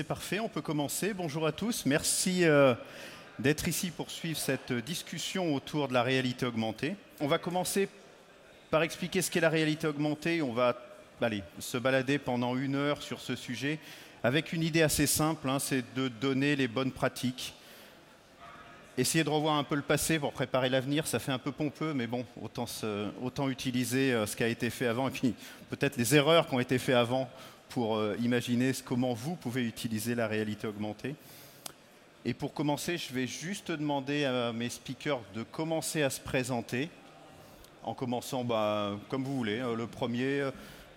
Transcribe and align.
c'est 0.00 0.04
parfait, 0.04 0.40
on 0.40 0.48
peut 0.48 0.62
commencer. 0.62 1.12
Bonjour 1.12 1.46
à 1.46 1.52
tous, 1.52 1.84
merci 1.84 2.46
euh, 2.46 2.72
d'être 3.38 3.68
ici 3.68 3.90
pour 3.90 4.10
suivre 4.10 4.38
cette 4.38 4.72
discussion 4.72 5.54
autour 5.54 5.88
de 5.88 5.92
la 5.92 6.02
réalité 6.02 6.46
augmentée. 6.46 6.96
On 7.20 7.26
va 7.26 7.36
commencer 7.36 7.86
par 8.70 8.82
expliquer 8.82 9.20
ce 9.20 9.30
qu'est 9.30 9.42
la 9.42 9.50
réalité 9.50 9.86
augmentée. 9.86 10.40
On 10.40 10.54
va 10.54 10.74
se 11.58 11.76
balader 11.76 12.16
pendant 12.16 12.56
une 12.56 12.76
heure 12.76 13.02
sur 13.02 13.20
ce 13.20 13.36
sujet 13.36 13.78
avec 14.22 14.54
une 14.54 14.62
idée 14.62 14.80
assez 14.80 15.06
simple, 15.06 15.50
hein, 15.50 15.58
c'est 15.58 15.84
de 15.94 16.08
donner 16.08 16.56
les 16.56 16.66
bonnes 16.66 16.92
pratiques. 16.92 17.52
Essayer 18.96 19.22
de 19.22 19.28
revoir 19.28 19.56
un 19.56 19.64
peu 19.64 19.74
le 19.74 19.82
passé 19.82 20.18
pour 20.18 20.32
préparer 20.32 20.70
l'avenir, 20.70 21.06
ça 21.06 21.18
fait 21.18 21.32
un 21.32 21.38
peu 21.38 21.52
pompeux, 21.52 21.92
mais 21.92 22.06
bon, 22.06 22.24
autant, 22.40 22.64
autant 23.22 23.50
utiliser 23.50 24.14
euh, 24.14 24.24
ce 24.24 24.34
qui 24.34 24.44
a 24.44 24.48
été 24.48 24.70
fait 24.70 24.86
avant 24.86 25.08
et 25.08 25.10
puis 25.10 25.34
peut-être 25.68 25.98
les 25.98 26.14
erreurs 26.14 26.46
qui 26.46 26.54
ont 26.54 26.60
été 26.60 26.78
faites 26.78 26.94
avant 26.94 27.28
pour 27.70 27.96
euh, 27.96 28.16
imaginer 28.20 28.72
comment 28.84 29.14
vous 29.14 29.36
pouvez 29.36 29.64
utiliser 29.64 30.14
la 30.14 30.26
réalité 30.26 30.66
augmentée. 30.66 31.14
Et 32.24 32.34
pour 32.34 32.52
commencer, 32.52 32.98
je 32.98 33.14
vais 33.14 33.26
juste 33.26 33.70
demander 33.70 34.24
à 34.24 34.52
mes 34.52 34.68
speakers 34.68 35.20
de 35.34 35.44
commencer 35.44 36.02
à 36.02 36.10
se 36.10 36.20
présenter, 36.20 36.90
en 37.82 37.94
commençant 37.94 38.44
bah, 38.44 38.98
comme 39.08 39.24
vous 39.24 39.36
voulez. 39.36 39.60
Euh, 39.60 39.76
le 39.76 39.86
premier, 39.86 40.40
euh, 40.40 40.50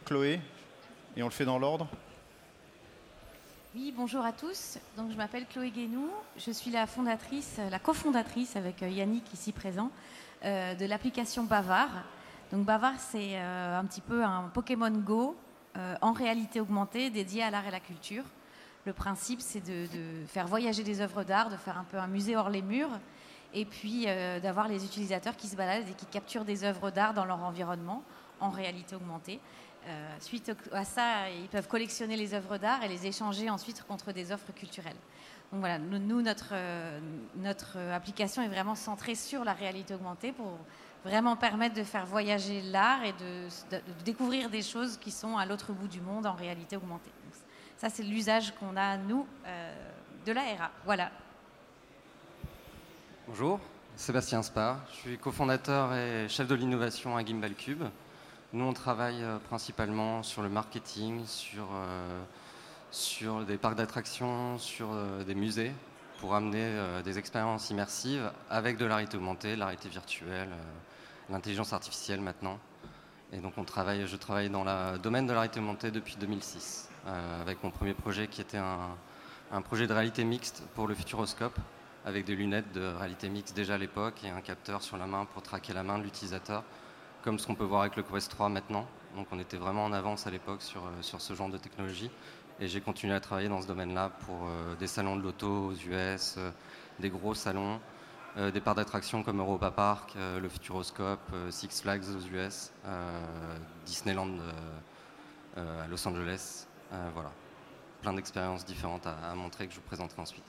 Chloé, 0.04 0.42
et 1.16 1.24
on 1.24 1.28
le 1.28 1.32
fait 1.32 1.46
dans 1.46 1.60
l'ordre. 1.60 1.88
Oui, 3.76 3.94
bonjour 3.96 4.26
à 4.26 4.34
tous. 4.34 4.80
Donc, 4.98 5.12
je 5.12 5.16
m'appelle 5.16 5.46
Chloé 5.46 5.70
Guénou. 5.70 6.10
Je 6.38 6.52
suis 6.52 6.72
la 6.72 6.88
fondatrice, 6.88 7.60
la 7.70 7.80
cofondatrice 7.80 8.56
avec 8.56 8.82
Yannick 8.82 9.32
ici 9.34 9.52
présent, 9.52 9.90
de 10.44 10.86
l'application 10.86 11.44
Bavard. 11.44 12.04
Donc, 12.52 12.66
Bavard, 12.66 13.00
c'est 13.00 13.36
un 13.36 13.84
petit 13.86 14.02
peu 14.02 14.24
un 14.24 14.52
Pokémon 14.54 14.92
Go 14.92 15.36
euh, 15.76 15.96
en 16.02 16.12
réalité 16.12 16.60
augmentée 16.60 17.10
dédiée 17.10 17.42
à 17.42 17.50
l'art 17.50 17.66
et 17.66 17.72
la 17.72 17.80
culture. 17.80 18.24
Le 18.86 18.94
principe, 18.94 19.42
c'est 19.42 19.62
de, 19.62 19.88
faire 20.28 20.46
voyager 20.46 20.84
des 20.84 21.02
œuvres 21.02 21.24
d'art, 21.24 21.50
de 21.50 21.58
faire 21.58 21.80
un 21.80 21.84
peu 21.84 21.98
un 21.98 22.08
musée 22.08 22.36
hors 22.36 22.50
les 22.50 22.62
murs, 22.62 23.00
et 23.56 23.66
puis 23.66 24.04
euh, 24.06 24.40
d'avoir 24.40 24.68
les 24.68 24.86
utilisateurs 24.86 25.36
qui 25.36 25.48
se 25.48 25.56
baladent 25.56 25.90
et 25.90 25.94
qui 25.94 26.06
capturent 26.06 26.46
des 26.46 26.64
œuvres 26.64 26.92
d'art 26.92 27.16
dans 27.16 27.26
leur 27.26 27.42
environnement 27.44 28.04
en 28.40 28.50
réalité 28.50 28.96
augmentée. 28.96 29.40
Euh, 29.88 30.16
suite 30.20 30.52
à 30.72 30.86
ça, 30.86 31.30
ils 31.30 31.50
peuvent 31.50 31.68
collectionner 31.68 32.18
les 32.18 32.36
œuvres 32.36 32.58
d'art 32.58 32.84
et 32.84 32.88
les 32.88 33.08
échanger 33.08 33.50
ensuite 33.50 33.84
contre 33.84 34.12
des 34.12 34.32
offres 34.32 34.54
culturelles. 34.54 34.98
Donc 35.52 35.60
voilà, 35.60 35.80
nous, 35.80 36.22
notre, 36.22 36.54
notre 37.36 37.78
application 37.92 38.42
est 38.42 38.48
vraiment 38.48 38.76
centrée 38.76 39.16
sur 39.16 39.44
la 39.44 39.54
réalité 39.54 39.94
augmentée 39.94 40.32
pour 40.32 40.58
vraiment 41.04 41.36
permettre 41.36 41.76
de 41.76 41.84
faire 41.84 42.06
voyager 42.06 42.62
l'art 42.62 43.04
et 43.04 43.14
de, 43.14 43.48
découvrir 44.06 44.50
des 44.50 44.62
choses 44.62 44.98
qui 44.98 45.12
sont 45.12 45.38
à 45.38 45.46
l'autre 45.46 45.73
bout 45.73 45.88
du 45.88 46.02
monde 46.02 46.26
en 46.26 46.34
réalité 46.34 46.78
augmentée. 46.78 47.12
ça, 47.78 47.90
c'est 47.90 48.04
l'usage 48.04 48.54
qu'on 48.56 48.78
a, 48.78 48.98
nous, 48.98 49.28
euh, 49.46 49.74
de 50.26 50.31
la 50.31 50.42
RA. 50.42 50.72
Voilà. 50.86 51.12
Bonjour, 53.28 53.59
Sébastien 53.96 54.42
Spar. 54.42 54.80
Je 54.92 54.96
suis 54.96 55.18
cofondateur 55.18 55.94
et 55.94 56.28
chef 56.30 56.48
de 56.48 56.56
l'innovation 56.56 57.18
à 57.18 57.26
Gimbal 57.26 57.54
Cube. 57.54 57.84
Nous, 58.54 58.64
on 58.64 58.74
travaille 58.74 59.24
euh, 59.24 59.38
principalement 59.50 60.24
sur 60.24 60.42
le 60.42 60.50
marketing, 60.50 61.25
sur, 61.25 61.68
euh, 61.74 62.24
sur 62.91 63.44
des 63.44 63.58
parcs 63.58 63.75
d'attractions, 63.75 64.58
sur 64.58 64.90
des 65.25 65.35
musées, 65.35 65.74
pour 66.23 66.35
amener 66.35 66.72
des 67.03 67.19
expériences 67.19 67.69
immersives 67.69 68.31
avec 68.50 68.78
de 68.78 68.85
la 68.85 68.95
réalité 68.95 69.17
augmentée, 69.17 69.57
la 69.57 69.66
réalité 69.66 69.89
virtuelle, 69.89 70.47
l'intelligence 71.29 71.73
artificielle 71.73 72.22
maintenant. 72.22 72.59
Et 73.34 73.39
donc 73.39 73.57
on 73.57 73.66
travaille, 73.66 74.07
je 74.07 74.16
travaille 74.16 74.50
dans 74.50 74.63
le 74.63 74.97
domaine 75.00 75.28
de 75.28 75.34
la 75.34 75.41
réalité 75.41 75.59
augmentée 75.59 75.91
depuis 75.91 76.16
2006, 76.16 76.89
euh, 77.07 77.41
avec 77.41 77.61
mon 77.61 77.72
premier 77.72 77.94
projet 77.94 78.28
qui 78.28 78.39
était 78.39 78.57
un, 78.57 79.61
projet 79.63 79.85
de 79.85 79.91
réalité 79.91 80.23
mixte 80.23 80.63
pour 80.75 80.88
le 80.88 80.95
Futuroscope, 80.95 81.59
avec 82.06 82.23
des 82.23 82.38
lunettes 82.38 82.72
de 82.72 82.94
réalité 82.97 83.28
mixte 83.28 83.53
déjà 83.53 83.73
à 83.73 83.78
l'époque 83.78 84.23
et 84.23 84.29
un 84.29 84.40
capteur 84.40 84.81
sur 84.81 84.95
la 84.95 85.07
main 85.07 85.25
pour 85.25 85.41
traquer 85.41 85.73
la 85.73 85.84
main 85.84 85.97
de 85.97 86.03
l'utilisateur, 86.03 86.63
comme 87.22 87.38
ce 87.38 87.47
qu'on 87.47 87.55
peut 87.55 87.66
voir 87.66 87.81
avec 87.81 87.97
le 87.97 88.03
Quest 88.03 88.31
3 88.31 88.47
maintenant. 88.47 88.88
Donc 89.17 89.28
on 89.34 89.40
était 89.40 89.57
vraiment 89.57 89.84
en 89.84 89.91
avance 89.91 90.25
à 90.25 90.31
l'époque 90.31 90.61
euh, 90.78 91.01
sur 91.01 91.19
ce 91.19 91.34
genre 91.34 91.50
de 91.50 91.57
technologie. 91.57 92.09
Et 92.63 92.69
j'ai 92.69 92.79
continué 92.79 93.13
à 93.13 93.19
travailler 93.19 93.50
dans 93.50 93.62
ce 93.62 93.68
domaine-là 93.68 94.09
pour 94.25 94.46
euh, 94.46 94.74
des 94.75 94.88
salons 94.88 95.18
de 95.18 95.22
l'auto 95.22 95.66
aux 95.66 95.74
US, 95.74 96.38
des 96.97 97.09
gros 97.09 97.34
salons, 97.34 97.81
euh, 98.38 98.51
des 98.51 98.62
parcs 98.62 98.78
d'attractions 98.78 99.22
comme 99.22 99.41
Europa 99.41 99.69
Park, 99.69 100.13
euh, 100.16 100.40
le 100.40 100.47
Futuroscope, 100.47 101.19
euh, 101.34 101.52
Six 101.52 101.81
Flags 101.81 102.06
aux 102.16 102.25
US, 102.34 102.72
Disneyland 103.85 104.38
à 105.57 105.88
Los 105.90 106.07
Angeles. 106.07 106.68
voilà, 107.13 107.34
plein 108.02 108.13
d'expériences 108.13 108.63
différentes 108.63 109.07
à, 109.07 109.35
montrer 109.35 109.68
que 109.68 109.73
je 109.73 109.79
vous 109.79 109.85
présenterai 109.85 110.22
ensuite. 110.22 110.46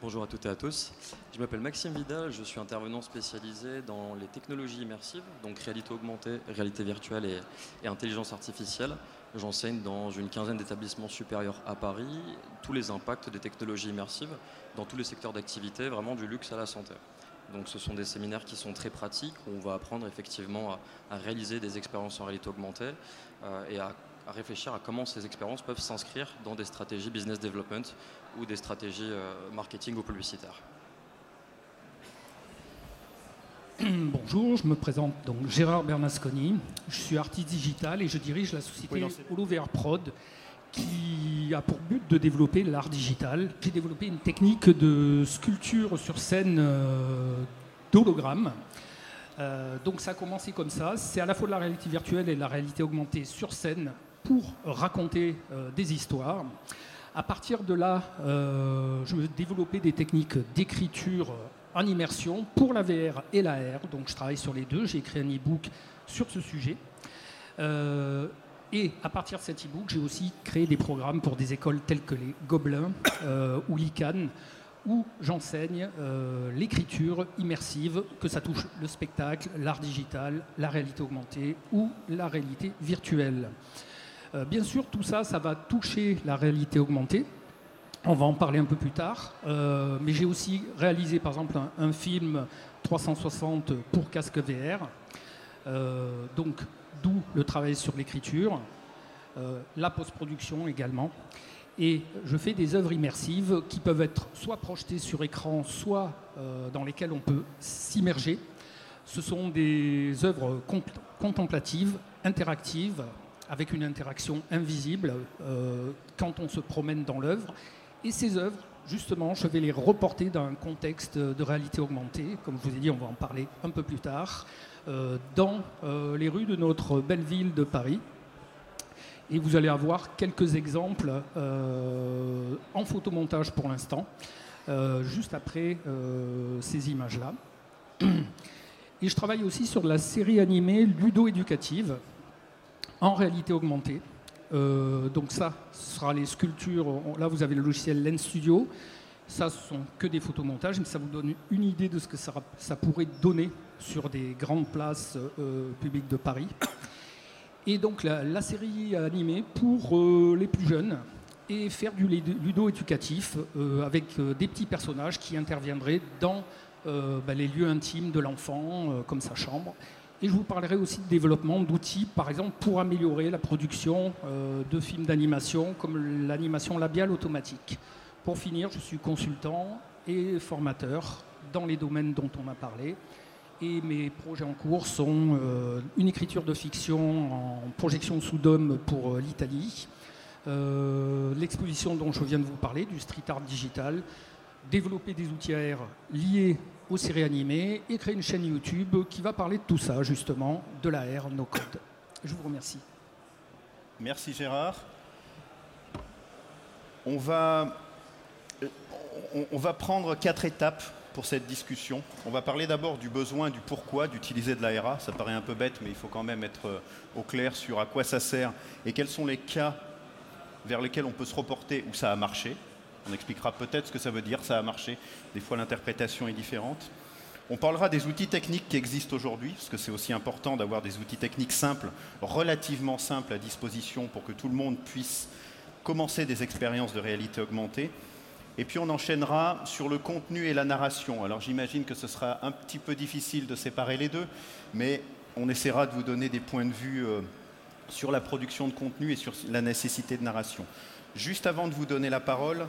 Bonjour 0.00 0.22
à 0.22 0.28
toutes 0.28 0.46
et 0.46 0.48
à 0.48 0.54
tous. 0.54 0.92
Je 1.34 1.40
m'appelle 1.40 1.58
Maxime 1.58 1.92
Vidal, 1.92 2.30
je 2.30 2.44
suis 2.44 2.60
intervenant 2.60 3.02
spécialisé 3.02 3.82
dans 3.82 4.14
les 4.14 4.28
technologies 4.28 4.82
immersives, 4.82 5.24
donc 5.42 5.58
réalité 5.58 5.92
augmentée, 5.92 6.38
réalité 6.46 6.84
virtuelle 6.84 7.42
et 7.82 7.88
intelligence 7.88 8.32
artificielle. 8.32 8.96
J'enseigne 9.34 9.82
dans 9.82 10.10
une 10.10 10.30
quinzaine 10.30 10.56
d'établissements 10.56 11.08
supérieurs 11.08 11.60
à 11.66 11.74
Paris 11.74 12.20
tous 12.62 12.72
les 12.72 12.90
impacts 12.90 13.28
des 13.28 13.38
technologies 13.38 13.90
immersives 13.90 14.34
dans 14.74 14.86
tous 14.86 14.96
les 14.96 15.04
secteurs 15.04 15.34
d'activité, 15.34 15.88
vraiment 15.88 16.14
du 16.14 16.26
luxe 16.26 16.50
à 16.52 16.56
la 16.56 16.64
santé. 16.64 16.94
Donc 17.52 17.68
ce 17.68 17.78
sont 17.78 17.94
des 17.94 18.04
séminaires 18.04 18.44
qui 18.44 18.56
sont 18.56 18.72
très 18.72 18.90
pratiques, 18.90 19.34
où 19.46 19.50
on 19.56 19.60
va 19.60 19.74
apprendre 19.74 20.06
effectivement 20.06 20.78
à, 21.10 21.16
réaliser 21.16 21.60
des 21.60 21.76
expériences 21.76 22.20
en 22.20 22.24
réalité 22.24 22.48
augmentée 22.48 22.92
euh, 23.44 23.64
et 23.68 23.78
à, 23.78 23.94
réfléchir 24.28 24.74
à 24.74 24.78
comment 24.78 25.06
ces 25.06 25.24
expériences 25.24 25.62
peuvent 25.62 25.78
s'inscrire 25.78 26.28
dans 26.44 26.54
des 26.54 26.66
stratégies 26.66 27.08
business 27.08 27.40
development 27.40 27.94
ou 28.38 28.44
des 28.44 28.56
stratégies 28.56 29.10
euh, 29.10 29.32
marketing 29.52 29.96
ou 29.96 30.02
publicitaires. 30.02 30.60
Bonjour, 34.12 34.56
je 34.56 34.66
me 34.66 34.74
présente 34.74 35.12
donc 35.24 35.36
Gérard 35.48 35.84
Bernasconi. 35.84 36.56
Je 36.88 37.00
suis 37.00 37.16
artiste 37.16 37.48
digital 37.48 38.02
et 38.02 38.08
je 38.08 38.18
dirige 38.18 38.52
la 38.52 38.60
société 38.60 39.06
HoloVR 39.30 39.68
Prod 39.68 40.00
qui 40.72 41.54
a 41.54 41.60
pour 41.62 41.78
but 41.78 42.02
de 42.10 42.18
développer 42.18 42.64
l'art 42.64 42.88
digital. 42.88 43.50
J'ai 43.60 43.70
développé 43.70 44.06
une 44.06 44.18
technique 44.18 44.68
de 44.68 45.22
sculpture 45.24 45.96
sur 45.96 46.18
scène 46.18 46.56
euh, 46.58 47.36
d'hologramme. 47.92 48.50
Euh, 49.38 49.76
donc 49.84 50.00
ça 50.00 50.10
a 50.10 50.14
commencé 50.14 50.50
comme 50.50 50.70
ça. 50.70 50.94
C'est 50.96 51.20
à 51.20 51.26
la 51.26 51.34
fois 51.34 51.46
de 51.46 51.52
la 51.52 51.58
réalité 51.58 51.88
virtuelle 51.88 52.28
et 52.28 52.34
de 52.34 52.40
la 52.40 52.48
réalité 52.48 52.82
augmentée 52.82 53.24
sur 53.24 53.52
scène 53.52 53.92
pour 54.24 54.54
raconter 54.64 55.36
euh, 55.52 55.70
des 55.70 55.92
histoires. 55.92 56.44
À 57.14 57.22
partir 57.22 57.62
de 57.62 57.74
là, 57.74 58.02
je 58.20 59.14
me 59.16 59.26
développais 59.36 59.80
des 59.80 59.92
techniques 59.92 60.36
d'écriture 60.54 61.32
en 61.74 61.86
immersion 61.86 62.44
pour 62.54 62.72
la 62.72 62.82
VR 62.82 63.22
et 63.32 63.42
la 63.42 63.54
R. 63.54 63.86
Donc 63.90 64.08
je 64.08 64.14
travaille 64.14 64.36
sur 64.36 64.54
les 64.54 64.64
deux. 64.64 64.86
J'ai 64.86 64.98
écrit 64.98 65.20
un 65.20 65.28
e-book 65.28 65.68
sur 66.06 66.28
ce 66.30 66.40
sujet. 66.40 66.76
Euh, 67.58 68.28
et 68.72 68.92
à 69.02 69.08
partir 69.08 69.38
de 69.38 69.42
cet 69.42 69.64
e-book, 69.64 69.84
j'ai 69.88 69.98
aussi 69.98 70.32
créé 70.44 70.66
des 70.66 70.76
programmes 70.76 71.20
pour 71.20 71.36
des 71.36 71.52
écoles 71.52 71.80
telles 71.86 72.02
que 72.02 72.14
les 72.14 72.34
Gobelins 72.46 72.90
euh, 73.24 73.60
ou 73.68 73.76
l'ICANN, 73.76 74.28
où 74.86 75.06
j'enseigne 75.20 75.88
euh, 75.98 76.52
l'écriture 76.52 77.26
immersive, 77.38 78.02
que 78.20 78.28
ça 78.28 78.40
touche 78.40 78.66
le 78.80 78.86
spectacle, 78.86 79.48
l'art 79.58 79.80
digital, 79.80 80.42
la 80.58 80.68
réalité 80.68 81.02
augmentée 81.02 81.56
ou 81.72 81.90
la 82.08 82.28
réalité 82.28 82.72
virtuelle. 82.80 83.48
bien 84.50 84.62
sûr, 84.62 84.84
tout 84.86 85.02
ça, 85.02 85.24
ça 85.24 85.38
va 85.38 85.54
toucher 85.54 86.18
la 86.26 86.36
réalité 86.36 86.78
augmentée, 86.78 87.24
on 88.04 88.14
va 88.14 88.26
en 88.26 88.34
parler 88.34 88.58
un 88.58 88.64
peu 88.64 88.76
plus 88.76 88.90
tard. 88.90 89.34
Euh, 89.46 89.98
mais 90.00 90.12
j'ai 90.12 90.24
aussi 90.24 90.62
réalisé 90.76 91.18
par 91.18 91.32
exemple 91.32 91.58
un, 91.78 91.92
film 91.92 92.46
360 92.82 93.72
pour 93.92 94.10
casque 94.10 94.38
VR. 94.38 94.88
Euh, 95.66 96.24
donc 96.36 96.60
d'où 97.02 97.20
le 97.34 97.44
travail 97.44 97.74
sur 97.74 97.96
l'écriture, 97.96 98.60
euh, 99.36 99.60
la 99.76 99.90
post-production 99.90 100.68
également. 100.68 101.10
Et 101.78 102.02
je 102.24 102.36
fais 102.36 102.54
des 102.54 102.74
œuvres 102.74 102.92
immersives 102.92 103.62
qui 103.68 103.78
peuvent 103.78 104.02
être 104.02 104.28
soit 104.34 104.56
projetées 104.56 104.98
sur 104.98 105.22
écran, 105.22 105.62
soit 105.62 106.12
dans 106.72 106.82
lesquelles 106.82 107.12
on 107.12 107.20
peut 107.20 107.44
s'immerger. 107.60 108.36
Ce 109.04 109.22
sont 109.22 109.48
des 109.48 110.24
œuvres 110.24 110.60
contemplatives, 111.20 111.96
interactives, 112.24 113.04
avec 113.48 113.72
une 113.72 113.84
interaction 113.84 114.42
invisible 114.50 115.14
quand 116.16 116.40
on 116.40 116.48
se 116.48 116.58
promène 116.58 117.04
dans 117.04 117.20
l'œuvre 117.20 117.54
et 118.04 118.10
ces 118.10 118.36
œuvres, 118.36 118.58
justement, 118.88 119.34
je 119.34 119.46
vais 119.46 119.60
les 119.60 119.72
reporter 119.72 120.30
dans 120.30 120.44
un 120.44 120.54
contexte 120.54 121.18
de 121.18 121.42
réalité 121.42 121.80
augmentée, 121.80 122.36
comme 122.44 122.58
je 122.62 122.70
vous 122.70 122.76
ai 122.76 122.80
dit, 122.80 122.90
on 122.90 122.96
va 122.96 123.06
en 123.06 123.14
parler 123.14 123.46
un 123.64 123.70
peu 123.70 123.82
plus 123.82 123.98
tard, 123.98 124.46
euh, 124.88 125.18
dans 125.34 125.60
euh, 125.84 126.16
les 126.16 126.28
rues 126.28 126.46
de 126.46 126.56
notre 126.56 127.00
belle 127.00 127.22
ville 127.22 127.52
de 127.52 127.64
Paris. 127.64 128.00
Et 129.30 129.38
vous 129.38 129.56
allez 129.56 129.68
avoir 129.68 130.16
quelques 130.16 130.54
exemples 130.54 131.12
euh, 131.36 132.54
en 132.72 132.84
photomontage 132.84 133.52
pour 133.52 133.68
l'instant, 133.68 134.06
juste 135.02 135.34
après 135.34 135.78
ces 136.60 136.90
images-là. 136.90 137.32
Et 139.02 139.08
je 139.08 139.14
travaille 139.14 139.42
aussi 139.42 139.66
sur 139.66 139.86
la 139.86 139.96
série 139.98 140.40
animée 140.40 140.84
ludo-éducative 140.84 141.96
en 143.00 143.14
réalité 143.14 143.52
augmentée 143.52 144.00
donc 144.52 145.30
ça, 145.30 145.52
ce 145.72 145.96
sera 145.96 146.14
les 146.14 146.26
sculptures. 146.26 147.02
Là, 147.18 147.28
vous 147.28 147.42
avez 147.42 147.54
le 147.54 147.62
logiciel 147.62 148.02
Lens 148.02 148.22
Studio. 148.22 148.66
Ça, 149.26 149.50
ce 149.50 149.68
sont 149.68 149.80
que 149.98 150.06
des 150.06 150.20
photomontages, 150.20 150.78
mais 150.78 150.86
ça 150.86 150.98
vous 150.98 151.08
donne 151.08 151.34
une 151.50 151.64
idée 151.64 151.88
de 151.88 151.98
ce 151.98 152.08
que 152.08 152.16
ça, 152.16 152.76
pourrait 152.76 153.08
donner 153.20 153.50
sur 153.78 154.08
des 154.08 154.34
grandes 154.38 154.68
places 154.68 155.18
publiques 155.80 156.08
de 156.08 156.16
Paris. 156.16 156.48
Et 157.66 157.76
donc 157.76 158.02
la, 158.04 158.40
série 158.40 158.96
animée 158.96 159.44
pour 159.54 160.34
les 160.34 160.46
plus 160.46 160.66
jeunes, 160.66 160.98
et 161.48 161.70
faire 161.70 161.92
du 161.92 162.06
ludo-éducatif 162.06 163.36
euh, 163.56 163.84
avec 163.84 164.04
euh, 164.18 164.34
des 164.34 164.48
petits 164.48 164.66
personnages 164.66 165.18
qui 165.18 165.36
interviendraient 165.36 166.00
dans 166.20 166.44
euh, 166.86 167.20
bah, 167.26 167.34
les 167.34 167.48
lieux 167.48 167.68
intimes 167.68 168.10
de 168.10 168.20
l'enfant, 168.20 169.02
comme 169.06 169.20
sa 169.20 169.34
chambre. 169.34 169.74
Et 170.20 170.28
je 170.28 170.32
vous 170.32 170.42
parlerai 170.42 170.74
aussi 170.74 170.98
de 170.98 171.08
développement 171.08 171.60
d'outils, 171.60 172.04
par 172.04 172.28
exemple, 172.28 172.52
pour 172.58 172.80
améliorer 172.80 173.30
la 173.30 173.38
production 173.38 174.12
de 174.68 174.80
films 174.80 175.04
d'animation, 175.04 175.74
comme 175.78 176.26
l'animation 176.26 176.76
labiale 176.76 177.12
automatique. 177.12 177.78
Pour 178.24 178.36
finir, 178.36 178.68
je 178.72 178.80
suis 178.80 178.98
consultant 178.98 179.80
et 180.08 180.40
formateur 180.40 181.22
dans 181.52 181.66
les 181.66 181.76
domaines 181.76 182.14
dont 182.14 182.30
on 182.44 182.50
a 182.50 182.54
parlé. 182.54 182.96
Et 183.62 183.80
mes 183.80 184.10
projets 184.10 184.44
en 184.44 184.54
cours 184.54 184.88
sont 184.88 185.38
une 185.96 186.08
écriture 186.08 186.42
de 186.42 186.54
fiction 186.54 187.32
en 187.32 187.62
projection 187.76 188.20
sous 188.20 188.38
dôme 188.38 188.78
pour 188.86 189.18
l'Italie, 189.18 189.86
euh, 190.48 191.34
l'exposition 191.36 191.94
dont 191.94 192.12
je 192.12 192.24
viens 192.24 192.38
de 192.38 192.44
vous 192.44 192.56
parler, 192.56 192.86
du 192.86 192.98
street 193.00 193.24
art 193.28 193.40
digital, 193.40 194.02
développer 194.70 195.12
des 195.12 195.26
outils 195.26 195.54
AR 195.54 195.80
liés 196.12 196.56
aux 196.90 196.96
séries 196.96 197.80
et 197.88 197.98
créer 197.98 198.14
une 198.14 198.22
chaîne 198.22 198.44
YouTube 198.44 198.96
qui 199.08 199.20
va 199.20 199.32
parler 199.32 199.58
de 199.58 199.62
tout 199.66 199.78
ça, 199.78 200.02
justement, 200.02 200.62
de 200.82 200.88
l'AR, 200.88 201.30
no 201.30 201.44
code. 201.44 201.80
Je 202.24 202.34
vous 202.34 202.42
remercie. 202.42 202.78
Merci 204.00 204.32
Gérard. 204.32 204.76
On 207.06 207.16
va, 207.16 207.76
on 209.52 209.58
va 209.58 209.72
prendre 209.72 210.14
quatre 210.14 210.44
étapes 210.44 210.82
pour 211.14 211.26
cette 211.26 211.46
discussion. 211.46 212.02
On 212.26 212.30
va 212.30 212.42
parler 212.42 212.66
d'abord 212.66 212.96
du 212.96 213.08
besoin, 213.08 213.50
du 213.50 213.60
pourquoi 213.60 214.06
d'utiliser 214.06 214.54
de 214.54 214.62
l'ARA. 214.62 214.98
Ça 215.00 215.12
paraît 215.12 215.32
un 215.32 215.40
peu 215.40 215.54
bête, 215.54 215.80
mais 215.82 215.88
il 215.88 215.96
faut 215.96 216.08
quand 216.08 216.22
même 216.22 216.44
être 216.44 216.80
au 217.16 217.22
clair 217.22 217.56
sur 217.56 217.80
à 217.80 217.86
quoi 217.86 218.04
ça 218.04 218.20
sert 218.20 218.52
et 218.86 218.92
quels 218.92 219.08
sont 219.08 219.26
les 219.26 219.38
cas 219.38 219.74
vers 220.64 220.80
lesquels 220.80 221.04
on 221.04 221.10
peut 221.10 221.24
se 221.24 221.34
reporter 221.34 221.84
où 221.90 221.94
ça 221.94 222.12
a 222.12 222.16
marché. 222.16 222.56
On 223.08 223.14
expliquera 223.14 223.52
peut-être 223.52 223.88
ce 223.88 223.92
que 223.92 223.98
ça 223.98 224.10
veut 224.10 224.22
dire, 224.22 224.40
ça 224.42 224.58
a 224.58 224.62
marché. 224.62 224.98
Des 225.34 225.40
fois, 225.40 225.56
l'interprétation 225.56 226.28
est 226.28 226.32
différente. 226.32 226.90
On 227.50 227.56
parlera 227.56 227.88
des 227.88 228.06
outils 228.06 228.26
techniques 228.26 228.68
qui 228.68 228.76
existent 228.76 229.16
aujourd'hui, 229.16 229.52
parce 229.52 229.70
que 229.70 229.78
c'est 229.78 229.90
aussi 229.90 230.12
important 230.12 230.56
d'avoir 230.56 230.82
des 230.82 230.98
outils 230.98 231.16
techniques 231.16 231.52
simples, 231.52 231.88
relativement 232.20 232.98
simples 232.98 233.32
à 233.32 233.38
disposition 233.38 234.06
pour 234.06 234.22
que 234.22 234.32
tout 234.32 234.48
le 234.48 234.54
monde 234.54 234.76
puisse 234.76 235.28
commencer 235.82 236.26
des 236.26 236.42
expériences 236.42 236.92
de 236.92 237.00
réalité 237.00 237.40
augmentée. 237.40 237.90
Et 238.58 238.64
puis 238.66 238.78
on 238.78 238.90
enchaînera 238.90 239.62
sur 239.64 239.88
le 239.88 239.96
contenu 239.96 240.46
et 240.46 240.52
la 240.52 240.64
narration. 240.64 241.24
Alors 241.24 241.40
j'imagine 241.40 241.84
que 241.84 241.94
ce 241.94 242.06
sera 242.06 242.44
un 242.44 242.50
petit 242.50 242.78
peu 242.78 242.94
difficile 242.94 243.46
de 243.46 243.54
séparer 243.54 243.96
les 243.96 244.10
deux, 244.10 244.26
mais 244.74 245.00
on 245.36 245.48
essaiera 245.48 245.86
de 245.86 245.92
vous 245.92 246.02
donner 246.02 246.28
des 246.28 246.40
points 246.40 246.66
de 246.66 246.72
vue 246.72 247.06
euh, 247.06 247.20
sur 247.88 248.10
la 248.10 248.20
production 248.20 248.68
de 248.68 248.72
contenu 248.72 249.12
et 249.12 249.16
sur 249.16 249.32
la 249.48 249.62
nécessité 249.62 250.18
de 250.18 250.24
narration. 250.24 250.66
Juste 251.14 251.46
avant 251.46 251.68
de 251.68 251.72
vous 251.72 251.86
donner 251.86 252.10
la 252.10 252.20
parole, 252.20 252.66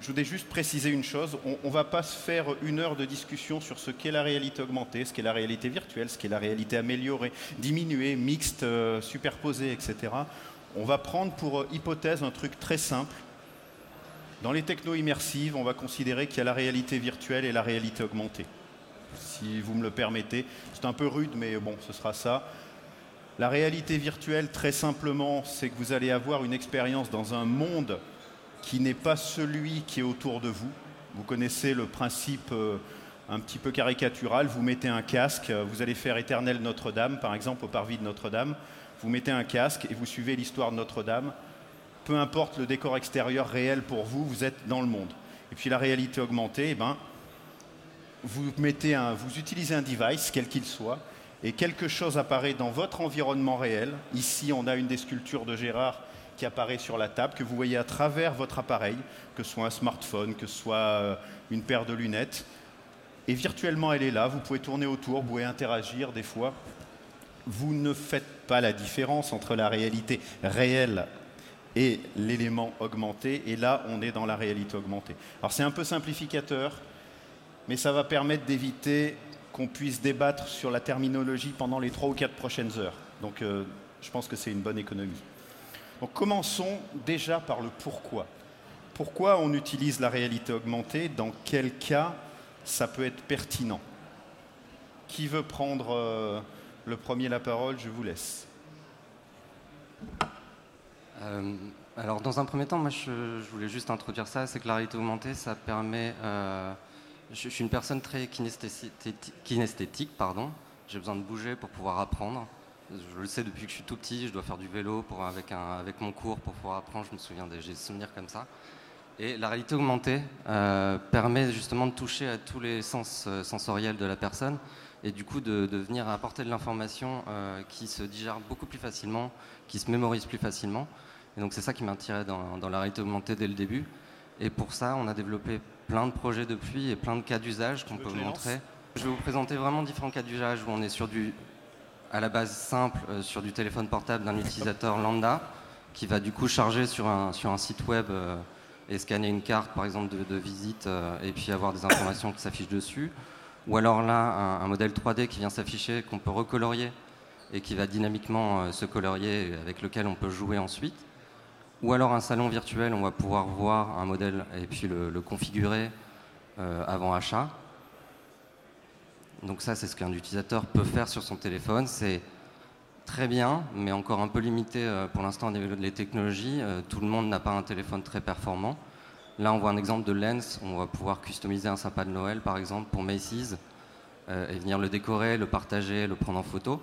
je 0.00 0.06
voudrais 0.06 0.24
juste 0.24 0.48
préciser 0.48 0.90
une 0.90 1.02
chose. 1.02 1.38
On 1.44 1.68
ne 1.68 1.72
va 1.72 1.84
pas 1.84 2.02
se 2.02 2.16
faire 2.16 2.46
une 2.62 2.78
heure 2.78 2.96
de 2.96 3.04
discussion 3.04 3.60
sur 3.60 3.78
ce 3.78 3.90
qu'est 3.90 4.10
la 4.10 4.22
réalité 4.22 4.62
augmentée, 4.62 5.04
ce 5.04 5.12
qu'est 5.12 5.22
la 5.22 5.32
réalité 5.32 5.68
virtuelle, 5.68 6.08
ce 6.08 6.18
qu'est 6.18 6.28
la 6.28 6.38
réalité 6.38 6.76
améliorée, 6.76 7.32
diminuée, 7.58 8.14
mixte, 8.14 8.62
euh, 8.62 9.00
superposée, 9.00 9.72
etc. 9.72 10.12
On 10.76 10.84
va 10.84 10.98
prendre 10.98 11.32
pour 11.32 11.60
euh, 11.60 11.68
hypothèse 11.72 12.22
un 12.22 12.30
truc 12.30 12.58
très 12.60 12.78
simple. 12.78 13.14
Dans 14.42 14.52
les 14.52 14.62
techno 14.62 14.94
immersives, 14.94 15.56
on 15.56 15.64
va 15.64 15.74
considérer 15.74 16.28
qu'il 16.28 16.38
y 16.38 16.40
a 16.42 16.44
la 16.44 16.52
réalité 16.52 16.98
virtuelle 16.98 17.44
et 17.44 17.50
la 17.50 17.62
réalité 17.62 18.04
augmentée. 18.04 18.46
Si 19.16 19.60
vous 19.60 19.74
me 19.74 19.82
le 19.82 19.90
permettez, 19.90 20.44
c'est 20.74 20.84
un 20.84 20.92
peu 20.92 21.08
rude, 21.08 21.32
mais 21.34 21.56
bon, 21.56 21.74
ce 21.86 21.92
sera 21.92 22.12
ça. 22.12 22.48
La 23.40 23.48
réalité 23.48 23.98
virtuelle, 23.98 24.50
très 24.50 24.70
simplement, 24.70 25.42
c'est 25.44 25.70
que 25.70 25.76
vous 25.76 25.92
allez 25.92 26.10
avoir 26.12 26.44
une 26.44 26.52
expérience 26.52 27.10
dans 27.10 27.34
un 27.34 27.44
monde 27.44 27.98
qui 28.68 28.80
n'est 28.80 28.92
pas 28.92 29.16
celui 29.16 29.80
qui 29.86 30.00
est 30.00 30.02
autour 30.02 30.42
de 30.42 30.50
vous. 30.50 30.68
Vous 31.14 31.22
connaissez 31.22 31.72
le 31.72 31.86
principe 31.86 32.52
euh, 32.52 32.76
un 33.30 33.40
petit 33.40 33.56
peu 33.56 33.70
caricatural, 33.70 34.46
vous 34.46 34.60
mettez 34.60 34.88
un 34.88 35.00
casque, 35.00 35.50
vous 35.50 35.80
allez 35.80 35.94
faire 35.94 36.18
Éternel 36.18 36.60
Notre-Dame, 36.60 37.18
par 37.18 37.34
exemple, 37.34 37.64
au 37.64 37.68
parvis 37.68 37.96
de 37.96 38.04
Notre-Dame, 38.04 38.54
vous 39.00 39.08
mettez 39.08 39.30
un 39.30 39.44
casque 39.44 39.86
et 39.90 39.94
vous 39.94 40.04
suivez 40.04 40.36
l'histoire 40.36 40.70
de 40.70 40.76
Notre-Dame. 40.76 41.32
Peu 42.04 42.18
importe 42.18 42.58
le 42.58 42.66
décor 42.66 42.98
extérieur 42.98 43.48
réel 43.48 43.80
pour 43.80 44.04
vous, 44.04 44.26
vous 44.26 44.44
êtes 44.44 44.68
dans 44.68 44.82
le 44.82 44.86
monde. 44.86 45.12
Et 45.50 45.54
puis 45.54 45.70
la 45.70 45.78
réalité 45.78 46.20
augmentée, 46.20 46.70
eh 46.70 46.74
ben, 46.74 46.98
vous, 48.22 48.52
mettez 48.58 48.94
un, 48.94 49.14
vous 49.14 49.38
utilisez 49.38 49.74
un 49.74 49.82
device, 49.82 50.30
quel 50.30 50.46
qu'il 50.46 50.66
soit, 50.66 50.98
et 51.42 51.52
quelque 51.52 51.88
chose 51.88 52.18
apparaît 52.18 52.52
dans 52.52 52.70
votre 52.70 53.00
environnement 53.00 53.56
réel. 53.56 53.94
Ici, 54.12 54.52
on 54.52 54.66
a 54.66 54.76
une 54.76 54.88
des 54.88 54.98
sculptures 54.98 55.46
de 55.46 55.56
Gérard 55.56 56.02
qui 56.38 56.46
apparaît 56.46 56.78
sur 56.78 56.96
la 56.96 57.08
table, 57.08 57.34
que 57.34 57.42
vous 57.42 57.56
voyez 57.56 57.76
à 57.76 57.84
travers 57.84 58.32
votre 58.32 58.60
appareil, 58.60 58.96
que 59.34 59.42
ce 59.42 59.50
soit 59.50 59.66
un 59.66 59.70
smartphone, 59.70 60.34
que 60.34 60.46
ce 60.46 60.56
soit 60.56 60.76
euh, 60.76 61.16
une 61.50 61.62
paire 61.62 61.84
de 61.84 61.92
lunettes. 61.92 62.46
Et 63.26 63.34
virtuellement, 63.34 63.92
elle 63.92 64.04
est 64.04 64.12
là, 64.12 64.28
vous 64.28 64.38
pouvez 64.38 64.60
tourner 64.60 64.86
autour, 64.86 65.20
vous 65.20 65.28
pouvez 65.28 65.44
interagir 65.44 66.12
des 66.12 66.22
fois. 66.22 66.54
Vous 67.46 67.74
ne 67.74 67.92
faites 67.92 68.46
pas 68.46 68.60
la 68.60 68.72
différence 68.72 69.32
entre 69.32 69.56
la 69.56 69.68
réalité 69.68 70.20
réelle 70.42 71.06
et 71.76 72.00
l'élément 72.16 72.72
augmenté, 72.80 73.42
et 73.46 73.56
là, 73.56 73.82
on 73.88 74.00
est 74.00 74.12
dans 74.12 74.24
la 74.24 74.36
réalité 74.36 74.76
augmentée. 74.76 75.16
Alors 75.42 75.52
c'est 75.52 75.62
un 75.62 75.70
peu 75.70 75.84
simplificateur, 75.84 76.80
mais 77.68 77.76
ça 77.76 77.92
va 77.92 78.04
permettre 78.04 78.46
d'éviter 78.46 79.16
qu'on 79.52 79.66
puisse 79.66 80.00
débattre 80.00 80.46
sur 80.46 80.70
la 80.70 80.80
terminologie 80.80 81.52
pendant 81.56 81.80
les 81.80 81.90
trois 81.90 82.08
ou 82.08 82.14
quatre 82.14 82.34
prochaines 82.34 82.78
heures. 82.78 82.94
Donc 83.20 83.42
euh, 83.42 83.64
je 84.00 84.10
pense 84.10 84.28
que 84.28 84.36
c'est 84.36 84.52
une 84.52 84.60
bonne 84.60 84.78
économie. 84.78 85.20
Donc 86.00 86.12
commençons 86.12 86.78
déjà 87.06 87.40
par 87.40 87.60
le 87.60 87.68
pourquoi. 87.82 88.26
Pourquoi 88.94 89.38
on 89.38 89.52
utilise 89.52 90.00
la 90.00 90.08
réalité 90.08 90.52
augmentée? 90.52 91.08
Dans 91.08 91.32
quel 91.44 91.76
cas 91.78 92.14
ça 92.64 92.88
peut 92.88 93.04
être 93.04 93.22
pertinent? 93.22 93.80
Qui 95.06 95.26
veut 95.26 95.42
prendre 95.42 95.94
euh, 95.94 96.40
le 96.84 96.96
premier 96.96 97.28
la 97.28 97.40
parole? 97.40 97.78
Je 97.78 97.88
vous 97.88 98.02
laisse. 98.02 98.46
Euh, 101.22 101.54
alors 101.96 102.20
dans 102.20 102.38
un 102.38 102.44
premier 102.44 102.66
temps, 102.66 102.78
moi 102.78 102.90
je, 102.90 103.40
je, 103.40 103.50
voulais 103.50 103.68
juste 103.68 103.90
introduire 103.90 104.28
ça, 104.28 104.46
c'est 104.46 104.60
que 104.60 104.68
la 104.68 104.76
réalité 104.76 104.96
augmentée, 104.96 105.34
ça 105.34 105.54
permet 105.56 106.14
je, 107.32 107.48
suis 107.48 107.62
une 107.62 107.70
personne 107.70 108.00
très 108.00 108.26
kinesthétique, 109.44 110.10
pardon. 110.16 110.50
J'ai 110.88 110.98
besoin 110.98 111.16
de 111.16 111.22
bouger 111.22 111.56
pour 111.56 111.68
pouvoir 111.68 112.00
apprendre. 112.00 112.46
Je 112.90 113.20
le 113.20 113.26
sais 113.26 113.44
depuis 113.44 113.64
que 113.64 113.68
je 113.68 113.74
suis 113.74 113.84
tout 113.84 113.96
petit, 113.96 114.28
je 114.28 114.32
dois 114.32 114.42
faire 114.42 114.56
du 114.56 114.66
vélo 114.66 115.02
pour, 115.02 115.22
avec, 115.22 115.52
un, 115.52 115.78
avec 115.78 116.00
mon 116.00 116.10
cours 116.10 116.38
pour 116.38 116.54
pouvoir 116.54 116.78
apprendre. 116.78 117.04
Je 117.06 117.12
me 117.12 117.18
souviens, 117.18 117.46
j'ai 117.60 117.72
des 117.72 117.74
souvenirs 117.74 118.14
comme 118.14 118.28
ça. 118.28 118.46
Et 119.18 119.36
la 119.36 119.48
réalité 119.48 119.74
augmentée 119.74 120.22
euh, 120.48 120.96
permet 121.10 121.52
justement 121.52 121.86
de 121.86 121.92
toucher 121.92 122.28
à 122.28 122.38
tous 122.38 122.60
les 122.60 122.82
sens 122.82 123.24
euh, 123.26 123.42
sensoriels 123.42 123.96
de 123.96 124.06
la 124.06 124.16
personne 124.16 124.58
et 125.02 125.12
du 125.12 125.24
coup 125.24 125.40
de, 125.40 125.68
venir 125.72 126.08
apporter 126.08 126.44
de 126.44 126.50
l'information 126.50 127.24
euh, 127.28 127.62
qui 127.68 127.88
se 127.88 128.02
digère 128.04 128.38
beaucoup 128.48 128.66
plus 128.66 128.78
facilement, 128.78 129.32
qui 129.66 129.78
se 129.78 129.90
mémorise 129.90 130.24
plus 130.24 130.38
facilement. 130.38 130.86
Et 131.36 131.40
donc 131.40 131.52
c'est 131.52 131.60
ça 131.60 131.72
qui 131.72 131.84
m'attirait 131.84 132.24
dans, 132.24 132.58
dans 132.58 132.68
la 132.68 132.78
réalité 132.78 133.02
augmentée 133.02 133.34
dès 133.34 133.48
le 133.48 133.54
début. 133.54 133.84
Et 134.40 134.50
pour 134.50 134.72
ça, 134.72 134.96
on 134.96 135.08
a 135.08 135.14
développé 135.14 135.60
plein 135.88 136.06
de 136.06 136.12
projets 136.12 136.46
depuis 136.46 136.90
et 136.90 136.96
plein 136.96 137.16
de 137.16 137.22
cas 137.22 137.38
d'usage 137.38 137.84
qu'on 137.84 137.96
peut 137.96 138.08
vous 138.08 138.14
montrer. 138.14 138.60
Je 138.94 139.02
vais 139.02 139.10
vous 139.10 139.16
présenter 139.16 139.56
vraiment 139.56 139.82
différents 139.82 140.10
cas 140.10 140.22
d'usage 140.22 140.62
où 140.62 140.70
on 140.70 140.80
est 140.80 140.88
sur 140.88 141.08
du, 141.08 141.34
à 142.12 142.20
la 142.20 142.28
base 142.28 142.50
simple, 142.50 142.98
euh, 143.10 143.22
sur 143.22 143.42
du 143.42 143.52
téléphone 143.52 143.88
portable 143.88 144.24
d'un 144.24 144.36
utilisateur 144.38 144.98
lambda 144.98 145.40
qui 145.94 146.06
va 146.06 146.20
du 146.20 146.32
coup 146.32 146.48
charger 146.48 146.86
sur 146.86 147.06
un, 147.06 147.32
site 147.56 147.86
web 147.86 148.06
euh, 148.10 148.36
et 148.88 148.98
scanner 148.98 149.28
une 149.28 149.42
carte 149.42 149.70
par 149.72 149.84
exemple 149.84 150.14
de, 150.14 150.36
visite 150.36 150.86
euh, 150.86 151.18
et 151.22 151.32
puis 151.32 151.50
avoir 151.50 151.72
des 151.72 151.84
informations 151.84 152.32
qui 152.32 152.40
s'affichent 152.40 152.68
dessus. 152.68 153.10
Ou 153.66 153.76
alors 153.76 154.02
là, 154.02 154.60
un, 154.62 154.66
modèle 154.68 154.92
3D 154.92 155.26
qui 155.26 155.40
vient 155.40 155.50
s'afficher, 155.50 156.02
qu'on 156.02 156.18
peut 156.18 156.30
recolorier 156.30 156.90
et 157.52 157.60
qui 157.60 157.74
va 157.74 157.86
dynamiquement 157.86 158.72
se 158.72 158.86
colorier 158.86 159.54
avec 159.60 159.82
lequel 159.82 160.06
on 160.06 160.14
peut 160.14 160.30
jouer 160.30 160.56
ensuite 160.56 160.94
ou 161.82 161.92
alors 161.92 162.12
un 162.12 162.20
salon 162.20 162.48
virtuel, 162.48 162.94
on 162.94 163.02
va 163.02 163.10
pouvoir 163.10 163.46
voir 163.46 163.98
un 163.98 164.06
modèle 164.06 164.46
et 164.56 164.66
puis 164.66 164.88
le, 164.88 165.20
configurer 165.20 165.90
avant 166.56 167.12
achat. 167.12 167.50
Donc 169.42 169.62
ça, 169.62 169.74
c'est 169.74 169.86
ce 169.86 169.94
qu'un 169.94 170.12
utilisateur 170.12 170.66
peut 170.66 170.84
faire 170.84 171.08
sur 171.08 171.22
son 171.22 171.36
téléphone. 171.36 171.86
C'est 171.86 172.20
très 173.06 173.28
bien, 173.28 173.62
mais 173.74 173.92
encore 173.92 174.20
un 174.20 174.28
peu 174.28 174.40
limité 174.40 174.84
euh, 174.84 175.06
pour 175.06 175.22
l'instant 175.22 175.48
au 175.48 175.50
niveau 175.52 175.76
des 175.76 175.92
technologies. 175.92 176.58
Euh, 176.60 176.80
tout 176.88 177.00
le 177.00 177.06
monde 177.06 177.28
n'a 177.28 177.38
pas 177.38 177.52
un 177.52 177.62
téléphone 177.62 178.02
très 178.02 178.20
performant. 178.20 178.76
Là, 179.38 179.52
on 179.52 179.58
voit 179.58 179.70
un 179.70 179.76
exemple 179.76 180.04
de 180.04 180.12
Lens. 180.12 180.58
On 180.64 180.76
va 180.76 180.86
pouvoir 180.86 181.20
customiser 181.20 181.68
un 181.68 181.76
sapin 181.76 182.04
de 182.04 182.10
Noël, 182.10 182.40
par 182.40 182.58
exemple, 182.58 182.88
pour 182.90 183.02
Macy's, 183.02 183.56
et 184.28 184.58
venir 184.58 184.78
le 184.78 184.90
décorer, 184.90 185.38
le 185.38 185.46
partager, 185.46 186.06
le 186.06 186.14
prendre 186.14 186.38
en 186.38 186.42
photo. 186.42 186.82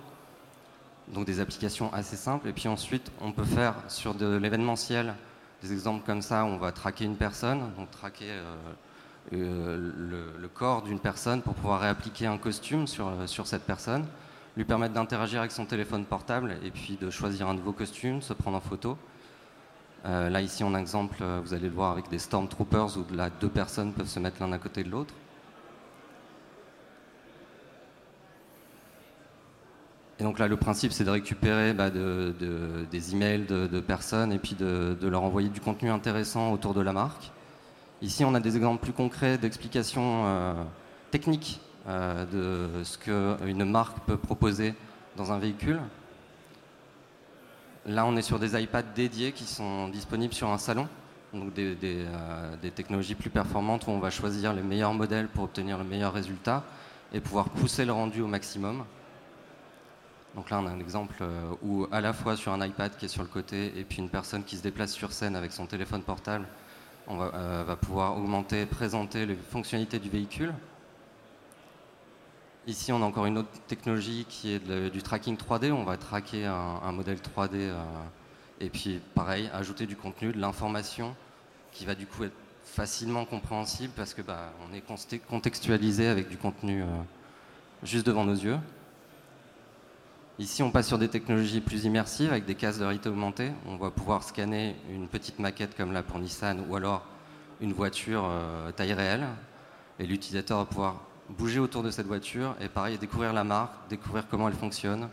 donc 1.08 1.26
des 1.26 1.38
applications 1.38 1.92
assez 1.92 2.16
simples. 2.16 2.48
Et 2.48 2.52
puis 2.52 2.66
ensuite, 2.66 3.12
on 3.20 3.30
peut 3.30 3.44
faire 3.44 3.74
sur 3.88 4.14
de 4.14 4.36
l'événementiel 4.36 5.14
des 5.62 5.72
exemples 5.72 6.04
comme 6.04 6.22
ça, 6.22 6.46
on 6.46 6.56
va 6.56 6.72
traquer 6.72 7.04
une 7.04 7.16
personne, 7.16 7.60
donc 7.76 7.90
traquer 7.90 8.30
le, 9.32 10.48
corps 10.54 10.82
d'une 10.82 11.00
personne 11.00 11.42
pour 11.42 11.54
pouvoir 11.54 11.80
réappliquer 11.80 12.26
un 12.26 12.38
costume 12.38 12.86
sur, 12.86 13.12
sur 13.26 13.46
cette 13.46 13.64
personne, 13.64 14.06
lui 14.56 14.64
permettre 14.64 14.94
d'interagir 14.94 15.40
avec 15.40 15.52
son 15.52 15.66
téléphone 15.66 16.04
portable 16.04 16.56
et 16.64 16.70
puis 16.70 16.96
de 17.00 17.10
choisir 17.10 17.48
un 17.48 17.54
nouveau 17.54 17.72
costume, 17.72 18.22
se 18.22 18.32
prendre 18.32 18.56
en 18.56 18.60
photo. 18.60 18.96
Euh, 20.06 20.30
là, 20.30 20.40
ici, 20.40 20.62
un 20.62 20.74
exemple, 20.74 21.16
euh, 21.20 21.40
vous 21.42 21.52
allez 21.52 21.68
le 21.68 21.74
voir 21.74 21.92
avec 21.92 22.08
des 22.08 22.18
Stormtroopers 22.18 22.96
où 22.96 23.04
deux 23.40 23.48
personnes 23.48 23.92
peuvent 23.92 24.08
se 24.08 24.20
mettre 24.20 24.40
l'un 24.40 24.52
à 24.52 24.58
côté 24.58 24.84
de 24.84 24.90
l'autre. 24.90 25.12
Et 30.18 30.22
donc 30.22 30.38
là, 30.38 30.48
le 30.48 30.56
principe, 30.56 30.92
c'est 30.92 31.04
de 31.04 31.10
récupérer 31.10 31.74
bah, 31.74 31.90
des 31.90 33.14
emails 33.14 33.44
de, 33.46 33.80
personnes 33.80 34.32
et 34.32 34.38
puis 34.38 34.54
de, 34.54 34.96
leur 35.02 35.22
envoyer 35.22 35.50
du 35.50 35.60
contenu 35.60 35.90
intéressant 35.90 36.52
autour 36.52 36.72
de 36.72 36.80
la 36.80 36.92
marque. 36.92 37.32
Ici, 38.02 38.24
on 38.24 38.34
a 38.34 38.40
des 38.40 38.56
exemples 38.56 38.82
plus 38.82 38.92
concrets 38.92 39.38
d'explications 39.38 40.24
euh, 40.26 40.54
techniques 41.10 41.60
de 41.88 42.82
ce 42.82 42.98
qu'une 42.98 43.64
marque 43.64 44.00
peut 44.00 44.16
proposer 44.16 44.74
dans 45.16 45.30
un 45.30 45.38
véhicule. 45.38 45.80
Là, 47.86 48.04
on 48.04 48.16
est 48.16 48.22
sur 48.22 48.40
des 48.40 48.60
iPads 48.60 48.82
dédiés 48.82 49.30
qui 49.30 49.44
sont 49.44 49.88
disponibles 49.88 50.34
sur 50.34 50.50
un 50.50 50.58
salon, 50.58 50.88
donc 51.32 51.56
euh, 51.56 52.56
des, 52.56 52.70
technologies 52.72 53.14
plus 53.14 53.30
performantes 53.30 53.86
où 53.86 53.90
on 53.90 54.00
va 54.00 54.10
choisir 54.10 54.52
les 54.52 54.62
meilleurs 54.62 54.92
modèles 54.92 55.28
pour 55.28 55.44
obtenir 55.44 55.78
le 55.78 55.84
meilleur 55.84 56.12
résultat 56.12 56.64
et 57.12 57.20
pouvoir 57.20 57.48
pousser 57.48 57.84
le 57.84 57.92
rendu 57.92 58.22
au 58.22 58.26
maximum. 58.26 58.84
Donc 60.34 60.50
là, 60.50 60.58
on 60.60 60.66
a 60.66 60.70
un 60.70 60.80
exemple 60.80 61.14
euh, 61.20 61.54
où 61.62 61.86
à 61.92 62.00
la 62.00 62.12
fois 62.12 62.36
sur 62.36 62.52
un 62.52 62.66
iPad 62.66 62.96
qui 62.96 63.04
est 63.04 63.08
sur 63.08 63.22
le 63.22 63.28
côté 63.28 63.72
et 63.78 63.84
puis 63.84 63.98
une 63.98 64.10
personne 64.10 64.42
qui 64.42 64.56
se 64.56 64.62
déplace 64.62 64.92
sur 64.92 65.12
scène 65.12 65.36
avec 65.36 65.52
son 65.52 65.66
téléphone 65.66 66.02
portable, 66.02 66.46
on 67.06 67.16
va, 67.16 67.32
euh, 67.34 67.64
va 67.66 67.76
pouvoir 67.76 68.16
augmenter, 68.16 68.66
présenter 68.66 69.26
les 69.26 69.36
fonctionnalités 69.36 69.98
du 69.98 70.10
véhicule. 70.10 70.52
Ici, 72.66 72.92
on 72.92 73.00
a 73.00 73.04
encore 73.04 73.26
une 73.26 73.38
autre 73.38 73.60
technologie 73.68 74.26
qui 74.28 74.52
est 74.52 74.90
du 74.90 75.02
tracking 75.02 75.36
3D. 75.36 75.70
On 75.70 75.84
va 75.84 75.96
traquer 75.96 76.46
un, 76.46 76.90
modèle 76.90 77.18
3D 77.18 77.50
euh, 77.54 77.74
et 78.60 78.70
puis, 78.70 79.00
pareil, 79.14 79.48
ajouter 79.52 79.86
du 79.86 79.94
contenu, 79.94 80.32
de 80.32 80.40
l'information 80.40 81.14
qui 81.72 81.84
va 81.84 81.94
du 81.94 82.06
coup 82.06 82.24
être 82.24 82.34
facilement 82.64 83.24
compréhensible 83.24 83.92
parce 83.94 84.14
que 84.14 84.22
bah, 84.22 84.52
on 84.68 84.74
est 84.74 84.82
contextualisé 85.28 86.08
avec 86.08 86.28
du 86.28 86.36
contenu 86.36 86.82
euh, 86.82 86.86
juste 87.84 88.06
devant 88.06 88.24
nos 88.24 88.34
yeux. 88.34 88.58
Ici, 90.38 90.62
on 90.62 90.70
passe 90.70 90.88
sur 90.88 90.98
des 90.98 91.08
technologies 91.08 91.62
plus 91.62 91.84
immersives 91.86 92.30
avec 92.30 92.44
des 92.44 92.54
cases 92.54 92.78
de 92.78 92.84
réalité 92.84 93.08
augmentée. 93.08 93.52
On 93.64 93.76
va 93.76 93.90
pouvoir 93.90 94.22
scanner 94.22 94.76
une 94.90 95.08
petite 95.08 95.38
maquette 95.38 95.74
comme 95.74 95.92
là 95.92 96.02
pour 96.02 96.18
Nissan 96.18 96.62
ou 96.68 96.76
alors 96.76 97.02
une 97.62 97.72
voiture 97.72 98.24
euh, 98.26 98.70
taille 98.70 98.92
réelle. 98.92 99.26
Et 99.98 100.06
l'utilisateur 100.06 100.58
va 100.58 100.64
pouvoir 100.66 101.00
bouger 101.30 101.58
autour 101.58 101.82
de 101.82 101.90
cette 101.90 102.06
voiture 102.06 102.54
et 102.60 102.68
pareil, 102.68 102.98
découvrir 102.98 103.32
la 103.32 103.44
marque, 103.44 103.72
découvrir 103.88 104.28
comment 104.28 104.48
elle 104.48 104.54
fonctionne, 104.54 105.08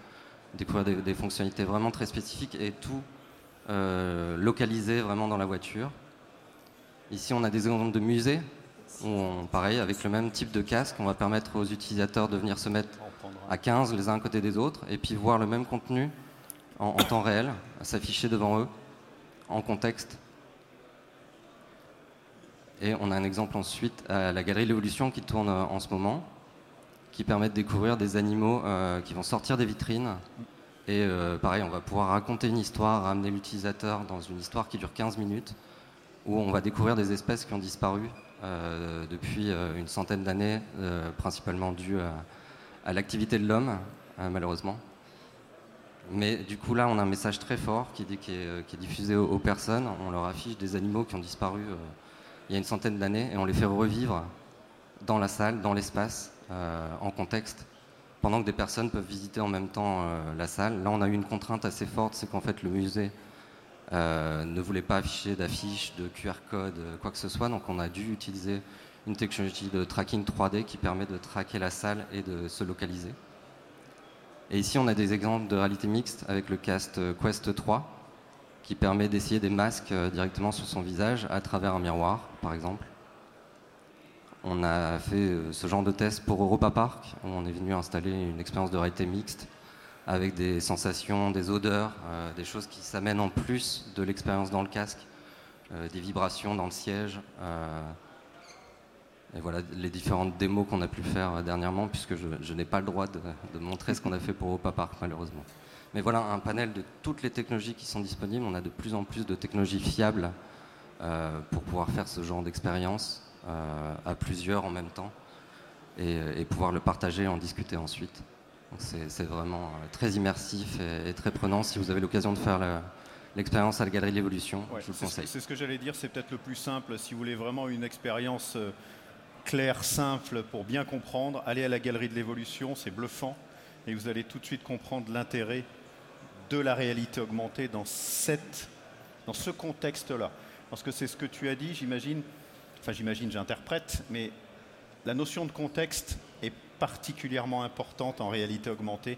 découvrir 0.55 0.83
des, 0.83 1.13
fonctionnalités 1.13 1.63
vraiment 1.63 1.89
très 1.89 2.05
spécifiques 2.05 2.55
et 2.59 2.71
tout 2.71 3.01
euh, 3.69 4.35
localisé 4.35 4.99
vraiment 4.99 5.29
dans 5.29 5.37
la 5.37 5.45
voiture. 5.45 5.89
Ici, 7.11 7.33
on 7.33 7.45
a 7.45 7.49
des 7.49 7.59
exemples 7.59 7.93
de 7.93 7.99
musées 8.01 8.41
pareil, 9.51 9.79
avec 9.79 10.03
le 10.03 10.09
même 10.09 10.31
type 10.31 10.51
de 10.51 10.61
casque, 10.61 10.95
on 10.99 11.05
va 11.05 11.13
permettre 11.13 11.55
aux 11.55 11.65
utilisateurs 11.65 12.27
de 12.27 12.37
venir 12.37 12.59
se 12.59 12.69
mettre 12.69 12.89
à 13.49 13.57
15 13.57 13.93
les 13.93 14.09
uns 14.09 14.15
à 14.15 14.19
côté 14.19 14.41
des 14.41 14.57
autres 14.57 14.81
et 14.89 14.97
puis 14.97 15.15
voir 15.15 15.37
le 15.37 15.45
même 15.45 15.65
contenu 15.65 16.09
en, 16.79 16.93
temps 16.95 17.21
réel 17.21 17.51
s'afficher 17.81 18.29
devant 18.29 18.59
eux 18.59 18.67
en 19.49 19.61
contexte 19.61 20.17
et 22.83 22.95
on 22.99 23.11
a 23.11 23.15
un 23.15 23.23
exemple 23.23 23.55
ensuite 23.55 24.03
à 24.09 24.33
la 24.33 24.43
Galerie 24.43 24.65
L'Évolution 24.65 25.09
qui 25.09 25.21
tourne 25.21 25.47
euh, 25.47 25.63
en 25.63 25.79
ce 25.79 25.87
moment, 25.89 26.21
qui 27.13 27.23
permet 27.23 27.47
de 27.47 27.53
découvrir 27.53 27.95
des 27.95 28.17
animaux 28.17 28.61
euh, 28.65 28.99
qui 28.99 29.13
vont 29.13 29.23
sortir 29.23 29.55
des 29.55 29.65
vitrines. 29.65 30.15
Et 30.89 30.99
euh, 31.01 31.37
pareil, 31.37 31.63
on 31.63 31.69
va 31.69 31.79
pouvoir 31.79 32.09
raconter 32.09 32.49
une 32.49 32.57
histoire, 32.57 33.03
ramener 33.03 33.31
l'utilisateur 33.31 34.01
dans 34.01 34.19
une 34.19 34.37
histoire 34.37 34.67
qui 34.67 34.77
dure 34.77 34.91
15 34.93 35.17
minutes, 35.17 35.55
où 36.25 36.37
on 36.37 36.51
va 36.51 36.59
découvrir 36.59 36.97
des 36.97 37.13
espèces 37.13 37.45
qui 37.45 37.53
ont 37.53 37.59
disparu 37.59 38.09
depuis 39.09 39.51
une 39.77 39.87
centaine 39.87 40.25
d'années, 40.25 40.59
principalement 41.17 41.71
dues 41.71 42.01
à, 42.01 42.13
l'activité 42.91 43.39
de 43.39 43.47
l'homme, 43.47 43.77
malheureusement. 44.17 44.77
Mais 46.11 46.35
du 46.37 46.57
coup, 46.57 46.73
là, 46.73 46.87
on 46.89 46.99
a 46.99 47.03
un 47.03 47.05
message 47.05 47.39
très 47.39 47.55
fort 47.55 47.87
qui, 47.93 48.03
qui, 48.17 48.33
est, 48.33 48.77
diffusé 48.77 49.15
aux, 49.15 49.39
personnes. 49.39 49.87
On 50.05 50.11
leur 50.11 50.25
affiche 50.25 50.57
des 50.57 50.75
animaux 50.75 51.05
qui 51.05 51.15
ont 51.15 51.19
disparu 51.19 51.61
il 52.49 52.53
y 52.53 52.55
a 52.55 52.57
une 52.57 52.65
centaine 52.65 52.97
d'années 52.99 53.29
et 53.31 53.37
on 53.37 53.45
les 53.45 53.53
fait 53.53 53.65
revivre 53.65 54.25
dans 55.05 55.17
la 55.17 55.27
salle, 55.27 55.61
dans 55.61 55.73
l'espace, 55.73 56.31
euh, 56.51 56.87
en 57.01 57.11
contexte, 57.11 57.65
pendant 58.21 58.41
que 58.41 58.45
des 58.45 58.53
personnes 58.53 58.89
peuvent 58.89 59.05
visiter 59.05 59.41
en 59.41 59.47
même 59.47 59.67
temps 59.67 60.03
euh, 60.03 60.35
la 60.37 60.47
salle. 60.47 60.83
Là, 60.83 60.89
on 60.89 61.01
a 61.01 61.07
eu 61.07 61.13
une 61.13 61.25
contrainte 61.25 61.65
assez 61.65 61.85
forte, 61.85 62.15
c'est 62.15 62.29
qu'en 62.29 62.41
fait 62.41 62.63
le 62.63 62.69
musée 62.69 63.11
euh, 63.91 64.45
ne 64.45 64.61
voulait 64.61 64.81
pas 64.81 64.97
afficher 64.97 65.35
d'affiches, 65.35 65.93
de 65.97 66.07
QR 66.07 66.33
code, 66.49 66.79
quoi 67.01 67.11
que 67.11 67.17
ce 67.17 67.29
soit, 67.29 67.49
donc 67.49 67.63
on 67.67 67.79
a 67.79 67.89
dû 67.89 68.11
utiliser 68.11 68.61
une 69.07 69.15
technologie 69.15 69.69
de 69.73 69.83
tracking 69.83 70.23
3D 70.23 70.63
qui 70.63 70.77
permet 70.77 71.05
de 71.05 71.17
traquer 71.17 71.59
la 71.59 71.69
salle 71.69 72.05
et 72.11 72.21
de 72.21 72.47
se 72.47 72.63
localiser. 72.63 73.13
Et 74.51 74.59
ici, 74.59 74.77
on 74.77 74.87
a 74.87 74.93
des 74.93 75.13
exemples 75.13 75.47
de 75.47 75.55
réalité 75.55 75.87
mixte 75.87 76.25
avec 76.27 76.49
le 76.49 76.57
cast 76.57 76.99
Quest 77.21 77.55
3, 77.55 77.93
qui 78.63 78.75
permet 78.75 79.09
d'essayer 79.09 79.39
des 79.39 79.49
masques 79.49 79.91
euh, 79.91 80.09
directement 80.09 80.51
sur 80.51 80.65
son 80.65 80.81
visage 80.81 81.27
à 81.29 81.41
travers 81.41 81.75
un 81.75 81.79
miroir, 81.79 82.21
par 82.41 82.53
exemple. 82.53 82.85
On 84.45 84.63
a 84.63 84.97
fait 84.99 85.15
euh, 85.15 85.51
ce 85.51 85.67
genre 85.67 85.83
de 85.83 85.91
test 85.91 86.23
pour 86.25 86.41
Europa 86.41 86.71
Park, 86.71 87.15
où 87.23 87.27
on 87.27 87.45
est 87.45 87.51
venu 87.51 87.73
installer 87.73 88.11
une 88.11 88.39
expérience 88.39 88.71
de 88.71 88.77
réalité 88.77 89.05
mixte 89.05 89.47
avec 90.07 90.33
des 90.33 90.59
sensations, 90.59 91.31
des 91.31 91.49
odeurs, 91.49 91.91
euh, 92.07 92.33
des 92.33 92.45
choses 92.45 92.67
qui 92.67 92.81
s'amènent 92.81 93.19
en 93.19 93.29
plus 93.29 93.91
de 93.95 94.03
l'expérience 94.03 94.49
dans 94.49 94.61
le 94.61 94.69
casque, 94.69 94.99
des 95.91 96.01
vibrations 96.01 96.53
dans 96.53 96.65
le 96.65 96.71
siège. 96.71 97.19
Et 99.35 99.41
voilà 99.41 99.59
les 99.73 99.89
différentes 99.89 100.37
démos 100.37 100.67
qu'on 100.69 100.81
a 100.81 100.87
pu 100.87 101.01
faire 101.01 101.43
dernièrement, 101.43 101.87
puisque 101.87 102.15
je, 102.15 102.53
n'ai 102.53 102.65
pas 102.65 102.79
le 102.79 102.85
droit 102.85 103.07
de, 103.07 103.19
de 103.53 103.59
montrer 103.59 103.95
ce 103.95 104.01
qu'on 104.01 104.13
a 104.13 104.19
fait 104.19 104.33
pour 104.33 104.49
Europa 104.49 104.71
Park, 104.71 104.93
malheureusement. 105.01 105.43
Mais 105.93 106.01
voilà 106.01 106.19
un 106.19 106.39
panel 106.39 106.73
de 106.73 106.83
toutes 107.01 107.21
les 107.21 107.29
technologies 107.29 107.75
qui 107.75 107.85
sont 107.85 107.99
disponibles. 107.99 108.45
On 108.45 108.55
a 108.55 108.61
de 108.61 108.69
plus 108.69 108.95
en 108.95 109.03
plus 109.03 109.25
de 109.25 109.35
technologies 109.35 109.79
fiables 109.79 110.31
euh, 111.01 111.39
pour 111.51 111.61
pouvoir 111.63 111.89
faire 111.89 112.07
ce 112.07 112.23
genre 112.23 112.41
d'expérience 112.41 113.21
euh, 113.47 113.95
à 114.05 114.15
plusieurs 114.15 114.65
en 114.65 114.69
même 114.69 114.89
temps 114.89 115.11
et, 115.97 116.45
pouvoir 116.45 116.71
le 116.71 116.79
partager 116.79 117.23
et 117.23 117.27
en 117.27 117.37
discuter 117.37 117.77
ensuite. 117.77 118.23
C'est 118.79 119.25
vraiment 119.25 119.65
euh, 119.65 119.85
très 119.91 120.11
immersif 120.11 120.79
et, 120.79 121.13
très 121.13 121.29
prenant. 121.29 121.61
Si 121.61 121.77
vous 121.77 121.91
avez 121.91 121.99
l'occasion 121.99 122.33
de 122.33 122.39
faire 122.39 122.81
l'expérience 123.35 123.79
à 123.79 123.85
la 123.85 123.91
Galerie 123.91 124.09
de 124.09 124.15
l'Évolution, 124.15 124.63
je 124.79 124.91
vous 124.91 124.97
conseille. 124.97 125.27
C'est 125.27 125.39
ce 125.39 125.47
que 125.47 125.55
j'allais 125.55 125.77
dire, 125.77 125.93
c'est 125.93 126.09
peut-être 126.09 126.31
le 126.31 126.39
plus 126.39 126.55
simple. 126.55 126.97
Si 126.97 127.13
vous 127.13 127.19
voulez 127.19 127.35
vraiment 127.35 127.67
une 127.67 127.83
expérience 127.83 128.57
claire, 129.45 129.83
simple, 129.83 130.43
pour 130.43 130.63
bien 130.63 130.85
comprendre, 130.85 131.43
allez 131.45 131.63
à 131.63 131.69
la 131.69 131.79
Galerie 131.79 132.09
de 132.09 132.15
l'Évolution, 132.15 132.75
c'est 132.75 132.91
bluffant. 132.91 133.35
Et 133.87 133.93
vous 133.93 134.07
allez 134.07 134.23
tout 134.23 134.39
de 134.39 134.45
suite 134.45 134.63
comprendre 134.63 135.11
l'intérêt 135.11 135.63
de 136.49 136.57
la 136.57 136.73
réalité 136.73 137.21
augmentée 137.21 137.67
dans, 137.67 137.85
cette, 137.85 138.69
dans 139.25 139.33
ce 139.33 139.49
contexte-là. 139.49 140.31
Parce 140.69 140.83
que 140.83 140.91
c'est 140.91 141.07
ce 141.07 141.17
que 141.17 141.25
tu 141.25 141.49
as 141.49 141.55
dit, 141.55 141.73
j'imagine, 141.73 142.21
enfin 142.79 142.93
j'imagine, 142.93 143.31
j'interprète, 143.31 144.03
mais 144.09 144.31
la 145.05 145.13
notion 145.13 145.45
de 145.45 145.51
contexte 145.51 146.17
est 146.41 146.53
particulièrement 146.79 147.63
importante 147.63 148.21
en 148.21 148.29
réalité 148.29 148.69
augmentée. 148.69 149.17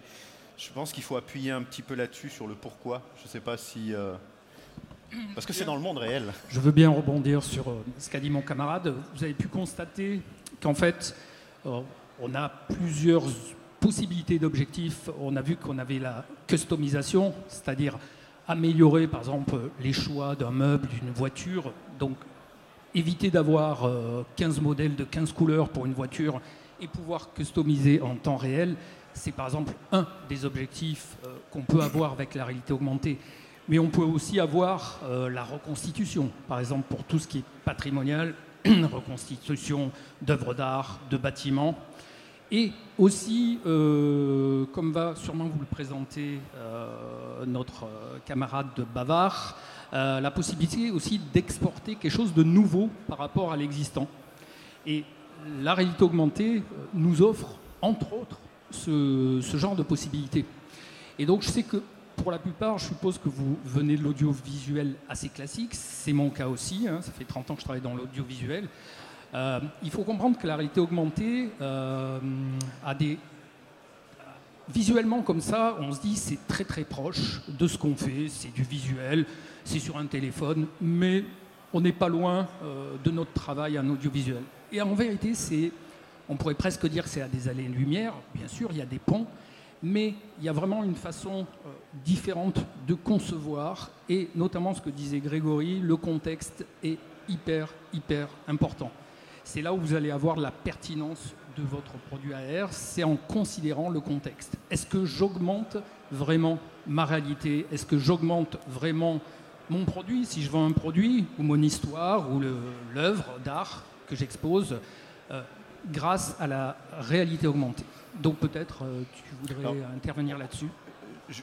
Je 0.58 0.70
pense 0.72 0.92
qu'il 0.92 1.04
faut 1.04 1.18
appuyer 1.18 1.52
un 1.52 1.64
petit 1.64 1.82
peu 1.82 1.96
là-dessus, 1.96 2.30
sur 2.30 2.48
le 2.48 2.56
pourquoi. 2.56 3.02
Je 3.18 3.24
ne 3.24 3.28
sais 3.28 3.40
pas 3.40 3.58
si... 3.58 3.94
Euh, 3.94 4.16
parce 5.34 5.46
que 5.46 5.54
c'est 5.54 5.66
dans 5.66 5.76
le 5.76 5.82
monde 5.82 5.98
réel. 5.98 6.34
Je 6.50 6.60
veux 6.60 6.72
bien 6.72 6.90
rebondir 6.90 7.44
sur 7.44 7.70
euh, 7.70 7.84
ce 7.98 8.10
qu'a 8.10 8.20
dit 8.20 8.30
mon 8.30 8.42
camarade. 8.42 8.94
Vous 9.16 9.24
avez 9.24 9.34
pu 9.34 9.48
constater 9.48 10.22
qu'en 10.62 10.74
fait, 10.74 11.16
euh, 11.66 11.82
on 12.22 12.34
a 12.36 12.50
plusieurs 12.50 13.24
possibilités 13.80 14.40
d'objectifs, 14.40 15.10
on 15.20 15.36
a 15.36 15.42
vu 15.42 15.56
qu'on 15.58 15.78
avait 15.78 16.00
la 16.00 16.26
customisation, 16.48 17.34
c'est-à-dire 17.48 17.98
améliorer 18.48 19.08
par 19.08 19.22
exemple 19.22 19.56
les 19.82 19.94
choix 19.94 20.36
d'un 20.36 20.52
meuble, 20.52 20.88
d'une 20.88 21.12
voiture, 21.12 21.72
donc 22.00 22.18
éviter 22.94 23.30
d'avoir 23.30 23.90
15 24.38 24.58
euh, 24.58 24.62
modèles 24.62 24.96
de 24.96 25.04
15 25.04 25.34
couleurs 25.34 25.70
pour 25.70 25.86
une 25.86 25.94
voiture 25.94 26.42
et 26.80 26.88
pouvoir 26.88 27.34
customiser 27.34 28.02
en 28.02 28.16
temps 28.16 28.38
réel, 28.38 28.76
c'est 29.14 29.32
par 29.32 29.46
exemple 29.46 29.74
un 29.92 30.08
des 30.28 30.44
objectifs 30.44 31.16
qu'on 31.50 31.62
peut 31.62 31.82
avoir 31.82 32.12
avec 32.12 32.36
la 32.36 32.44
réalité 32.44 32.74
augmentée. 32.74 33.18
Mais 33.68 33.80
on 33.80 33.88
peut 33.88 34.02
aussi 34.02 34.40
avoir 34.40 35.00
euh, 35.04 35.30
la 35.30 35.44
reconstitution, 35.44 36.30
par 36.48 36.60
exemple 36.60 36.86
pour 36.88 37.04
tout 37.04 37.18
ce 37.18 37.28
qui 37.28 37.40
est 37.40 37.44
patrimonial, 37.64 38.36
reconstitution 38.66 39.92
d'œuvres 40.22 40.54
d'art, 40.54 41.00
de 41.10 41.18
bâtiments. 41.18 41.76
Et 42.52 42.72
aussi, 43.00 43.60
euh, 43.66 44.66
comme 44.72 44.92
va 44.92 45.16
sûrement 45.16 45.46
vous 45.46 45.60
le 45.60 45.66
présenter 45.66 46.40
euh, 46.56 47.44
notre 47.48 47.88
camarade 48.26 48.68
de 48.76 48.84
Bavard, 48.84 49.58
la 49.92 50.30
possibilité 50.30 50.92
aussi 50.92 51.22
d'exporter 51.34 51.96
quelque 51.96 52.12
chose 52.12 52.34
de 52.34 52.44
nouveau 52.44 52.90
par 53.08 53.18
rapport 53.18 53.54
à 53.54 53.56
l'existant. 53.56 54.10
Et 54.86 55.06
la 55.62 55.74
réalité 55.74 56.04
augmentée 56.04 56.64
nous 56.94 57.22
offre, 57.22 57.56
entre 57.82 58.12
autres, 58.12 58.40
ce, 58.72 59.40
genre 59.56 59.76
de 59.76 59.84
possibilités. 59.84 60.46
Et 61.18 61.26
donc 61.26 61.42
je 61.44 61.50
sais 61.50 61.64
que 61.64 61.82
pour 62.16 62.32
la 62.32 62.40
plupart, 62.40 62.78
je 62.78 62.86
suppose 62.86 63.18
que 63.18 63.30
vous 63.30 63.58
venez 63.66 63.98
de 63.98 64.04
l'audiovisuel 64.04 64.96
assez 65.10 65.30
classique, 65.30 65.74
c'est 65.74 66.14
mon 66.14 66.30
cas 66.30 66.48
aussi, 66.48 66.88
hein. 66.88 67.00
ça 67.02 67.12
fait 67.12 67.26
30 67.26 67.52
ans 67.52 67.56
que 67.56 67.62
je 67.62 67.66
travaille 67.66 67.82
dans 67.82 67.96
l'audiovisuel. 67.96 68.68
Euh, 69.34 69.60
il 69.84 69.92
faut 69.92 70.04
comprendre 70.04 70.38
que 70.38 70.48
la 70.48 70.56
réalité 70.56 70.80
augmentée 70.80 71.50
euh, 71.62 72.20
a 72.86 72.96
des... 72.96 73.18
Visuellement 74.68 75.22
comme 75.22 75.42
ça, 75.42 75.78
on 75.80 75.92
se 75.92 76.02
dit 76.02 76.16
c'est 76.16 76.48
très 76.48 76.64
très 76.64 76.86
proche 76.86 77.42
de 77.48 77.68
ce 77.68 77.78
qu'on 77.78 77.96
fait, 77.96 78.30
c'est 78.30 78.52
du 78.52 78.64
visuel, 78.64 79.26
c'est 79.64 79.78
sur 79.78 79.98
un 79.98 80.08
téléphone, 80.08 80.66
mais 80.82 81.24
on 81.72 81.82
n'est 81.82 81.92
pas 81.92 82.08
loin 82.08 82.48
euh, 82.64 82.96
de 83.04 83.12
notre 83.12 83.34
travail 83.34 83.78
en 83.78 83.88
audiovisuel. 83.88 84.42
Et 84.72 84.82
en 84.82 84.96
vérité, 84.96 85.36
c'est, 85.36 85.72
on 86.28 86.36
pourrait 86.36 86.56
presque 86.56 86.88
dire 86.88 87.04
que 87.04 87.10
c'est 87.10 87.22
à 87.22 87.28
des 87.28 87.48
allées-lumière, 87.48 88.14
bien 88.34 88.48
sûr, 88.48 88.70
il 88.72 88.78
y 88.78 88.82
a 88.82 88.88
des 88.88 88.98
ponts, 88.98 89.28
mais 89.84 90.14
il 90.40 90.46
y 90.46 90.50
a 90.50 90.54
vraiment 90.54 90.84
une 90.84 90.96
façon 90.96 91.46
différente 92.04 92.60
de 92.88 92.94
concevoir, 92.94 93.92
et 94.10 94.30
notamment 94.36 94.74
ce 94.74 94.82
que 94.82 94.90
disait 94.90 95.20
Grégory, 95.20 95.80
le 95.80 95.96
contexte 95.96 96.66
est 96.84 96.98
hyper, 97.28 97.74
hyper 97.94 98.28
important. 98.48 98.92
C'est 99.44 99.62
là 99.62 99.74
où 99.74 99.78
vous 99.78 99.94
allez 99.94 100.12
avoir 100.12 100.38
la 100.38 100.52
pertinence 100.52 101.34
de 101.58 101.64
votre 101.64 101.94
produit 102.10 102.34
AR, 102.34 102.74
c'est 102.74 103.04
en 103.04 103.16
considérant 103.16 103.90
le 103.90 104.00
contexte. 104.00 104.58
Est-ce 104.70 104.86
que 104.86 105.06
j'augmente 105.06 105.78
vraiment 106.12 106.60
ma 106.88 107.06
réalité? 107.06 107.66
Est-ce 107.72 107.86
que 107.86 107.98
j'augmente 107.98 108.58
vraiment 108.68 109.22
mon 109.70 109.86
produit? 109.86 110.26
Si 110.26 110.42
je 110.42 110.50
vends 110.50 110.66
un 110.66 110.72
produit, 110.72 111.26
ou 111.40 111.44
mon 111.44 111.62
histoire, 111.62 112.32
ou 112.32 112.42
l'œuvre 112.94 113.40
d'art 113.44 113.84
que 114.08 114.16
j'expose, 114.16 114.78
euh, 115.32 115.42
grâce 115.92 116.36
à 116.40 116.48
la 116.48 116.78
réalité 117.00 117.48
augmentée. 117.48 117.86
Donc 118.16 118.38
peut-être 118.38 118.84
euh, 118.84 119.04
tu 119.14 119.36
voudrais 119.42 119.84
intervenir 119.96 120.38
là-dessus 120.38 120.68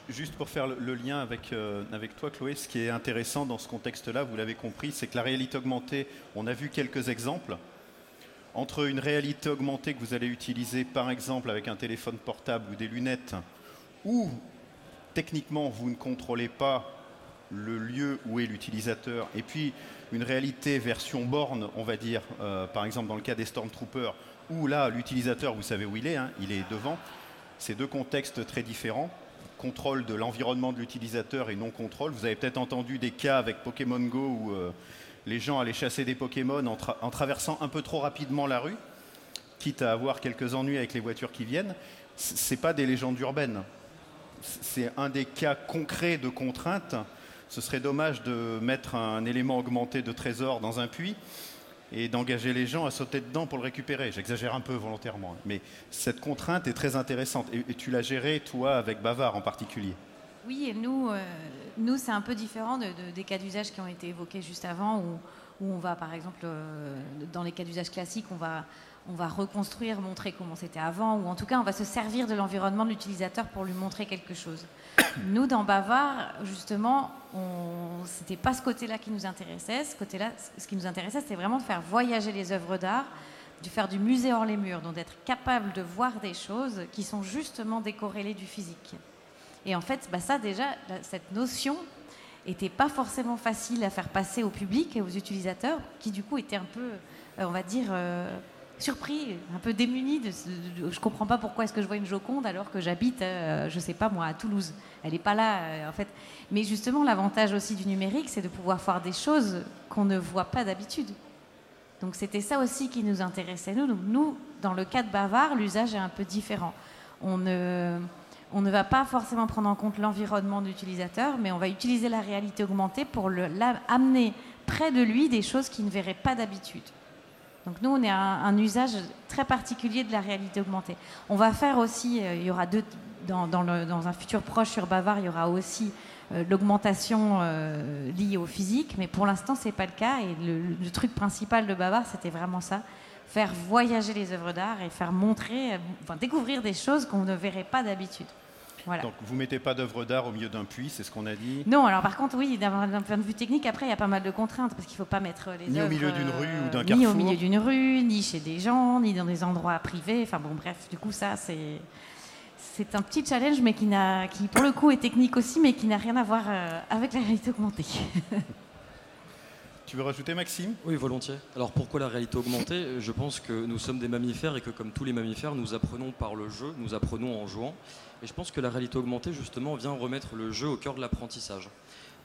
Juste 0.07 0.35
pour 0.35 0.47
faire 0.47 0.67
le, 0.67 0.95
lien 0.95 1.19
avec, 1.19 1.51
euh, 1.51 1.83
avec 1.91 2.15
toi, 2.15 2.29
Chloé, 2.31 2.55
ce 2.55 2.69
qui 2.69 2.79
est 2.79 2.89
intéressant 2.89 3.45
dans 3.45 3.57
ce 3.57 3.67
contexte-là, 3.67 4.23
vous 4.23 4.37
l'avez 4.37 4.55
compris, 4.55 4.93
c'est 4.93 5.07
que 5.07 5.17
la 5.17 5.23
réalité 5.23 5.57
augmentée, 5.57 6.07
on 6.37 6.47
a 6.47 6.53
vu 6.53 6.69
quelques 6.69 7.09
exemples, 7.09 7.57
entre 8.53 8.87
une 8.87 8.99
réalité 8.99 9.49
augmentée 9.49 9.93
que 9.93 9.99
vous 9.99 10.13
allez 10.13 10.27
utiliser 10.27 10.85
par 10.85 11.09
exemple 11.09 11.49
avec 11.49 11.67
un 11.67 11.75
téléphone 11.75 12.15
portable 12.15 12.71
ou 12.71 12.75
des 12.75 12.87
lunettes, 12.87 13.35
où 14.05 14.29
techniquement 15.13 15.67
vous 15.67 15.89
ne 15.89 15.95
contrôlez 15.95 16.49
pas 16.49 16.89
le 17.51 17.77
lieu 17.77 18.19
où 18.25 18.39
est 18.39 18.45
l'utilisateur, 18.45 19.27
et 19.35 19.41
puis 19.41 19.73
une 20.13 20.23
réalité 20.23 20.79
version 20.79 21.25
borne, 21.25 21.67
on 21.75 21.83
va 21.83 21.97
dire, 21.97 22.21
euh, 22.39 22.67
par 22.67 22.85
exemple 22.85 23.09
dans 23.09 23.15
le 23.15 23.21
cas 23.21 23.35
des 23.35 23.45
Stormtroopers, 23.45 24.15
où 24.49 24.67
là 24.67 24.89
l'utilisateur, 24.89 25.53
vous 25.53 25.61
savez 25.61 25.85
où 25.85 25.97
il 25.97 26.07
est, 26.07 26.17
hein, 26.17 26.31
il 26.39 26.51
est 26.51 26.63
devant, 26.69 26.97
c'est 27.59 27.75
deux 27.75 27.87
contextes 27.87 28.45
très 28.45 28.63
différents 28.63 29.09
contrôle 29.63 30.03
de 30.03 30.13
l'environnement 30.13 30.73
de 30.73 30.79
l'utilisateur 30.79 31.49
et 31.49 31.55
non 31.55 31.69
contrôle. 31.69 32.11
Vous 32.11 32.25
avez 32.25 32.35
peut-être 32.35 32.57
entendu 32.57 32.97
des 32.99 33.11
cas 33.11 33.37
avec 33.37 33.63
Pokémon 33.63 33.99
Go 34.01 34.19
où 34.19 34.51
euh, 34.51 34.71
les 35.25 35.39
gens 35.39 35.57
allaient 35.57 35.71
chasser 35.71 36.03
des 36.03 36.15
Pokémon 36.15 36.65
en, 36.67 37.09
traversant 37.09 37.57
un 37.61 37.69
peu 37.69 37.81
trop 37.81 38.01
rapidement 38.01 38.45
la 38.45 38.59
rue, 38.59 38.75
quitte 39.59 39.81
à 39.81 39.93
avoir 39.93 40.19
quelques 40.19 40.53
ennuis 40.53 40.77
avec 40.77 40.93
les 40.93 40.99
voitures 40.99 41.31
qui 41.31 41.45
viennent, 41.45 41.75
ce 42.17 42.53
n'est 42.53 42.59
pas 42.59 42.73
des 42.73 42.85
légendes 42.85 43.17
urbaines. 43.21 43.63
C'est 44.41 44.91
un 44.97 45.07
des 45.07 45.23
cas 45.23 45.55
concrets 45.55 46.17
de 46.17 46.27
contrainte. 46.27 46.95
Ce 47.47 47.61
serait 47.61 47.79
dommage 47.79 48.21
de 48.23 48.59
mettre 48.61 48.95
un 48.95 49.23
élément 49.23 49.57
augmenté 49.57 50.01
de 50.01 50.11
trésor 50.11 50.59
dans 50.59 50.81
un 50.81 50.87
puits 50.87 51.15
et 51.93 52.07
d'engager 52.07 52.53
les 52.53 52.67
gens 52.67 52.85
à 52.85 52.91
sauter 52.91 53.21
dedans 53.21 53.45
pour 53.45 53.57
le 53.59 53.63
récupérer. 53.63 54.11
J'exagère 54.11 54.55
un 54.55 54.61
peu 54.61 54.73
volontairement, 54.73 55.35
mais 55.45 55.61
cette 55.91 56.19
contrainte 56.19 56.67
est 56.67 56.73
très 56.73 56.95
intéressante. 56.95 57.47
Et, 57.53 57.73
tu 57.75 57.91
l'as 57.91 58.01
gérée, 58.01 58.41
toi, 58.43 58.77
avec 58.77 59.01
Bavard 59.01 59.35
en 59.35 59.41
particulier? 59.41 59.93
Oui, 60.47 60.67
et 60.69 60.73
nous, 60.73 61.09
euh, 61.09 61.23
nous 61.77 61.97
c'est 61.97 62.11
un 62.11 62.21
peu 62.21 62.35
différent 62.35 62.77
des 62.77 63.23
cas 63.23 63.37
d'usage 63.37 63.71
qui 63.71 63.79
ont 63.79 63.87
été 63.87 64.09
évoqués 64.09 64.41
juste 64.41 64.65
avant, 64.65 64.99
où, 64.99 65.19
on 65.61 65.77
va, 65.77 65.95
par 65.95 66.13
exemple, 66.13 66.41
euh, 66.43 66.99
dans 67.31 67.43
les 67.43 67.51
cas 67.51 67.63
d'usage 67.63 67.89
classiques, 67.89 68.25
on 68.31 68.35
va, 68.35 68.65
on 69.09 69.13
va 69.13 69.27
reconstruire, 69.27 69.99
montrer 69.99 70.31
comment 70.31 70.55
c'était 70.55 70.79
avant, 70.79 71.17
ou 71.17 71.27
en 71.27 71.35
tout 71.35 71.45
cas, 71.45 71.59
on 71.59 71.63
va 71.63 71.73
se 71.73 71.83
servir 71.83 72.27
de 72.27 72.33
l'environnement 72.33 72.85
de 72.85 72.89
l'utilisateur 72.89 73.45
pour 73.47 73.65
lui 73.65 73.73
montrer 73.73 74.05
quelque 74.05 74.33
chose. 74.33 74.65
Nous, 75.27 75.45
dans 75.45 75.63
Bavard, 75.63 76.33
justement, 76.43 77.11
ce 77.33 78.21
n'était 78.21 78.37
pas 78.37 78.53
ce 78.53 78.61
côté-là 78.61 78.97
qui 78.97 79.11
nous 79.11 79.25
intéressait. 79.25 79.83
Ce 79.83 79.95
côté-là, 79.95 80.31
ce 80.57 80.67
qui 80.67 80.75
nous 80.75 80.87
intéressait, 80.87 81.21
c'était 81.21 81.35
vraiment 81.35 81.57
de 81.57 81.63
faire 81.63 81.81
voyager 81.81 82.31
les 82.31 82.51
œuvres 82.51 82.77
d'art, 82.77 83.05
de 83.61 83.69
faire 83.69 83.87
du 83.87 83.99
musée 83.99 84.33
hors 84.33 84.45
les 84.45 84.57
murs, 84.57 84.81
donc 84.81 84.95
d'être 84.95 85.13
capable 85.25 85.73
de 85.73 85.81
voir 85.81 86.13
des 86.21 86.33
choses 86.33 86.81
qui 86.91 87.03
sont 87.03 87.23
justement 87.23 87.81
décorrélées 87.81 88.33
du 88.33 88.45
physique. 88.45 88.95
Et 89.65 89.75
en 89.75 89.81
fait, 89.81 90.09
bah 90.11 90.19
ça 90.19 90.37
déjà, 90.37 90.65
cette 91.01 91.31
notion 91.31 91.77
n'était 92.45 92.69
pas 92.69 92.89
forcément 92.89 93.37
facile 93.37 93.83
à 93.83 93.89
faire 93.89 94.09
passer 94.09 94.43
au 94.43 94.49
public 94.49 94.95
et 94.95 95.01
aux 95.01 95.09
utilisateurs, 95.09 95.79
qui 95.99 96.11
du 96.11 96.23
coup 96.23 96.37
étaient 96.37 96.57
un 96.57 96.67
peu, 96.73 96.91
euh, 97.39 97.45
on 97.45 97.51
va 97.51 97.63
dire, 97.63 97.87
euh, 97.89 98.37
surpris, 98.79 99.35
un 99.55 99.59
peu 99.59 99.73
démunis. 99.73 100.19
De, 100.19 100.31
je 100.89 100.99
comprends 100.99 101.25
pas 101.25 101.37
pourquoi 101.37 101.63
est-ce 101.63 101.73
que 101.73 101.81
je 101.81 101.87
vois 101.87 101.95
une 101.95 102.05
Joconde 102.05 102.45
alors 102.45 102.71
que 102.71 102.81
j'habite, 102.81 103.21
euh, 103.21 103.69
je 103.69 103.79
sais 103.79 103.93
pas 103.93 104.09
moi, 104.09 104.25
à 104.25 104.33
Toulouse. 104.33 104.73
Elle 105.03 105.11
n'est 105.11 105.19
pas 105.19 105.35
là, 105.35 105.87
en 105.87 105.91
fait. 105.91 106.07
Mais 106.51 106.63
justement, 106.63 107.03
l'avantage 107.03 107.53
aussi 107.53 107.75
du 107.75 107.87
numérique, 107.87 108.29
c'est 108.29 108.41
de 108.41 108.47
pouvoir 108.47 108.77
voir 108.77 109.01
des 109.01 109.13
choses 109.13 109.63
qu'on 109.89 110.05
ne 110.05 110.17
voit 110.17 110.45
pas 110.45 110.63
d'habitude. 110.63 111.09
Donc 112.01 112.15
c'était 112.15 112.41
ça 112.41 112.59
aussi 112.59 112.89
qui 112.89 113.03
nous 113.03 113.21
intéressait. 113.21 113.73
Nous, 113.73 113.87
nous, 113.87 114.37
dans 114.61 114.73
le 114.73 114.83
cas 114.83 115.03
de 115.03 115.09
Bavard, 115.09 115.55
l'usage 115.55 115.93
est 115.93 115.99
un 115.99 116.09
peu 116.09 116.25
différent. 116.25 116.73
On 117.21 117.37
ne 117.37 117.99
on 118.53 118.61
ne 118.61 118.69
va 118.69 118.83
pas 118.83 119.03
forcément 119.05 119.47
prendre 119.47 119.67
en 119.67 119.75
compte 119.75 119.97
l'environnement 119.97 120.61
de 120.61 120.67
l'utilisateur, 120.67 121.37
mais 121.39 121.51
on 121.51 121.57
va 121.57 121.67
utiliser 121.67 122.07
la 122.07 122.21
réalité 122.21 122.63
augmentée 122.63 123.03
pour 123.03 123.29
le, 123.29 123.47
amener 123.87 124.33
près 124.65 124.91
de 124.91 125.01
lui 125.01 125.27
des 125.27 125.41
choses 125.41 125.69
qu'il 125.69 125.85
ne 125.85 125.89
verrait 125.89 126.13
pas 126.13 126.35
d'habitude. 126.35 126.83
Donc 127.65 127.75
nous, 127.81 127.89
on 127.89 128.03
est 128.03 128.09
un, 128.09 128.57
usage 128.57 128.91
très 129.29 129.45
particulier 129.45 130.03
de 130.03 130.11
la 130.11 130.19
réalité 130.19 130.59
augmentée. 130.59 130.97
On 131.29 131.35
va 131.35 131.53
faire 131.53 131.77
aussi, 131.77 132.19
euh, 132.21 132.35
il 132.35 132.43
y 132.43 132.51
aura 132.51 132.65
deux, 132.65 132.83
dans, 133.27 134.07
un 134.07 134.13
futur 134.13 134.41
proche 134.41 134.69
sur 134.69 134.85
Bavard, 134.85 135.19
il 135.19 135.25
y 135.25 135.29
aura 135.29 135.49
aussi 135.49 135.93
euh, 136.33 136.43
l'augmentation 136.49 137.39
euh, 137.41 138.11
liée 138.11 138.35
au 138.35 138.45
physique, 138.45 138.95
mais 138.97 139.07
pour 139.07 139.25
l'instant, 139.25 139.55
ce 139.55 139.65
n'est 139.65 139.71
pas 139.71 139.85
le 139.85 139.93
cas. 139.93 140.19
Et 140.19 140.35
le, 140.45 140.89
truc 140.91 141.15
principal 141.15 141.65
de 141.65 141.73
Bavard, 141.73 142.03
c'était 142.05 142.29
vraiment 142.29 142.61
ça 142.61 142.81
faire 143.25 143.51
voyager 143.67 144.13
les 144.13 144.33
œuvres 144.33 144.51
d'art 144.51 144.81
et 144.85 144.89
faire 144.89 145.11
montrer, 145.11 145.79
découvrir 146.19 146.61
des 146.61 146.73
choses 146.73 147.05
qu'on 147.05 147.23
ne 147.23 147.33
verrait 147.33 147.63
pas 147.63 147.81
d'habitude. 147.81 148.27
Donc 148.85 149.13
vous 149.21 149.35
mettez 149.35 149.59
pas 149.59 149.73
d'œuvre 149.73 150.05
d'art 150.05 150.27
au 150.27 150.31
milieu 150.31 150.49
d'un 150.49 150.65
puits, 150.65 150.89
c'est 150.89 151.03
ce 151.03 151.11
qu'on 151.11 151.25
a 151.25 151.35
dit 151.35 151.63
Non, 151.65 151.85
alors 151.85 152.01
par 152.01 152.17
contre, 152.17 152.35
oui, 152.37 152.57
d'un 152.57 153.01
point 153.01 153.17
de 153.17 153.23
vue 153.23 153.33
technique, 153.33 153.65
après, 153.65 153.85
il 153.85 153.89
y 153.89 153.93
a 153.93 153.97
pas 153.97 154.07
mal 154.07 154.23
de 154.23 154.31
contraintes, 154.31 154.73
parce 154.73 154.85
qu'il 154.85 154.95
ne 154.95 154.97
faut 154.97 155.05
pas 155.05 155.19
mettre 155.19 155.49
les 155.59 155.67
ni 155.67 155.73
Ni 155.73 155.81
au 155.81 155.87
milieu 155.87 156.11
d'une 156.11 156.29
rue 156.29 156.47
ou 156.67 156.69
d'un 156.71 156.83
carrefour. 156.83 156.97
Ni 156.97 157.07
au 157.07 157.13
milieu 157.13 157.37
d'une 157.37 157.57
rue, 157.57 158.01
ni 158.03 158.21
chez 158.21 158.39
des 158.39 158.59
gens, 158.59 158.99
ni 158.99 159.13
dans 159.13 159.25
des 159.25 159.43
endroits 159.43 159.79
privés. 159.79 160.21
Enfin 160.23 160.39
bon, 160.39 160.53
bref, 160.55 160.75
du 160.89 160.97
coup, 160.97 161.11
ça, 161.11 161.35
c'est... 161.35 161.79
C'est 162.75 162.95
un 162.95 163.03
petit 163.03 163.23
challenge, 163.23 163.61
mais 163.61 163.73
qui, 163.73 163.85
n'a, 163.85 164.27
qui, 164.27 164.47
pour 164.47 164.63
le 164.63 164.71
coup, 164.71 164.89
est 164.89 164.97
technique 164.97 165.37
aussi, 165.37 165.59
mais 165.59 165.73
qui 165.73 165.85
n'a 165.85 165.97
rien 165.97 166.15
à 166.15 166.23
voir 166.23 166.41
euh, 166.47 166.79
avec 166.89 167.13
la 167.13 167.19
réalité 167.19 167.51
augmentée. 167.51 167.85
Tu 169.93 169.97
veux 169.97 170.03
rajouter, 170.03 170.33
Maxime? 170.33 170.73
Oui, 170.85 170.95
volontiers. 170.95 171.35
Alors 171.55 171.71
pourquoi 171.71 171.99
la 171.99 172.07
réalité 172.07 172.35
augmentée? 172.35 172.99
Je 172.99 173.11
pense 173.11 173.39
que 173.39 173.53
nous 173.53 173.77
sommes 173.77 173.99
des 173.99 174.07
mammifères 174.07 174.55
et 174.55 174.61
que 174.61 174.71
comme 174.71 174.89
tous 174.91 175.03
les 175.03 175.13
mammifères, 175.13 175.53
nous 175.53 175.75
apprenons 175.75 176.11
par 176.11 176.33
le 176.33 176.49
jeu, 176.49 176.73
nous 176.79 176.95
apprenons 176.95 177.39
en 177.39 177.45
jouant. 177.45 177.75
Et 178.23 178.27
je 178.27 178.33
pense 178.33 178.51
que 178.51 178.61
la 178.61 178.69
réalité 178.69 178.97
augmentée, 178.97 179.33
justement, 179.33 179.75
vient 179.75 179.91
remettre 179.91 180.35
le 180.35 180.51
jeu 180.51 180.67
au 180.67 180.77
cœur 180.77 180.95
de 180.95 181.01
l'apprentissage. 181.01 181.69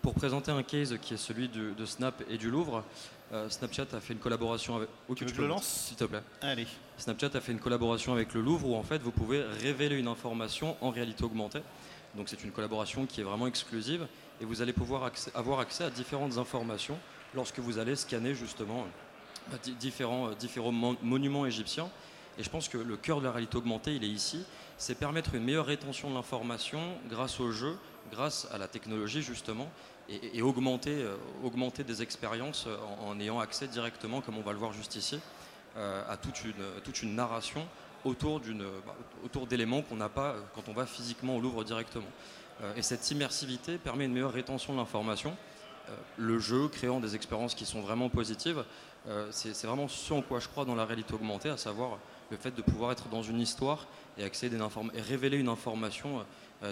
Pour 0.01 0.15
présenter 0.15 0.53
un 0.53 0.63
case 0.63 0.97
qui 1.03 1.15
est 1.15 1.19
celui 1.19 1.49
de 1.49 1.87
Snap 1.87 2.23
et 2.31 2.39
du 2.39 2.51
Louvre, 2.51 2.85
euh, 3.33 3.49
Snapchat 3.51 3.87
a 3.93 4.01
fait 4.01 4.15
une 4.15 4.19
collaboration 4.19 4.77
avec. 4.77 4.89
Oh, 5.09 5.15
tu, 5.15 5.25
le 5.25 5.47
lance 5.47 5.67
S'il 5.89 5.97
te 5.97 6.05
plaît. 6.05 6.23
Allez. 6.41 6.67
Snapchat 6.97 7.31
a 7.35 7.41
fait 7.41 7.53
une 7.53 7.59
collaboration 7.59 8.15
avec 8.15 8.33
le 8.33 8.41
Louvre 8.41 8.69
où 8.69 8.75
en 8.75 8.83
fait 8.83 9.03
vous 9.03 9.11
pouvez 9.11 9.43
révéler 9.43 9.97
une 9.97 10.09
information 10.09 10.77
en 10.81 10.91
réalité 10.91 11.25
augmentée. 11.25 11.61
Donc 12.15 12.31
c'est 12.31 12.43
une 12.43 12.53
collaboration 12.53 13.05
qui 13.05 13.21
est 13.21 13.25
vraiment 13.25 13.47
exclusive 13.47 14.07
et 14.41 14.47
vous 14.47 14.63
allez 14.63 14.73
pouvoir 14.73 15.11
avoir 15.35 15.61
accès 15.61 15.85
à 15.85 15.91
différentes 15.91 16.39
informations 16.39 16.97
lorsque 17.35 17.59
vous 17.59 17.79
allez 17.79 17.97
scanner 17.97 18.35
justement 18.35 18.87
euh, 19.53 19.57
différents, 19.79 20.29
euh, 20.29 20.35
différents 20.35 20.73
monuments 20.73 21.45
égyptiens. 21.45 21.91
Et 22.39 22.43
je 22.43 22.51
pense 22.51 22.69
que 22.69 22.79
le 22.79 22.97
cœur 22.97 23.19
de 23.19 23.25
la 23.25 23.33
réalité 23.33 23.57
augmentée, 23.57 23.95
il 23.95 24.05
est 24.05 24.09
ici 24.09 24.45
c'est 24.79 24.95
permettre 24.95 25.35
une 25.35 25.45
meilleure 25.45 25.67
rétention 25.67 26.09
de 26.09 26.15
l'information 26.15 26.81
grâce 27.11 27.41
au 27.41 27.51
jeu, 27.51 27.77
grâce 28.13 28.49
à 28.53 28.59
la 28.59 28.69
technologie 28.69 29.23
justement, 29.23 29.69
et, 30.09 30.41
augmenter, 30.41 31.03
euh, 31.03 31.17
augmenter 31.45 31.85
des 31.85 32.01
expériences 32.01 32.67
en, 33.05 33.21
ayant 33.21 33.41
accès 33.41 33.67
directement, 33.67 34.23
comme 34.23 34.39
on 34.39 34.43
va 34.43 34.53
le 34.53 34.59
voir 34.59 34.73
juste 34.73 34.97
ici, 34.97 35.21
euh, 35.77 36.03
à 36.09 36.17
toute 36.17 36.45
une, 36.45 36.81
toute 36.83 37.03
une 37.03 37.15
narration 37.15 37.67
autour, 38.05 38.41
bah, 38.41 38.95
autour 39.25 39.47
d'éléments 39.47 39.83
qu'on 39.83 39.97
n'a 39.97 40.09
pas 40.09 40.37
quand 40.55 40.69
on 40.69 40.73
va 40.73 40.87
physiquement 40.87 41.37
au 41.37 41.41
Louvre 41.41 41.65
directement. 41.65 42.07
et 42.77 42.83
cette 42.83 43.11
immersivité 43.11 43.77
permet 43.77 44.05
une 44.07 44.13
meilleure 44.13 44.33
rétention 44.33 44.73
de 44.73 44.79
l'information. 44.79 45.37
le 46.17 46.39
jeu 46.39 46.69
créant 46.69 47.01
des 47.01 47.17
expériences 47.17 47.55
qui 47.55 47.67
sont 47.67 47.81
vraiment 47.81 48.09
positives, 48.09 48.65
c'est 49.31 49.67
vraiment 49.67 49.89
ce 49.89 50.15
en 50.15 50.23
quoi 50.23 50.39
je 50.39 50.49
crois 50.49 50.65
dans 50.65 50.77
la 50.77 50.85
réalité 50.85 51.13
augmentée, 51.13 51.51
à 51.51 51.57
savoir 51.57 51.99
le 52.31 52.37
fait 52.37 52.55
de 52.55 52.63
pouvoir 52.63 52.93
être 52.93 53.09
dans 53.09 53.23
une 53.23 53.41
histoire 53.41 53.87
et 54.19 54.25
accéder 54.25 54.59
et 54.95 55.01
révéler 55.01 55.39
une 55.39 55.49
information 55.49 56.25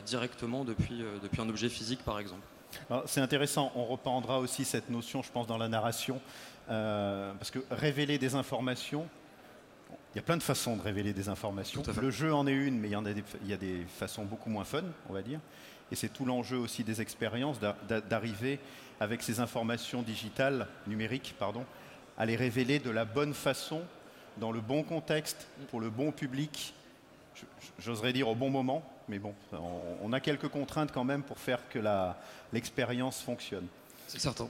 directement 0.05 0.64
depuis, 0.64 1.03
depuis 1.23 1.40
un 1.40 1.49
objet 1.49 1.69
physique 1.69 2.05
par 2.05 2.19
exemple. 2.19 2.47
C'est 3.07 3.21
intéressant, 3.21 3.73
on 3.75 3.85
reprendra 3.85 4.38
aussi 4.38 4.64
cette 4.64 4.90
notion, 4.90 5.23
je 5.23 5.31
pense, 5.31 5.47
dans 5.47 5.59
la 5.59 5.69
narration, 5.69 6.21
euh, 6.71 7.33
parce 7.35 7.51
que 7.51 7.61
révéler 7.71 8.19
des 8.19 8.35
informations, 8.35 9.09
il 10.14 10.16
y 10.16 10.19
a 10.19 10.23
plein 10.23 10.37
de 10.37 10.42
façons 10.42 10.77
de 10.77 10.83
révéler 10.83 11.12
des 11.12 11.29
informations. 11.29 11.83
Le 12.01 12.11
jeu 12.11 12.33
en 12.35 12.47
est 12.47 12.53
une, 12.53 12.79
mais 12.79 12.88
il 12.88 12.92
y, 12.92 12.97
en 12.97 13.05
a 13.05 13.12
des, 13.12 13.25
il 13.42 13.51
y 13.51 13.53
a 13.53 13.57
des 13.57 13.85
façons 13.99 14.25
beaucoup 14.25 14.51
moins 14.51 14.64
fun, 14.64 14.85
on 15.09 15.12
va 15.12 15.23
dire. 15.23 15.40
Et 15.92 15.97
c'est 15.97 16.09
tout 16.09 16.25
l'enjeu 16.25 16.57
aussi 16.57 16.85
des 16.85 17.01
expériences, 17.01 17.59
d'arriver 18.09 18.59
avec 18.99 19.23
ces 19.23 19.40
informations 19.40 20.03
digitales, 20.03 20.66
numériques, 20.87 21.35
pardon, 21.38 21.64
à 22.19 22.25
les 22.25 22.35
révéler 22.35 22.79
de 22.79 22.90
la 22.90 23.05
bonne 23.05 23.35
façon, 23.35 23.83
dans 24.38 24.53
le 24.53 24.61
bon 24.61 24.83
contexte, 24.83 25.46
pour 25.70 25.81
le 25.81 25.90
bon 25.90 26.12
public, 26.12 26.75
j'oserais 27.79 28.12
dire 28.12 28.29
au 28.29 28.35
bon 28.35 28.51
moment, 28.51 28.83
mais 29.09 29.18
bon, 29.18 29.35
on, 30.03 30.12
a 30.12 30.20
quelques 30.20 30.49
contraintes 30.49 30.92
quand 30.92 31.05
même 31.05 31.22
pour 31.22 31.38
faire 31.38 31.61
que 31.68 31.79
l'expérience 32.53 33.20
fonctionne. 33.22 33.66
C'est 34.07 34.20
certain. 34.20 34.49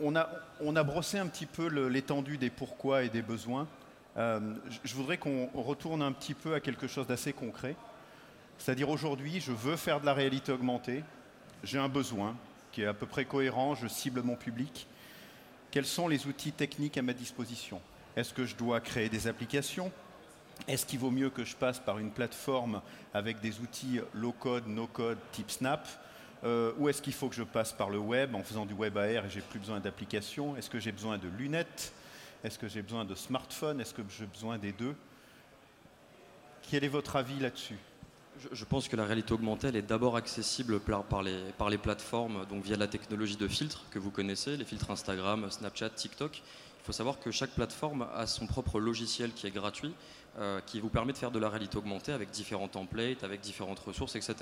On 0.00 0.16
a, 0.16 0.28
on 0.60 0.76
a, 0.76 0.82
brossé 0.82 1.18
un 1.18 1.26
petit 1.26 1.46
peu 1.46 1.66
l'étendue 1.88 2.38
des 2.38 2.50
pourquoi 2.50 3.02
et 3.02 3.08
des 3.08 3.22
besoins. 3.22 3.66
Euh, 4.16 4.40
je 4.82 4.94
voudrais 4.94 5.18
qu'on 5.18 5.48
retourne 5.54 6.02
un 6.02 6.12
petit 6.12 6.34
peu 6.34 6.54
à 6.54 6.60
quelque 6.60 6.86
chose 6.86 7.06
d'assez 7.06 7.32
concret. 7.32 7.76
C'est-à-dire 8.58 8.88
aujourd'hui, 8.88 9.40
je 9.40 9.52
veux 9.52 9.76
faire 9.76 10.00
de 10.00 10.06
la 10.06 10.14
réalité 10.14 10.52
augmentée, 10.52 11.02
j'ai 11.64 11.78
un 11.78 11.88
besoin 11.88 12.36
qui 12.72 12.82
est 12.82 12.86
à 12.86 12.94
peu 12.94 13.06
près 13.06 13.24
cohérent, 13.24 13.74
je 13.74 13.88
cible 13.88 14.22
mon 14.22 14.36
public. 14.36 14.86
Quels 15.70 15.86
sont 15.86 16.08
les 16.08 16.26
outils 16.26 16.52
techniques 16.52 16.98
à 16.98 17.02
ma 17.02 17.12
disposition? 17.12 17.80
Est-ce 18.16 18.34
que 18.34 18.44
je 18.44 18.56
dois 18.56 18.80
créer 18.80 19.08
des 19.08 19.26
applications? 19.26 19.92
Est-ce 20.68 20.84
qu'il 20.84 20.98
vaut 20.98 21.10
mieux 21.10 21.30
que 21.30 21.44
je 21.44 21.56
passe 21.56 21.78
par 21.78 21.98
une 21.98 22.10
plateforme 22.10 22.82
avec 23.14 23.40
des 23.40 23.60
outils 23.60 24.00
low-code, 24.14 24.66
no-code 24.66 25.18
type 25.32 25.50
Snap? 25.50 25.86
Euh, 26.44 26.72
Ou 26.78 26.88
est-ce 26.88 27.02
qu'il 27.02 27.12
faut 27.12 27.28
que 27.28 27.34
je 27.34 27.42
passe 27.42 27.72
par 27.72 27.90
le 27.90 27.98
web 27.98 28.34
en 28.34 28.42
faisant 28.42 28.66
du 28.66 28.74
web 28.74 28.96
AR 28.96 29.26
et 29.26 29.30
j'ai 29.30 29.40
plus 29.40 29.58
besoin 29.58 29.80
d'applications? 29.80 30.56
Est-ce 30.56 30.70
que 30.70 30.80
j'ai 30.80 30.92
besoin 30.92 31.18
de 31.18 31.28
lunettes? 31.28 31.92
Est-ce 32.42 32.58
que 32.58 32.68
j'ai 32.68 32.82
besoin 32.82 33.04
de 33.04 33.14
smartphone 33.14 33.80
Est-ce 33.80 33.94
que 33.94 34.02
j'ai 34.08 34.26
besoin 34.26 34.58
des 34.58 34.72
deux? 34.72 34.94
Quel 36.70 36.84
est 36.84 36.88
votre 36.88 37.16
avis 37.16 37.38
là-dessus? 37.38 37.76
Je, 38.52 38.64
pense 38.64 38.88
que 38.88 38.96
la 38.96 39.04
réalité 39.04 39.34
augmentée, 39.34 39.68
est 39.68 39.82
d'abord 39.82 40.16
accessible 40.16 40.80
par, 40.80 41.22
les, 41.22 41.52
par 41.58 41.68
plateformes, 41.70 42.46
donc 42.46 42.62
via 42.62 42.76
la 42.76 42.86
technologie 42.86 43.36
de 43.36 43.48
filtres 43.48 43.84
que 43.90 43.98
vous 43.98 44.10
connaissez, 44.10 44.56
les 44.56 44.64
filtres 44.64 44.90
Instagram, 44.90 45.50
Snapchat, 45.50 45.90
TikTok. 45.90 46.42
Il 46.82 46.86
faut 46.86 46.92
savoir 46.92 47.20
que 47.20 47.30
chaque 47.30 47.50
plateforme 47.50 48.06
a 48.14 48.26
son 48.26 48.46
propre 48.46 48.80
logiciel 48.80 49.32
qui 49.32 49.46
est 49.46 49.50
gratuit 49.50 49.92
euh, 50.38 50.60
qui 50.64 50.78
vous 50.78 50.88
permet 50.88 51.12
de 51.12 51.18
faire 51.18 51.32
de 51.32 51.40
la 51.40 51.48
réalité 51.48 51.76
augmentée 51.76 52.12
avec 52.12 52.30
différents 52.30 52.68
templates, 52.68 53.24
avec 53.24 53.40
différentes 53.40 53.80
ressources, 53.80 54.14
etc. 54.14 54.36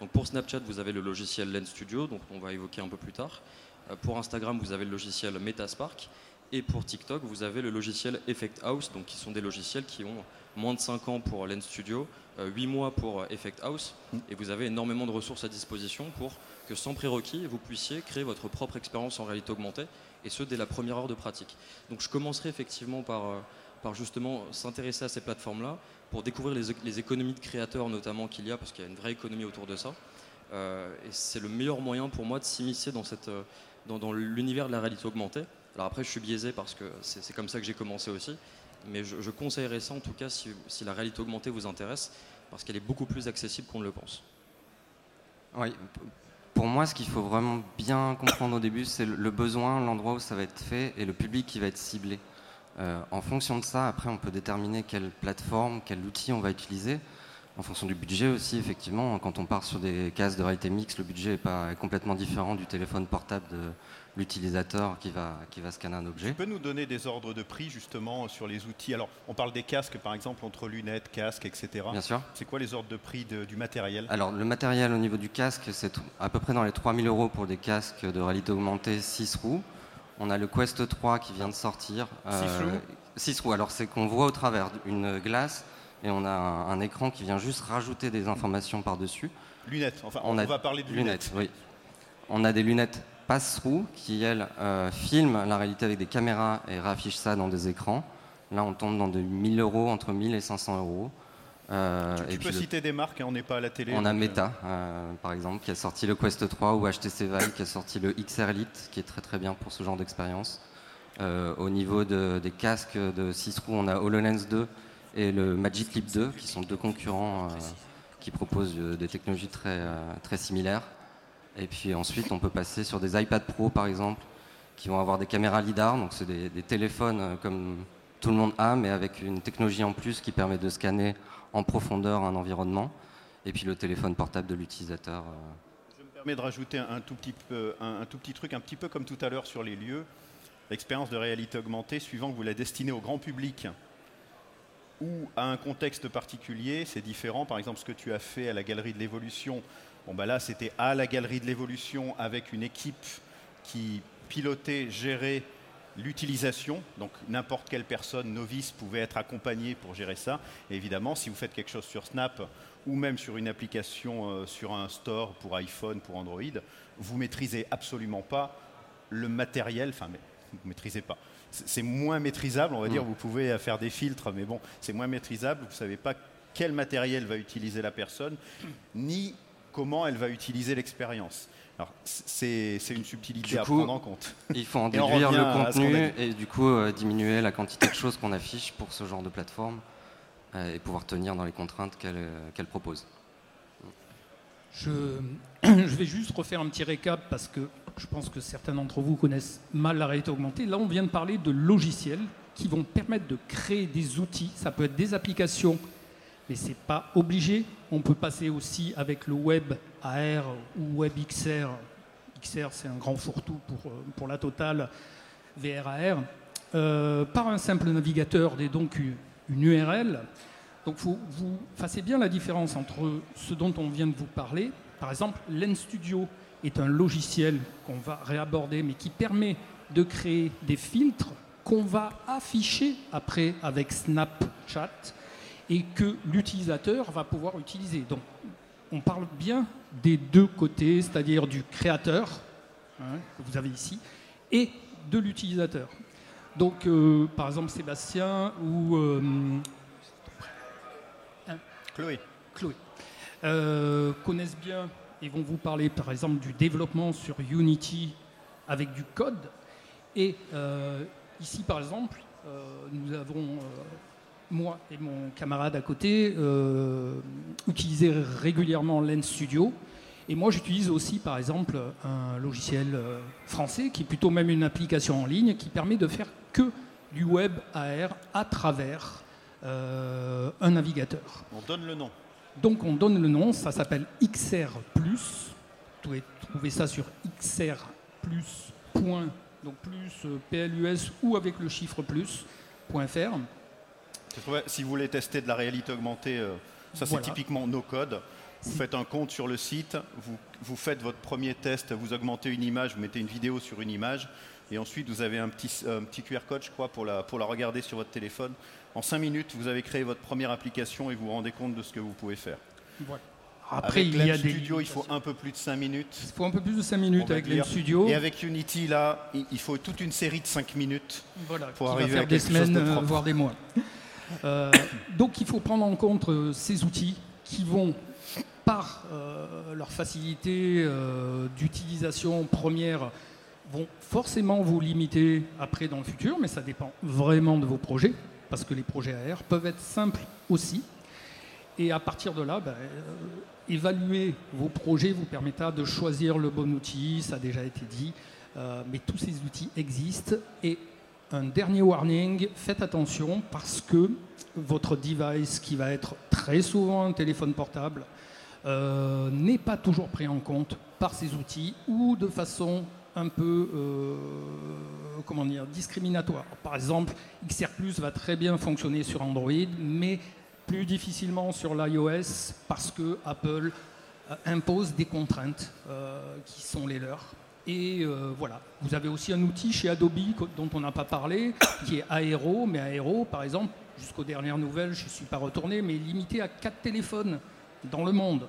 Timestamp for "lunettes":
70.68-71.10, 89.66-90.02, 90.92-91.32, 92.62-93.02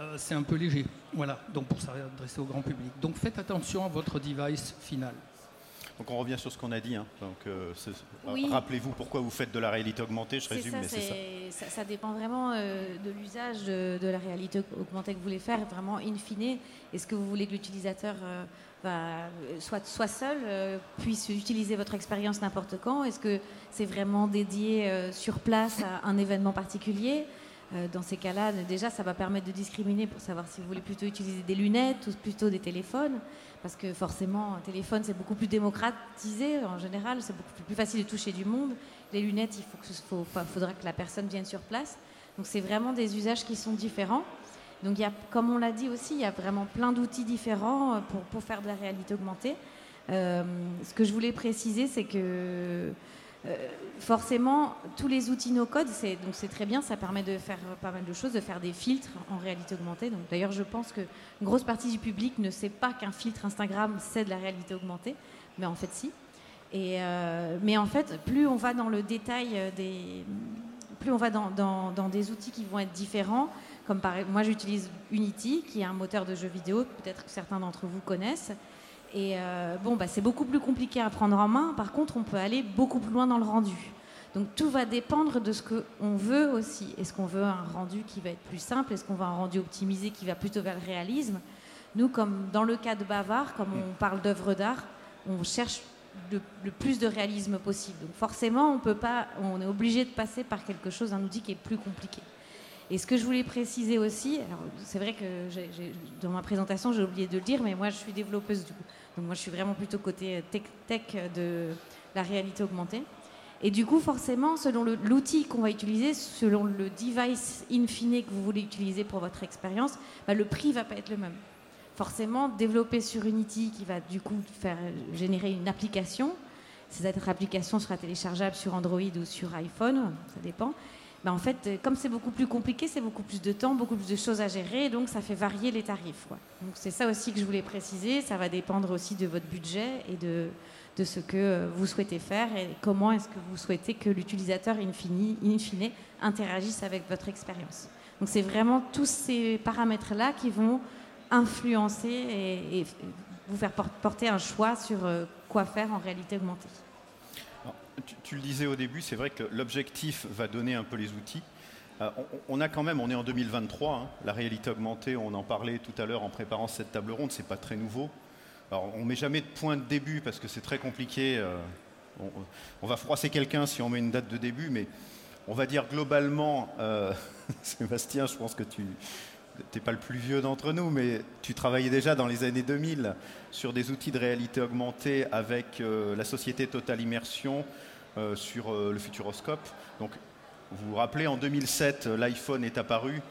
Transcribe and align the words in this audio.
Euh, 0.00 0.14
c'est 0.16 0.34
un 0.34 0.42
peu 0.42 0.56
léger, 0.56 0.86
voilà, 1.12 1.38
donc 1.52 1.66
pour 1.66 1.80
s'adresser 1.80 2.40
au 2.40 2.44
grand 2.44 2.62
public. 2.62 2.90
Donc 3.00 3.16
faites 3.16 3.38
attention 3.38 3.84
à 3.84 3.88
votre 3.88 4.18
device 4.18 4.74
final. 4.80 5.14
Donc 5.98 6.10
on 6.10 6.18
revient 6.18 6.38
sur 6.38 6.52
ce 6.52 6.58
qu'on 6.58 6.72
a 6.72 6.80
dit. 6.80 6.96
Hein. 6.96 7.06
Donc 7.20 7.36
euh, 7.46 7.72
rappelez-vous 8.50 8.90
pourquoi 8.90 9.20
vous 9.20 9.30
faites 9.30 9.52
de 9.52 9.58
la 9.58 9.70
réalité 9.70 10.02
augmentée. 10.02 10.40
Je 10.40 10.48
résume, 10.48 10.74
mais 10.80 10.88
c'est 10.88 11.50
ça. 11.50 11.66
ça. 11.70 11.84
dépend 11.84 12.12
vraiment 12.12 12.52
euh, 12.52 12.96
de 13.02 13.10
l'usage 13.10 13.64
de, 13.64 13.98
la 14.02 14.18
réalité 14.18 14.62
augmentée 14.78 15.12
que 15.12 15.18
vous 15.18 15.24
voulez 15.24 15.38
faire. 15.38 15.58
Vraiment, 15.66 15.96
in 15.96 16.14
fine, 16.16 16.58
est-ce 16.92 17.06
que 17.06 17.14
vous 17.14 17.26
voulez 17.26 17.46
que 17.46 17.52
l'utilisateur 17.52 18.14
euh, 18.22 19.28
soit, 19.58 19.86
soit 19.86 20.06
seul, 20.06 20.36
puisse 20.98 21.28
utiliser 21.30 21.76
votre 21.76 21.94
expérience 21.94 22.42
n'importe 22.42 22.76
quand? 22.80 23.04
Est-ce 23.04 23.18
que 23.18 23.40
c'est 23.70 23.86
vraiment 23.86 24.28
dédié 24.28 25.10
sur 25.12 25.38
place 25.40 25.82
à 25.82 26.06
un 26.06 26.18
événement 26.18 26.52
particulier? 26.52 27.24
Dans 27.92 28.02
ces 28.02 28.16
cas-là, 28.16 28.52
déjà, 28.52 28.90
ça 28.90 29.02
va 29.02 29.12
permettre 29.12 29.46
de 29.46 29.52
discriminer 29.52 30.06
pour 30.06 30.20
savoir 30.20 30.46
si 30.46 30.60
vous 30.60 30.68
voulez 30.68 30.80
plutôt 30.80 31.04
utiliser 31.04 31.42
des 31.42 31.54
lunettes 31.54 32.06
ou 32.06 32.12
plutôt 32.12 32.48
des 32.48 32.60
téléphones 32.60 33.18
parce 33.66 33.74
que 33.74 33.92
forcément, 33.92 34.54
un 34.54 34.60
téléphone, 34.60 35.02
c'est 35.02 35.16
beaucoup 35.16 35.34
plus 35.34 35.48
démocratisé 35.48 36.64
en 36.64 36.78
général, 36.78 37.20
c'est 37.20 37.36
beaucoup 37.36 37.50
plus 37.66 37.74
facile 37.74 38.04
de 38.04 38.08
toucher 38.08 38.30
du 38.30 38.44
monde. 38.44 38.70
Les 39.12 39.20
lunettes, 39.20 39.58
il 39.58 39.64
faut 39.64 39.76
que 39.76 40.44
faudra 40.44 40.72
que 40.72 40.84
la 40.84 40.92
personne 40.92 41.26
vienne 41.26 41.44
sur 41.44 41.58
place. 41.58 41.98
Donc 42.36 42.46
c'est 42.46 42.60
vraiment 42.60 42.92
des 42.92 43.16
usages 43.16 43.44
qui 43.44 43.56
sont 43.56 43.72
différents. 43.72 44.22
Donc 44.84 45.00
y 45.00 45.04
a, 45.04 45.10
comme 45.30 45.50
on 45.50 45.58
l'a 45.58 45.72
dit 45.72 45.88
aussi, 45.88 46.14
il 46.14 46.20
y 46.20 46.24
a 46.24 46.30
vraiment 46.30 46.66
plein 46.74 46.92
d'outils 46.92 47.24
différents 47.24 48.02
pour, 48.08 48.20
pour, 48.20 48.42
faire 48.42 48.62
de 48.62 48.68
la 48.68 48.74
réalité 48.74 49.14
augmentée. 49.14 49.56
Euh, 50.10 50.44
ce 50.84 50.94
que 50.94 51.02
je 51.02 51.12
voulais 51.12 51.32
préciser, 51.32 51.88
c'est 51.88 52.04
que 52.04 52.18
euh, 52.18 52.90
forcément, 53.98 54.74
tous 54.96 55.08
les 55.08 55.30
outils 55.30 55.52
no-code, 55.52 55.88
c'est, 55.88 56.16
donc 56.16 56.32
c'est 56.32 56.48
très 56.48 56.66
bien, 56.66 56.82
ça 56.82 56.96
permet 56.96 57.22
de 57.22 57.38
faire 57.38 57.58
pas 57.80 57.90
mal 57.90 58.04
de 58.04 58.12
choses, 58.12 58.32
de 58.32 58.40
faire 58.40 58.60
des 58.60 58.72
filtres 58.72 59.10
en 59.30 59.38
réalité 59.38 59.74
augmentée. 59.74 60.10
Donc, 60.10 60.20
d'ailleurs, 60.30 60.52
je 60.52 60.62
pense 60.62 60.92
qu'une 60.92 61.06
grosse 61.42 61.64
partie 61.64 61.90
du 61.90 61.98
public 61.98 62.38
ne 62.38 62.50
sait 62.50 62.68
pas 62.68 62.92
qu'un 62.92 63.12
filtre 63.12 63.44
Instagram, 63.44 63.96
c'est 63.98 64.24
de 64.24 64.30
la 64.30 64.36
réalité 64.36 64.74
augmentée, 64.74 65.14
mais 65.58 65.66
en 65.66 65.74
fait, 65.74 65.88
si. 65.92 66.10
Et, 66.72 66.96
euh, 67.00 67.58
mais 67.62 67.76
en 67.76 67.86
fait, 67.86 68.18
plus 68.24 68.46
on 68.46 68.56
va 68.56 68.74
dans 68.74 68.88
le 68.88 69.02
détail 69.02 69.72
des... 69.76 70.24
Plus 71.00 71.12
on 71.12 71.16
va 71.16 71.30
dans, 71.30 72.08
des 72.10 72.30
outils 72.30 72.50
qui 72.50 72.64
vont 72.64 72.80
être 72.80 72.92
différents, 72.92 73.48
comme 73.86 74.00
par, 74.00 74.14
moi 74.28 74.42
j'utilise 74.42 74.90
Unity, 75.12 75.62
qui 75.62 75.82
est 75.82 75.84
un 75.84 75.92
moteur 75.92 76.24
de 76.24 76.34
jeux 76.34 76.48
vidéo, 76.48 76.84
peut-être 77.02 77.24
que 77.24 77.30
certains 77.30 77.60
d'entre 77.60 77.86
vous 77.86 78.00
connaissent. 78.00 78.50
Et 79.14 79.34
euh, 79.36 79.76
bon, 79.82 79.96
bah, 79.96 80.06
c'est 80.06 80.20
beaucoup 80.20 80.44
plus 80.44 80.60
compliqué 80.60 81.00
à 81.00 81.10
prendre 81.10 81.38
en 81.38 81.48
main. 81.48 81.74
Par 81.76 81.92
contre, 81.92 82.16
on 82.16 82.22
peut 82.22 82.36
aller 82.36 82.62
beaucoup 82.62 82.98
plus 82.98 83.12
loin 83.12 83.26
dans 83.26 83.38
le 83.38 83.44
rendu. 83.44 83.76
Donc 84.34 84.48
tout 84.54 84.68
va 84.68 84.84
dépendre 84.84 85.40
de 85.40 85.52
ce 85.52 85.62
qu'on 85.62 86.16
veut 86.16 86.50
aussi. 86.50 86.94
Est-ce 86.98 87.14
qu'on 87.14 87.24
veut 87.24 87.44
un 87.44 87.64
rendu 87.72 88.02
qui 88.06 88.20
va 88.20 88.30
être 88.30 88.44
plus 88.50 88.58
simple? 88.58 88.92
Est-ce 88.92 89.04
qu'on 89.04 89.14
veut 89.14 89.24
un 89.24 89.30
rendu 89.30 89.58
optimisé 89.58 90.10
qui 90.10 90.26
va 90.26 90.34
plutôt 90.34 90.60
vers 90.60 90.74
le 90.74 90.84
réalisme? 90.84 91.40
Nous, 91.94 92.08
comme 92.08 92.48
dans 92.52 92.64
le 92.64 92.76
cas 92.76 92.94
de 92.94 93.04
Bavard, 93.04 93.54
comme 93.54 93.72
on 93.72 93.94
parle 93.94 94.20
d'œuvres 94.20 94.52
d'art, 94.52 94.84
on 95.26 95.42
cherche 95.42 95.80
le, 96.30 96.70
plus 96.70 96.98
de 96.98 97.06
réalisme 97.06 97.58
possible. 97.58 97.98
Donc 98.00 98.14
forcément, 98.14 98.72
on 98.72 98.78
peut 98.78 98.94
pas, 98.94 99.28
on 99.42 99.60
est 99.60 99.66
obligé 99.66 100.04
de 100.04 100.10
passer 100.10 100.44
par 100.44 100.64
quelque 100.64 100.90
chose, 100.90 101.14
un 101.14 101.22
outil 101.22 101.40
qui 101.40 101.52
est 101.52 101.54
plus 101.54 101.78
compliqué. 101.78 102.20
Et 102.90 102.98
ce 102.98 103.06
que 103.06 103.16
je 103.16 103.24
voulais 103.24 103.42
préciser 103.42 103.98
aussi, 103.98 104.38
c'est 104.84 104.98
vrai 104.98 105.12
que 105.12 105.24
dans 106.20 106.30
ma 106.30 106.42
présentation 106.42 106.92
j'ai 106.92 107.02
oublié 107.02 107.26
de 107.26 107.34
le 107.34 107.40
dire, 107.40 107.62
mais 107.62 107.74
moi 107.74 107.90
je 107.90 107.96
suis 107.96 108.12
développeuse 108.12 108.64
du 108.64 108.72
coup. 108.72 108.84
Donc 109.16 109.26
moi 109.26 109.34
je 109.34 109.40
suis 109.40 109.50
vraiment 109.50 109.74
plutôt 109.74 109.98
côté 109.98 110.42
tech, 110.50 110.62
tech 110.86 111.02
de 111.34 111.70
la 112.14 112.22
réalité 112.22 112.62
augmentée. 112.62 113.02
Et 113.62 113.70
du 113.70 113.86
coup, 113.86 114.00
forcément, 114.00 114.56
selon 114.56 114.84
l'outil 114.84 115.46
qu'on 115.46 115.62
va 115.62 115.70
utiliser, 115.70 116.12
selon 116.12 116.64
le 116.64 116.90
device 116.90 117.64
in 117.72 117.86
fine 117.86 118.22
que 118.22 118.30
vous 118.30 118.42
voulez 118.42 118.60
utiliser 118.60 119.02
pour 119.02 119.20
votre 119.20 119.42
expérience, 119.42 119.94
bah, 120.26 120.34
le 120.34 120.44
prix 120.44 120.72
va 120.72 120.84
pas 120.84 120.96
être 120.96 121.08
le 121.08 121.16
même. 121.16 121.32
Forcément, 121.96 122.50
développer 122.50 123.00
sur 123.00 123.24
Unity 123.24 123.70
qui 123.70 123.86
va 123.86 124.00
du 124.00 124.20
coup 124.20 124.36
faire 124.60 124.76
générer 125.14 125.52
une 125.52 125.66
application, 125.66 126.34
cette 126.90 127.26
application 127.26 127.78
sera 127.78 127.96
téléchargeable 127.96 128.54
sur 128.54 128.74
Android 128.74 129.00
ou 129.00 129.24
sur 129.24 129.54
iPhone, 129.54 130.12
ça 130.34 130.40
dépend. 130.42 130.74
Bah, 131.24 131.32
en 131.32 131.38
fait, 131.38 131.80
comme 131.82 131.96
c'est 131.96 132.08
beaucoup 132.08 132.30
plus 132.30 132.46
compliqué, 132.46 132.86
c'est 132.86 133.00
beaucoup 133.00 133.22
plus 133.22 133.42
de 133.42 133.52
temps, 133.52 133.74
beaucoup 133.74 133.96
plus 133.96 134.08
de 134.08 134.16
choses 134.16 134.40
à 134.40 134.48
gérer, 134.48 134.90
donc 134.90 135.08
ça 135.08 135.20
fait 135.20 135.34
varier 135.34 135.70
les 135.70 135.82
tarifs. 135.82 136.26
Donc 136.30 136.72
c'est 136.74 136.90
ça 136.90 137.08
aussi 137.08 137.32
que 137.32 137.40
je 137.40 137.44
voulais 137.44 137.62
préciser. 137.62 138.20
Ça 138.20 138.36
va 138.36 138.48
dépendre 138.48 138.92
aussi 138.92 139.14
de 139.14 139.26
votre 139.26 139.46
budget 139.46 140.04
et 140.08 140.16
de, 140.16 140.48
ce 141.04 141.20
que 141.20 141.68
vous 141.76 141.86
souhaitez 141.86 142.18
faire 142.18 142.48
et 142.56 142.68
comment 142.80 143.12
est-ce 143.12 143.28
que 143.28 143.38
vous 143.50 143.56
souhaitez 143.56 143.94
que 143.94 144.08
l'utilisateur 144.08 144.76
in 144.76 144.92
fine, 144.92 145.36
in 145.44 145.58
fine 145.58 145.90
interagisse 146.22 146.82
avec 146.82 147.08
votre 147.08 147.28
expérience. 147.28 147.88
Donc 148.20 148.28
c'est 148.28 148.42
vraiment 148.42 148.82
tous 148.92 149.08
ces 149.08 149.58
paramètres-là 149.58 150.32
qui 150.32 150.50
vont 150.50 150.80
influencer 151.30 152.08
et, 152.08 152.86
vous 153.48 153.56
faire 153.56 153.70
porter 153.70 154.28
un 154.28 154.38
choix 154.38 154.74
sur 154.74 155.04
euh, 155.04 155.24
quoi 155.48 155.64
faire 155.64 155.92
en 155.92 155.98
réalité 155.98 156.34
augmentée. 156.34 156.66
Tu, 158.22 158.34
le 158.34 158.40
disais 158.40 158.66
au 158.66 158.76
début, 158.76 159.00
c'est 159.00 159.16
vrai 159.16 159.30
que 159.30 159.44
l'objectif 159.52 160.26
va 160.30 160.48
donner 160.48 160.74
un 160.74 160.84
peu 160.84 160.96
les 160.96 161.10
outils. 161.12 161.42
Euh, 162.00 162.10
on, 162.48 162.60
a 162.60 162.68
quand 162.68 162.82
même, 162.82 163.00
on 163.00 163.10
est 163.10 163.14
en 163.14 163.24
2023, 163.24 163.94
hein, 163.94 164.08
la 164.24 164.32
réalité 164.32 164.70
augmentée, 164.70 165.16
on 165.16 165.32
en 165.32 165.42
parlait 165.42 165.78
tout 165.78 166.00
à 166.00 166.04
l'heure 166.04 166.22
en 166.22 166.28
préparant 166.28 166.68
cette 166.68 166.92
table 166.92 167.12
ronde, 167.12 167.32
c'est 167.32 167.46
pas 167.46 167.56
très 167.56 167.76
nouveau. 167.76 168.10
Alors, 168.70 168.92
on 168.96 169.04
met 169.04 169.16
jamais 169.16 169.40
de 169.40 169.46
point 169.46 169.76
de 169.76 169.82
début 169.82 170.20
parce 170.20 170.38
que 170.38 170.48
c'est 170.48 170.60
très 170.60 170.78
compliqué. 170.78 171.38
Euh, 171.38 171.56
on, 172.82 172.86
va 172.86 172.96
froisser 172.96 173.30
quelqu'un 173.30 173.66
si 173.66 173.80
on 173.82 173.88
met 173.88 173.98
une 173.98 174.10
date 174.10 174.28
de 174.28 174.36
début, 174.36 174.68
mais 174.70 174.86
on 175.48 175.54
va 175.54 175.66
dire 175.66 175.86
globalement, 175.88 176.74
euh, 176.80 177.12
Sébastien, 177.62 178.26
je 178.26 178.34
pense 178.34 178.54
que 178.54 178.62
tu 178.62 178.82
n'es 179.74 179.80
pas 179.80 179.92
le 179.92 179.98
plus 179.98 180.18
vieux 180.18 180.42
d'entre 180.42 180.72
nous, 180.72 180.90
mais 180.90 181.22
tu 181.40 181.54
travaillais 181.54 181.90
déjà 181.90 182.14
dans 182.14 182.26
les 182.26 182.44
années 182.44 182.62
2000 182.62 183.14
sur 183.50 183.72
des 183.72 183.90
outils 183.90 184.10
de 184.10 184.18
réalité 184.18 184.60
augmentée 184.60 185.26
avec 185.32 185.80
la 185.80 186.24
société 186.24 186.66
Total 186.66 187.00
Immersion 187.00 187.64
sur 188.34 188.72
le 188.72 188.98
Futuroscope. 188.98 189.60
Donc, 190.00 190.10
vous 190.72 190.90
vous 190.90 190.96
rappelez, 190.96 191.26
en 191.26 191.36
2007, 191.36 192.06
l'iPhone 192.06 192.64
est 192.64 192.78
apparu 192.78 193.22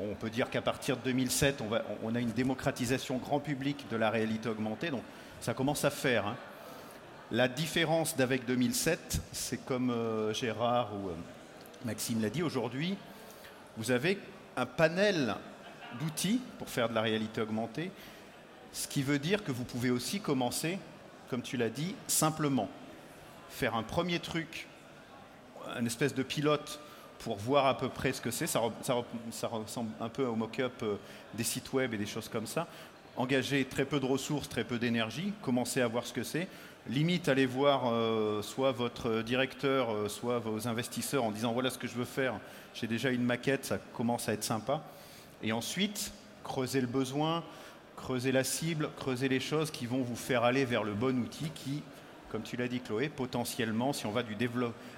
on 0.00 0.14
peut 0.14 0.30
dire 0.30 0.50
qu'à 0.50 0.62
partir 0.62 0.96
de 0.96 1.02
2007, 1.02 1.62
on, 2.02 2.14
a 2.14 2.20
une 2.20 2.32
démocratisation 2.32 3.18
grand 3.18 3.40
public 3.40 3.84
de 3.90 3.96
la 3.96 4.10
réalité 4.10 4.48
augmentée, 4.48 4.90
donc 4.90 5.02
ça 5.40 5.54
commence 5.54 5.84
à 5.84 5.90
faire. 5.90 6.26
Hein. 6.26 6.36
La 7.30 7.48
différence 7.48 8.16
d'avec 8.16 8.46
2007, 8.46 9.20
c'est 9.32 9.64
comme 9.64 9.90
euh, 9.90 10.32
Gérard 10.32 10.90
ou 10.94 11.08
euh, 11.08 11.14
Maxime 11.84 12.22
l'a 12.22 12.30
dit, 12.30 12.42
aujourd'hui, 12.42 12.96
vous 13.76 13.90
avez 13.90 14.18
un 14.56 14.66
panel 14.66 15.34
d'outils 15.98 16.40
pour 16.58 16.68
faire 16.68 16.88
de 16.88 16.94
la 16.94 17.02
réalité 17.02 17.40
augmentée, 17.40 17.90
ce 18.72 18.88
qui 18.88 19.02
veut 19.02 19.18
dire 19.18 19.44
que 19.44 19.52
vous 19.52 19.64
pouvez 19.64 19.90
aussi 19.90 20.20
commencer, 20.20 20.78
comme 21.28 21.42
tu 21.42 21.56
l'as 21.56 21.70
dit, 21.70 21.94
simplement. 22.06 22.68
Faire 23.52 23.74
un 23.76 23.82
premier 23.82 24.18
truc, 24.18 24.66
un 25.76 25.84
espèce 25.86 26.14
de 26.14 26.22
pilote 26.22 26.80
pour 27.20 27.36
voir 27.36 27.66
à 27.66 27.76
peu 27.76 27.88
près 27.88 28.12
ce 28.12 28.20
que 28.20 28.30
c'est. 28.30 28.46
Ça, 28.46 28.60
ressemble 28.60 29.90
un 30.00 30.08
peu 30.08 30.24
au 30.24 30.34
mock-up 30.34 30.72
euh, 30.82 30.96
des 31.34 31.44
sites 31.44 31.72
web 31.72 31.94
et 31.94 31.98
des 31.98 32.06
choses 32.06 32.28
comme 32.28 32.46
ça. 32.46 32.66
Engager 33.16 33.64
très 33.64 33.84
peu 33.84 34.00
de 34.00 34.06
ressources, 34.06 34.48
très 34.48 34.64
peu 34.64 34.78
d'énergie, 34.78 35.32
commencer 35.42 35.80
à 35.80 35.86
voir 35.86 36.06
ce 36.06 36.12
que 36.12 36.22
c'est. 36.22 36.48
Limite, 36.88 37.28
aller 37.28 37.46
voir 37.46 37.92
euh, 37.92 38.42
soit 38.42 38.72
votre 38.72 39.22
directeur, 39.22 39.94
euh, 39.94 40.08
soit 40.08 40.40
vos 40.40 40.66
investisseurs 40.66 41.22
en 41.22 41.30
disant 41.30 41.52
voilà 41.52 41.70
ce 41.70 41.78
que 41.78 41.86
je 41.86 41.94
veux 41.94 42.04
faire, 42.04 42.34
j'ai 42.74 42.88
déjà 42.88 43.10
une 43.10 43.22
maquette, 43.22 43.64
ça 43.66 43.78
commence 43.94 44.28
à 44.28 44.32
être 44.32 44.42
sympa. 44.42 44.82
Et 45.42 45.52
ensuite, 45.52 46.12
creuser 46.42 46.80
le 46.80 46.88
besoin, 46.88 47.44
creuser 47.96 48.32
la 48.32 48.42
cible, 48.42 48.90
creuser 48.96 49.28
les 49.28 49.40
choses 49.40 49.70
qui 49.70 49.86
vont 49.86 50.02
vous 50.02 50.16
faire 50.16 50.42
aller 50.42 50.64
vers 50.64 50.82
le 50.82 50.94
bon 50.94 51.20
outil 51.20 51.50
qui, 51.54 51.82
comme 52.32 52.42
tu 52.42 52.56
l'as 52.56 52.66
dit 52.66 52.80
Chloé, 52.80 53.10
potentiellement, 53.10 53.92
si 53.92 54.06
on 54.06 54.10
va 54.10 54.22
du 54.22 54.34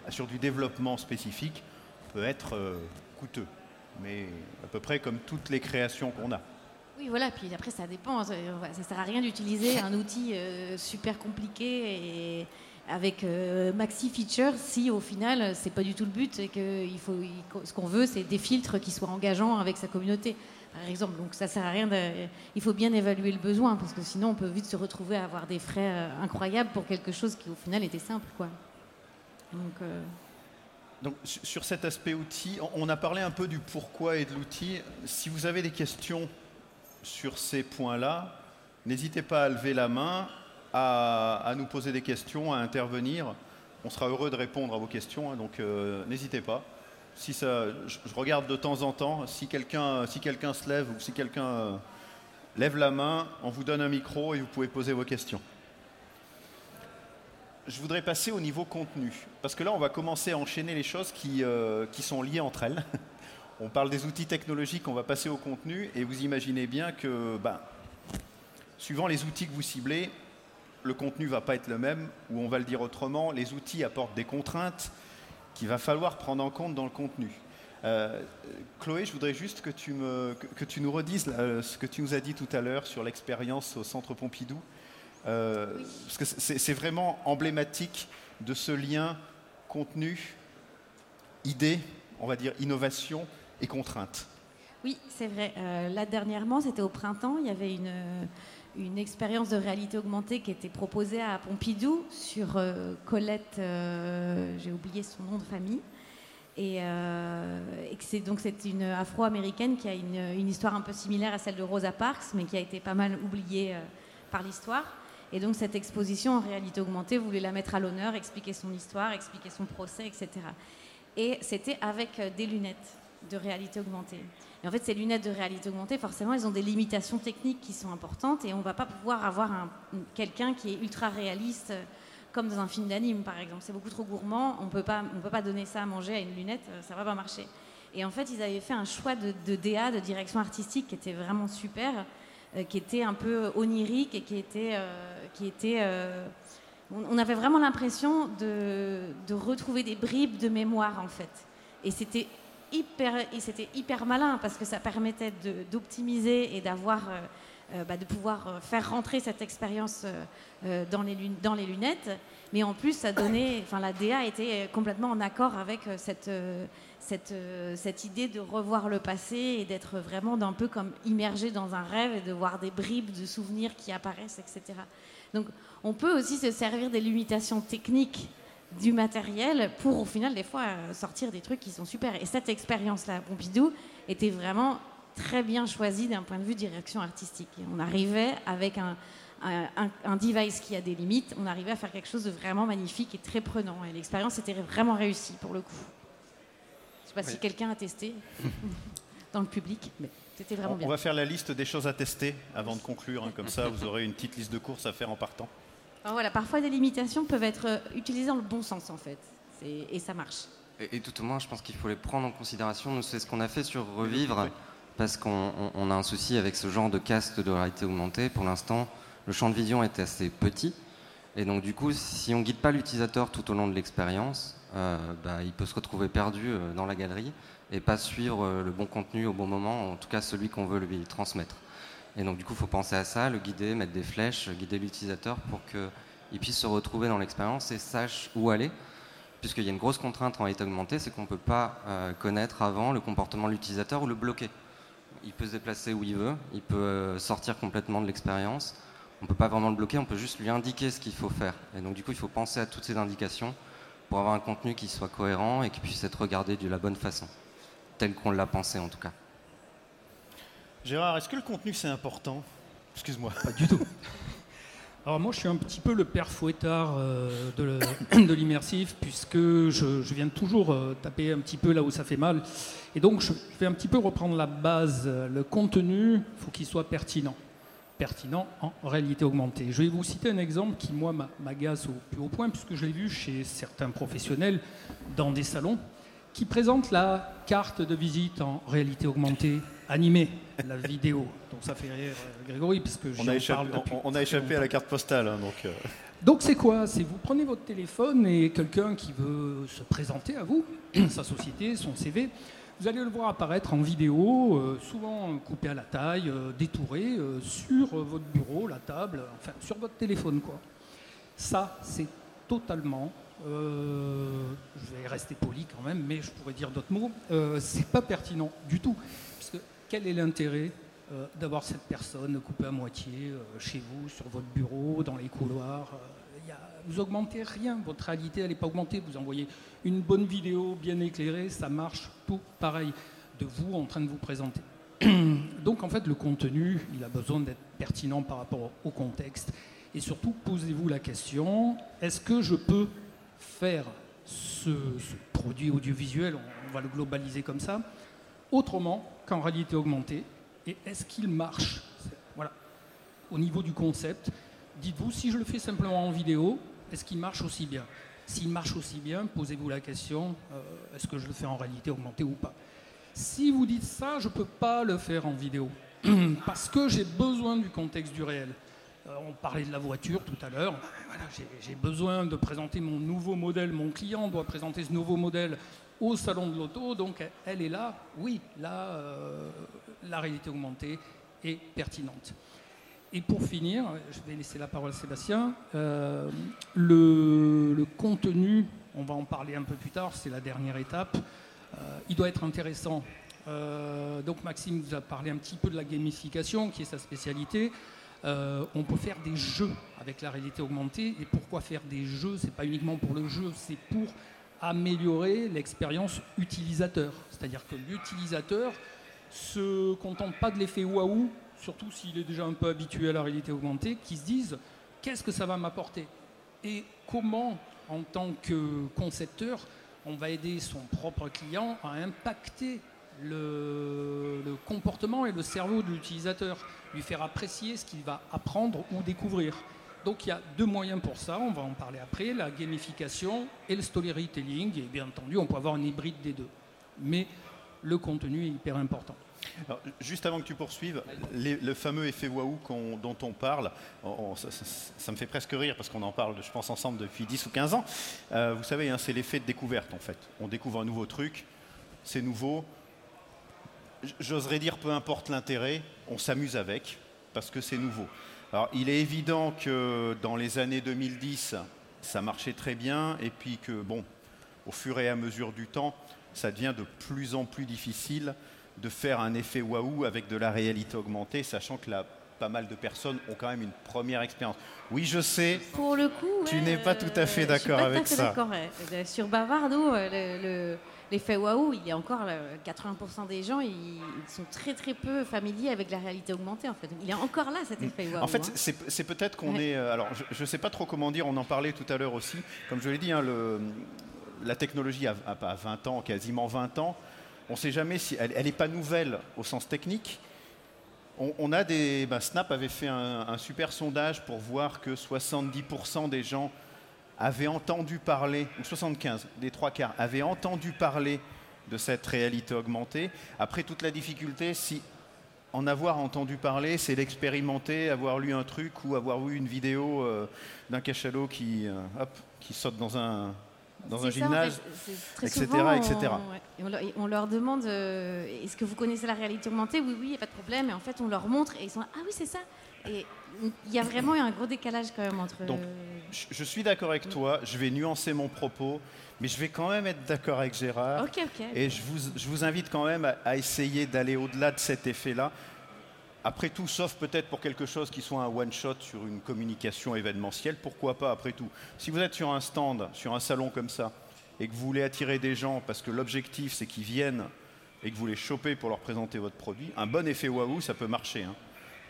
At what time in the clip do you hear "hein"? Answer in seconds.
45.31-45.37, 203.25-203.33, 295.29-295.39, 448.89-448.99, 488.49-488.73, 493.13-493.23, 561.25-561.35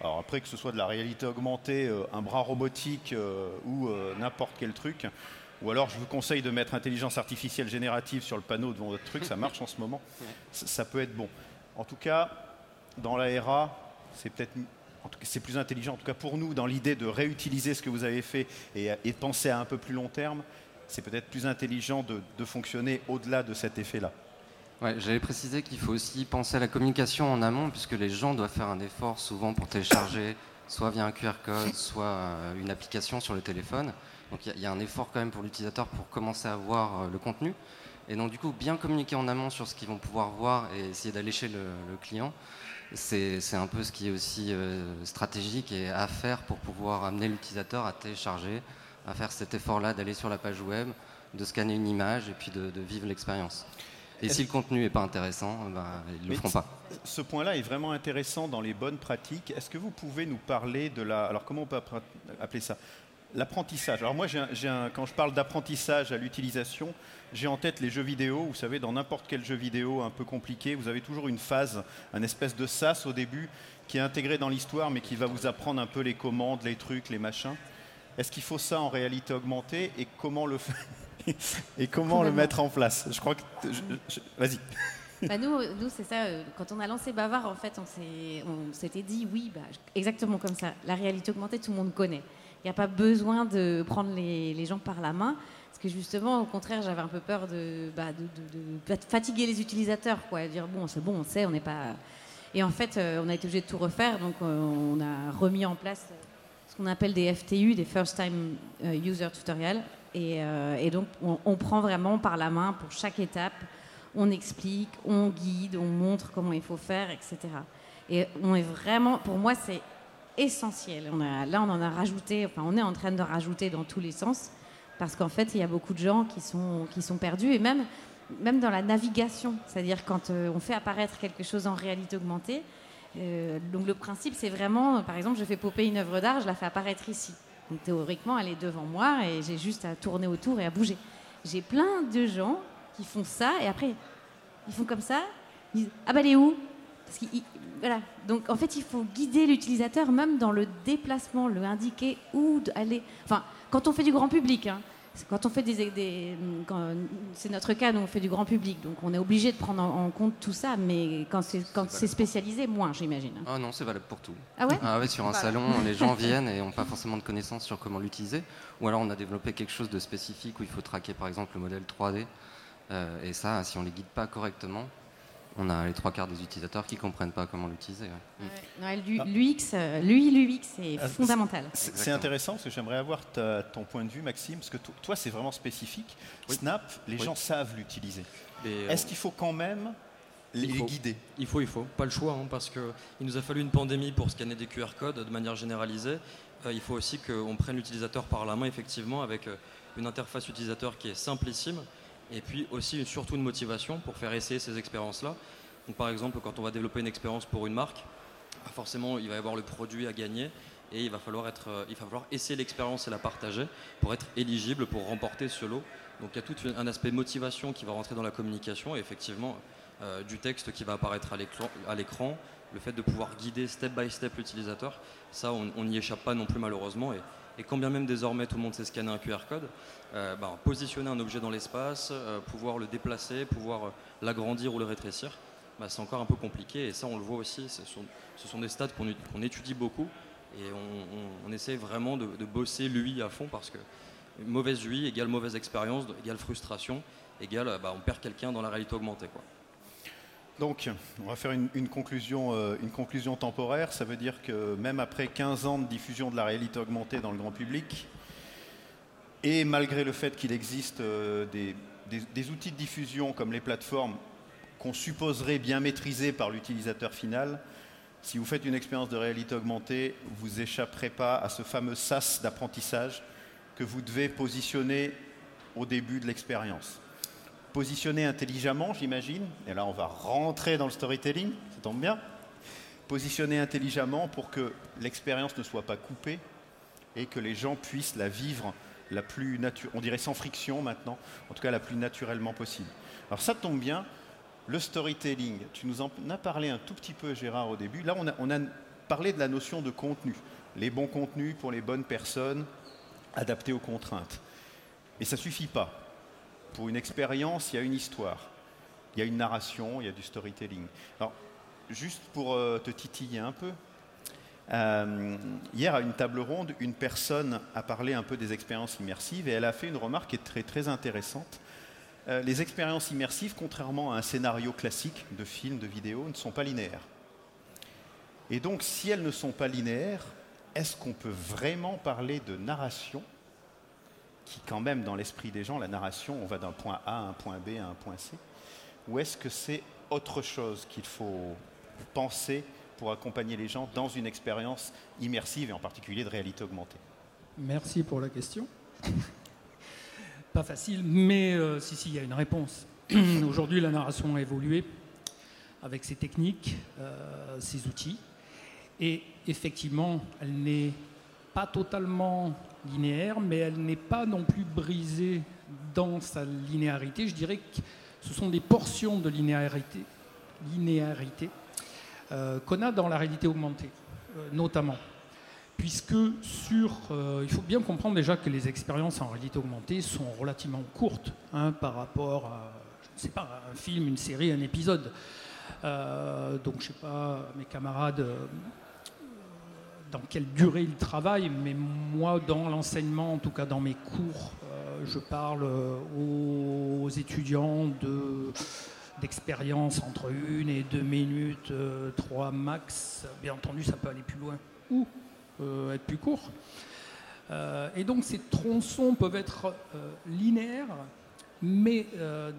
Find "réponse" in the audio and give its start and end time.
352.34-352.86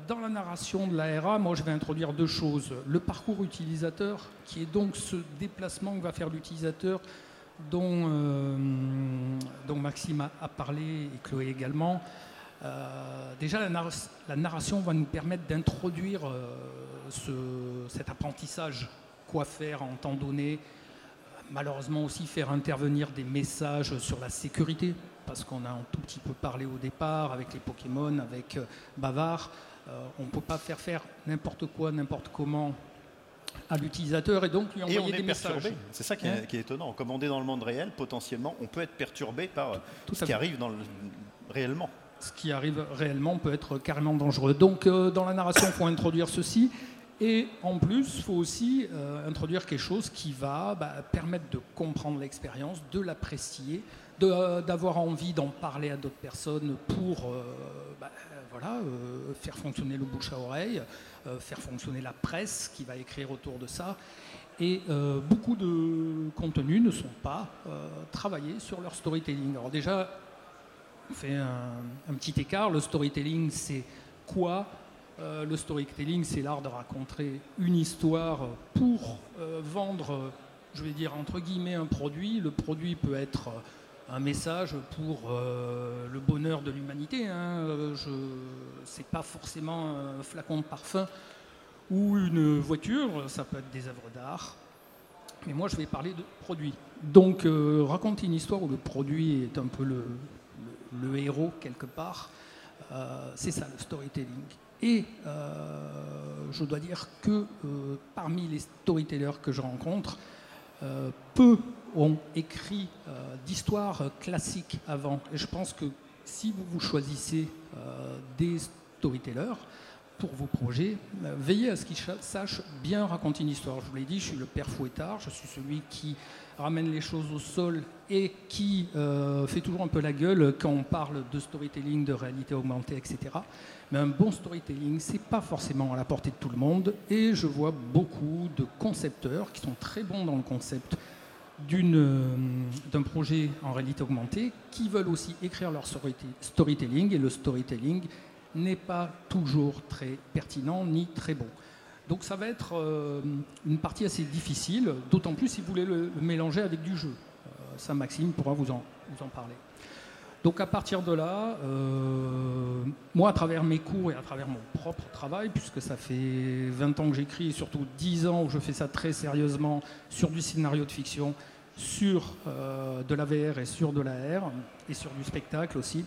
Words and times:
dans 0.08 0.20
la 0.20 0.30
narration 0.30 0.88
de 0.88 0.96
l'ARA, 0.96 1.40
moi 1.40 1.56
je 1.56 1.64
vais 1.64 1.72
introduire 1.72 2.14
deux 2.14 2.28
choses. 2.28 2.74
Le 2.88 3.00
parcours 3.00 3.44
utilisateur, 3.44 4.30
qui 4.46 4.62
est 4.62 4.72
donc 4.72 4.96
ce 4.96 5.18
déplacement 5.40 5.98
que 5.98 6.04
va 6.04 6.12
faire 6.12 6.30
l'utilisateur 6.30 7.02
dont, 7.70 8.08
euh, 8.08 8.58
dont 9.68 9.76
Maxime 9.76 10.30
a, 10.42 10.48
parlé 10.48 11.06
et 11.06 11.20
Chloé 11.24 11.48
également. 11.48 12.02
Euh, 12.64 13.34
déjà, 13.40 13.60
la, 13.60 14.36
narration 14.36 14.80
va 14.80 14.94
nous 14.94 15.06
permettre 15.06 15.46
d'introduire 15.48 16.22
euh, 16.26 17.88
cet 17.90 18.10
apprentissage, 18.10 18.90
quoi 19.28 19.46
faire 19.46 19.84
en 19.84 19.96
temps 19.96 20.16
donné. 20.16 20.60
Malheureusement 21.52 22.04
aussi 22.04 22.26
faire 22.26 22.52
intervenir 22.52 23.10
des 23.12 23.24
messages 23.24 23.98
sur 24.00 24.20
la 24.20 24.30
sécurité, 24.30 24.96
parce 25.28 25.44
qu'on 25.44 25.64
a 25.66 25.70
un 25.70 25.86
tout 25.92 26.00
petit 26.02 26.20
peu 26.20 26.34
parlé 26.34 26.66
au 26.66 26.78
départ 26.78 27.34
avec 27.34 27.54
les 27.54 27.60
Pokémon, 27.60 28.18
avec 28.20 28.58
Bavard. 28.98 29.52
on 30.18 30.24
ne 30.24 30.30
peut 30.30 30.42
pas 30.42 30.58
faire 30.58 30.80
faire 30.80 31.02
n'importe 31.28 31.68
quoi, 31.68 31.92
n'importe 31.92 32.30
comment 32.34 32.74
à 33.70 33.78
l'utilisateur 33.78 34.46
et 34.46 34.50
donc 34.50 34.74
lui 34.76 34.84
envoyer 34.84 35.18
des 35.18 35.24
messages. 35.24 35.72
C'est 35.92 36.04
ça 36.04 36.16
qui 36.16 36.28
est, 36.28 36.54
étonnant. 36.54 36.94
Comme 36.94 37.12
on 37.12 37.20
est 37.20 37.28
dans 37.28 37.40
le 37.40 37.46
monde 37.46 37.64
réel, 37.64 37.92
potentiellement, 37.96 38.56
on 38.62 38.68
peut 38.68 38.82
être 38.82 38.96
perturbé 38.98 39.48
par 39.48 39.82
tout 40.06 40.16
ce 40.16 40.26
qui 40.26 40.34
arrive 40.34 40.58
dans 40.58 40.70
le, 40.70 40.76
réellement. 41.50 41.90
ce 42.20 42.32
qui 42.32 42.52
arrive 42.52 42.86
réellement 42.94 43.38
peut 43.38 43.54
être 43.54 43.78
carrément 43.78 44.14
dangereux. 44.14 44.54
Donc 44.54 44.88
dans 44.88 45.26
la 45.26 45.34
narration, 45.34 45.68
il 45.68 45.74
faut 45.74 45.86
introduire 45.86 46.30
ceci. 46.30 46.72
Et 47.22 47.48
en 47.64 47.78
plus, 47.80 48.18
il 48.18 48.24
faut 48.24 48.34
aussi 48.34 48.88
introduire 49.26 49.66
quelque 49.66 49.80
chose 49.80 50.10
qui 50.10 50.34
va 50.34 50.76
bah, 50.76 50.96
permettre 51.12 51.50
de 51.50 51.62
comprendre 51.74 52.20
l'expérience, 52.20 52.82
de 52.92 53.00
l'apprécier, 53.00 53.84
d'avoir 54.20 54.98
envie 54.98 55.34
d'en 55.34 55.48
parler 55.48 55.90
à 55.90 55.98
d'autres 55.98 56.16
personnes 56.16 56.76
pour 56.88 57.34
voilà, 58.60 58.80
faire 59.42 59.58
fonctionner 59.58 59.98
le 59.98 60.06
bouche 60.06 60.32
à 60.32 60.40
oreille, 60.40 60.82
faire 61.40 61.60
fonctionner 61.60 62.00
la 62.00 62.14
presse 62.14 62.72
qui 62.74 62.86
va 62.86 62.96
écrire 62.96 63.32
autour 63.32 63.58
de 63.58 63.68
ça. 63.68 63.98
Et 64.60 64.82
euh, 64.90 65.20
beaucoup 65.20 65.56
de 65.56 66.30
contenus 66.36 66.82
ne 66.82 66.92
sont 66.92 67.12
pas 67.22 67.48
euh, 67.68 67.88
travaillés 68.12 68.60
sur 68.60 68.80
leur 68.80 68.96
storytelling. 68.96 69.52
Alors 69.52 69.70
déjà, 69.70 70.10
on 71.10 71.14
fait 71.14 71.36
un, 71.36 72.14
petit 72.14 72.40
écart. 72.40 72.70
Le 72.70 72.80
storytelling, 72.80 73.50
c'est 73.50 73.84
quoi? 74.26 74.66
Euh, 75.20 75.46
Le 75.46 75.58
storytelling, 75.58 76.24
c'est 76.24 76.42
l'art 76.42 76.62
de 76.62 76.70
raconter 76.70 77.42
une 77.60 77.76
histoire 77.76 78.48
pour 78.74 79.20
vendre, 79.62 80.32
je 80.74 80.84
vais 80.84 80.92
dire 80.92 81.14
entre 81.16 81.40
guillemets, 81.40 81.76
un 81.76 81.86
produit. 81.86 82.40
Le 82.40 82.52
produit 82.52 82.96
peut 82.96 83.16
être 83.16 83.50
un 84.10 84.20
message 84.20 84.76
pour 84.96 85.30
le 85.30 86.20
bonheur 86.20 86.62
de 86.62 86.72
l'humanité. 86.72 87.28
Hein. 87.28 87.94
Ce 87.96 88.10
n'est 88.10 89.06
pas 89.10 89.22
forcément 89.22 89.96
un 90.20 90.24
flacon 90.24 90.58
de 90.58 90.64
parfum 90.64 91.08
ou 91.92 92.18
une 92.18 92.60
voiture, 92.60 93.30
ça 93.30 93.44
peut 93.44 93.58
être 93.58 93.72
des 93.72 93.88
œuvres 93.88 94.10
d'art. 94.14 94.56
Mais 95.46 95.54
moi, 95.54 95.68
je 95.68 95.76
vais 95.76 95.86
parler 95.86 96.14
de 96.14 96.24
produit. 96.42 96.74
Donc, 97.04 97.46
euh, 97.46 97.84
raconter 97.84 98.26
une 98.26 98.34
histoire 98.34 98.64
où 98.64 98.68
le 98.68 98.78
produit 98.78 99.44
est 99.44 99.58
un 99.58 99.68
peu 99.68 99.84
le, 99.84 101.18
héros 101.18 101.52
quelque 101.60 101.86
part, 101.86 102.30
euh, 102.92 103.32
c'est 103.36 103.52
ça 103.52 103.68
le 103.72 103.78
storytelling. 103.78 104.28
Et 104.82 105.06
euh, 105.26 106.48
je 106.52 106.64
dois 106.64 106.80
dire 106.80 107.08
que 107.22 107.46
parmi 108.14 108.48
les 108.48 108.60
storytellers 108.60 109.40
que 109.42 109.52
je 109.52 109.62
rencontre, 109.62 110.18
peu 111.34 111.58
ont 111.96 112.18
écrit 112.36 112.88
d'histoires 113.46 114.04
classiques 114.20 114.80
avant. 114.88 115.20
Et 115.34 115.38
je 115.38 115.48
pense 115.48 115.74
que 115.74 115.86
si 116.26 116.52
vous 116.52 116.64
vous 116.72 116.80
choisissez 116.80 117.48
des 118.38 118.58
storytellers, 119.00 119.54
pour 120.18 120.30
vos 120.34 120.46
projets, 120.46 120.98
euh, 121.24 121.36
veillez 121.38 121.70
à 121.70 121.76
ce 121.76 121.86
qu'ils 121.86 121.98
sachent 122.22 122.62
bien 122.84 123.06
raconter 123.06 123.44
une 123.44 123.50
histoire. 123.50 123.80
Je 123.82 123.90
vous 123.90 123.96
l'ai 123.96 124.04
dit, 124.04 124.20
je 124.20 124.30
suis 124.30 124.38
le 124.38 124.46
père 124.46 124.68
fouettard, 124.68 125.20
je 125.20 125.30
suis 125.30 125.48
celui 125.48 125.82
qui 125.90 126.16
ramène 126.58 126.92
les 126.92 127.02
choses 127.02 127.32
au 127.34 127.40
sol 127.40 127.84
et 128.10 128.32
qui 128.48 128.88
euh, 128.96 129.46
fait 129.46 129.60
toujours 129.60 129.82
un 129.82 129.88
peu 129.88 130.00
la 130.00 130.14
gueule 130.14 130.56
quand 130.58 130.70
on 130.70 130.84
parle 130.84 131.24
de 131.32 131.40
storytelling, 131.40 132.06
de 132.06 132.14
réalité 132.14 132.54
augmentée, 132.54 132.96
etc. 132.96 133.18
Mais 133.92 134.00
un 134.00 134.08
bon 134.08 134.32
storytelling, 134.32 135.00
c'est 135.00 135.22
pas 135.22 135.42
forcément 135.42 135.94
à 135.94 135.98
la 135.98 136.06
portée 136.06 136.30
de 136.30 136.36
tout 136.40 136.50
le 136.50 136.58
monde. 136.58 136.94
Et 137.10 137.36
je 137.36 137.48
vois 137.48 137.74
beaucoup 137.94 138.48
de 138.56 138.66
concepteurs 138.80 139.52
qui 139.52 139.62
sont 139.62 139.76
très 139.80 140.04
bons 140.04 140.26
dans 140.26 140.38
le 140.38 140.44
concept 140.44 140.94
euh, 140.94 140.98
d'un 141.70 143.02
projet 143.02 143.50
en 143.64 143.74
réalité 143.74 144.04
augmentée, 144.04 144.52
qui 144.72 144.90
veulent 144.90 145.08
aussi 145.08 145.36
écrire 145.42 145.72
leur 145.72 145.86
storytelling. 145.86 147.14
Et 147.14 147.18
le 147.18 147.30
storytelling, 147.30 148.04
n'est 148.56 148.76
pas 148.76 149.12
toujours 149.30 149.82
très 149.88 150.18
pertinent 150.34 150.86
ni 150.86 151.08
très 151.08 151.36
bon. 151.36 151.48
Donc 152.08 152.24
ça 152.24 152.36
va 152.36 152.48
être 152.48 152.76
euh, 152.76 153.22
une 153.66 153.78
partie 153.78 154.06
assez 154.06 154.24
difficile, 154.24 154.94
d'autant 155.12 155.34
plus 155.34 155.48
si 155.48 155.62
vous 155.62 155.68
voulez 155.68 155.86
le, 155.86 156.12
mélanger 156.22 156.62
avec 156.62 156.82
du 156.82 156.96
jeu. 156.96 157.10
Euh, 157.10 157.50
ça, 157.78 157.94
Maxime 157.94 158.32
pourra 158.32 158.54
vous 158.54 158.72
en, 158.72 158.84
vous 159.10 159.26
en 159.26 159.28
parler. 159.28 159.56
Donc 160.46 160.62
à 160.62 160.66
partir 160.68 161.02
de 161.02 161.12
là, 161.12 161.58
euh, 161.64 162.84
moi 163.14 163.32
à 163.32 163.34
travers 163.34 163.64
mes 163.64 163.80
cours 163.80 164.12
et 164.12 164.16
à 164.16 164.22
travers 164.22 164.48
mon 164.48 164.60
propre 164.80 165.04
travail, 165.12 165.50
puisque 165.50 165.82
ça 165.82 165.98
fait 165.98 166.70
20 166.70 167.00
ans 167.02 167.10
que 167.10 167.16
j'écris 167.16 167.50
et 167.50 167.52
surtout 167.52 167.86
10 167.98 168.28
ans 168.28 168.44
où 168.44 168.50
je 168.50 168.60
fais 168.60 168.72
ça 168.72 168.88
très 168.88 169.12
sérieusement 169.12 169.82
sur 170.10 170.30
du 170.30 170.42
scénario 170.42 170.86
de 170.86 170.92
fiction, 170.92 171.34
sur 171.76 172.36
de 172.46 173.16
la 173.16 173.26
VR 173.26 173.60
et 173.60 173.66
sur 173.66 173.92
de 173.92 174.00
la 174.00 174.40
R, 174.40 174.52
et 174.88 174.94
sur 174.94 175.10
du 175.12 175.24
spectacle 175.24 175.78
aussi, 175.78 176.06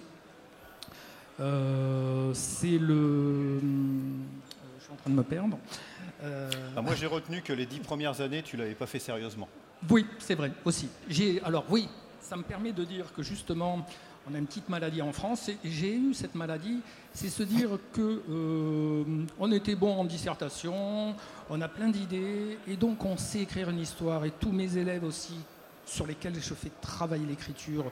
euh, 1.41 2.33
c'est 2.35 2.79
le. 2.79 2.95
Euh, 2.95 3.61
je 4.79 4.85
suis 4.85 4.93
en 4.93 4.97
train 4.97 5.11
de 5.11 5.15
me 5.17 5.23
perdre. 5.23 5.59
Euh, 6.23 6.51
ah, 6.77 6.83
moi, 6.83 6.95
j'ai 6.95 7.07
retenu 7.07 7.43
que 7.43 7.53
les 7.53 7.67
dix 7.67 7.79
premières 7.79 8.21
années, 8.21 8.43
tu 8.43 8.57
l'avais 8.57 8.75
pas 8.75 8.87
fait 8.87 8.99
sérieusement. 8.99 9.49
Oui, 9.89 10.07
c'est 10.19 10.35
vrai 10.35 10.53
aussi. 10.65 10.89
Alors 11.45 11.65
oui, 11.71 11.89
ça 12.21 12.37
me 12.37 12.43
permet 12.43 12.73
de 12.73 12.85
dire 12.85 13.13
que 13.13 13.23
justement, 13.23 13.87
on 14.31 14.35
a 14.35 14.39
une 14.39 14.47
petite 14.47 14.69
maladie 14.69 15.03
en 15.03 15.13
France. 15.13 15.49
Et 15.49 15.57
j'ai 15.65 15.97
eu 15.97 16.15
cette 16.15 16.35
maladie, 16.35 16.81
c'est 17.13 17.29
se 17.29 17.43
dire 17.43 17.79
que 17.93 18.23
on 19.39 19.53
était 19.53 19.75
bon 19.75 19.95
en 19.95 20.05
dissertation, 20.05 21.15
on 21.51 21.61
a 21.61 21.69
plein 21.69 21.89
d'idées, 21.89 22.59
et 22.67 22.77
donc 22.77 23.05
on 23.05 23.17
sait 23.17 23.41
écrire 23.41 23.71
une 23.71 23.81
histoire. 23.81 24.25
Et 24.25 24.31
tous 24.31 24.53
mes 24.53 24.77
élèves 24.77 25.05
aussi, 25.05 25.35
sur 25.85 26.07
lesquels 26.07 26.35
je 26.41 26.55
fais 26.55 26.71
travailler 26.81 27.27
l'écriture, 27.27 27.85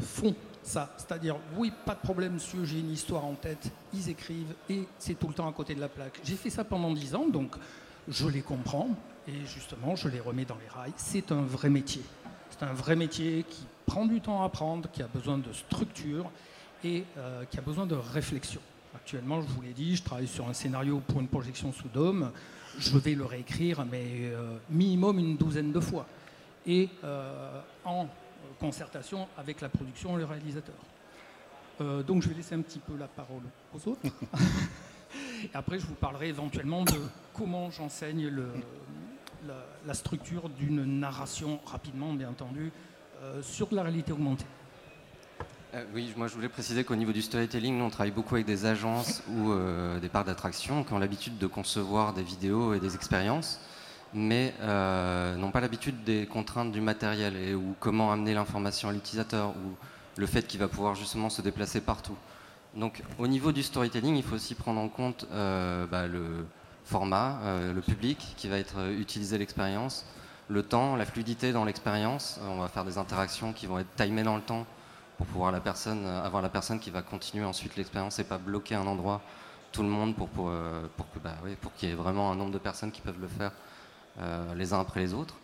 font 0.00 0.34
ça. 0.62 0.92
C'est-à-dire, 0.96 1.36
oui, 1.56 1.72
pas 1.84 1.94
de 1.94 2.00
problème, 2.00 2.34
monsieur, 2.34 2.64
j'ai 2.64 2.80
une 2.80 2.90
histoire 2.90 3.24
en 3.24 3.34
tête, 3.34 3.70
ils 3.94 4.08
écrivent 4.08 4.54
et 4.68 4.88
c'est 4.98 5.14
tout 5.14 5.28
le 5.28 5.34
temps 5.34 5.48
à 5.48 5.52
côté 5.52 5.74
de 5.76 5.80
la 5.80 5.88
plaque. 5.88 6.20
J'ai 6.24 6.34
fait 6.34 6.50
ça 6.50 6.64
pendant 6.64 6.92
dix 6.92 7.14
ans, 7.14 7.28
donc 7.28 7.54
je 8.08 8.26
les 8.28 8.42
comprends 8.42 8.88
et 9.28 9.46
justement, 9.46 9.94
je 9.94 10.08
les 10.08 10.18
remets 10.18 10.44
dans 10.44 10.56
les 10.56 10.68
rails. 10.68 10.92
C'est 10.96 11.30
un 11.30 11.42
vrai 11.42 11.70
métier. 11.70 12.02
C'est 12.50 12.64
un 12.64 12.72
vrai 12.72 12.96
métier 12.96 13.44
qui 13.48 13.64
prend 13.86 14.04
du 14.04 14.20
temps 14.20 14.42
à 14.42 14.46
apprendre, 14.46 14.90
qui 14.92 15.02
a 15.02 15.06
besoin 15.06 15.38
de 15.38 15.52
structure 15.52 16.30
et 16.84 17.04
euh, 17.16 17.44
qui 17.50 17.58
a 17.58 17.62
besoin 17.62 17.86
de 17.86 17.94
réflexion. 17.94 18.60
Actuellement, 18.94 19.40
je 19.40 19.46
vous 19.46 19.62
l'ai 19.62 19.72
dit, 19.72 19.96
je 19.96 20.02
travaille 20.02 20.26
sur 20.26 20.48
un 20.48 20.52
scénario 20.52 21.00
pour 21.06 21.20
une 21.20 21.28
projection 21.28 21.72
sous 21.72 21.88
dôme. 21.88 22.32
Je 22.78 22.98
vais 22.98 23.14
le 23.14 23.24
réécrire, 23.24 23.84
mais 23.90 24.04
euh, 24.24 24.56
minimum 24.68 25.18
une 25.18 25.36
douzaine 25.36 25.72
de 25.72 25.80
fois. 25.80 26.06
Et 26.66 26.88
euh, 27.04 27.60
en 27.84 28.08
concertation 28.58 29.28
avec 29.38 29.60
la 29.60 29.68
production 29.68 30.16
et 30.16 30.20
le 30.20 30.26
réalisateur. 30.26 30.74
Donc 32.06 32.22
je 32.22 32.28
vais 32.30 32.34
laisser 32.34 32.54
un 32.54 32.62
petit 32.62 32.78
peu 32.78 32.96
la 32.96 33.06
parole 33.06 33.42
aux 33.74 33.88
autres. 33.88 34.00
et 35.44 35.50
après, 35.52 35.78
je 35.78 35.86
vous 35.86 35.94
parlerai 35.94 36.28
éventuellement 36.28 36.84
de 36.84 36.98
comment 37.34 37.70
j'enseigne 37.70 38.28
la, 39.46 39.54
la, 39.86 39.92
structure 39.94 40.48
d'une 40.48 40.82
narration 41.00 41.60
rapidement, 41.66 42.14
bien 42.14 42.30
entendu, 42.30 42.72
sur 43.42 43.66
de 43.68 43.76
la 43.76 43.82
réalité 43.82 44.12
augmentée. 44.12 44.46
Euh, 45.74 45.84
oui, 45.94 46.12
moi 46.16 46.28
je 46.28 46.34
voulais 46.34 46.48
préciser 46.48 46.84
qu'au 46.84 46.96
niveau 46.96 47.12
du 47.12 47.22
storytelling, 47.22 47.76
nous 47.76 47.84
on 47.84 47.90
travaille 47.90 48.12
beaucoup 48.12 48.34
avec 48.34 48.46
des 48.46 48.66
agences 48.66 49.22
ou 49.28 49.52
des 50.00 50.08
parcs 50.08 50.26
d'attractions 50.26 50.84
qui 50.84 50.92
ont 50.92 50.98
l'habitude 50.98 51.38
de 51.38 51.46
concevoir 51.46 52.12
des 52.14 52.22
vidéos 52.22 52.74
et 52.74 52.80
des 52.80 52.94
expériences 52.94 53.60
mais 54.16 54.54
euh, 54.60 55.36
n'ont 55.36 55.50
pas 55.50 55.60
l'habitude 55.60 56.02
des 56.04 56.26
contraintes 56.26 56.72
du 56.72 56.80
matériel 56.80 57.36
et 57.36 57.54
ou 57.54 57.74
comment 57.80 58.12
amener 58.12 58.34
l'information 58.34 58.88
à 58.88 58.92
l'utilisateur 58.92 59.50
ou 59.50 59.76
le 60.16 60.26
fait 60.26 60.46
qu'il 60.46 60.58
va 60.58 60.68
pouvoir 60.68 60.94
justement 60.94 61.28
se 61.28 61.42
déplacer 61.42 61.80
partout. 61.80 62.16
Donc 62.74 63.02
au 63.18 63.26
niveau 63.26 63.52
du 63.52 63.62
storytelling, 63.62 64.16
il 64.16 64.22
faut 64.22 64.36
aussi 64.36 64.54
prendre 64.54 64.80
en 64.80 64.88
compte 64.88 65.26
euh, 65.32 65.86
bah, 65.86 66.06
le 66.06 66.46
format, 66.84 67.40
euh, 67.42 67.72
le 67.72 67.80
public 67.80 68.34
qui 68.36 68.48
va 68.48 68.58
être 68.58 68.90
utilisé 68.98 69.38
l'expérience, 69.38 70.06
le 70.48 70.62
temps, 70.62 70.96
la 70.96 71.04
fluidité 71.04 71.52
dans 71.52 71.64
l'expérience. 71.64 72.38
On 72.42 72.58
va 72.58 72.68
faire 72.68 72.84
des 72.84 72.98
interactions 72.98 73.52
qui 73.52 73.66
vont 73.66 73.78
être 73.78 73.94
timées 73.96 74.22
dans 74.22 74.36
le 74.36 74.42
temps 74.42 74.66
pour 75.16 75.26
pouvoir 75.26 75.60
personne, 75.62 76.06
avoir 76.06 76.42
la 76.42 76.48
personne 76.48 76.78
qui 76.78 76.90
va 76.90 77.02
continuer 77.02 77.44
ensuite 77.44 77.76
l'expérience 77.76 78.18
et 78.18 78.24
pas 78.24 78.38
bloquer 78.38 78.74
un 78.74 78.86
endroit 78.86 79.22
tout 79.72 79.82
le 79.82 79.88
monde 79.88 80.14
pour, 80.14 80.28
pour, 80.28 80.50
pour, 80.96 81.06
bah, 81.22 81.34
pour 81.60 81.74
qu'il 81.74 81.88
y 81.88 81.92
ait 81.92 81.94
vraiment 81.94 82.30
un 82.30 82.36
nombre 82.36 82.52
de 82.52 82.58
personnes 82.58 82.92
qui 82.92 83.00
peuvent 83.00 83.20
le 83.20 83.28
faire 83.28 83.52
euh, 84.20 84.54
les 84.54 84.72
uns 84.72 84.80
après 84.80 85.00
les 85.00 85.12
autres. 85.12 85.34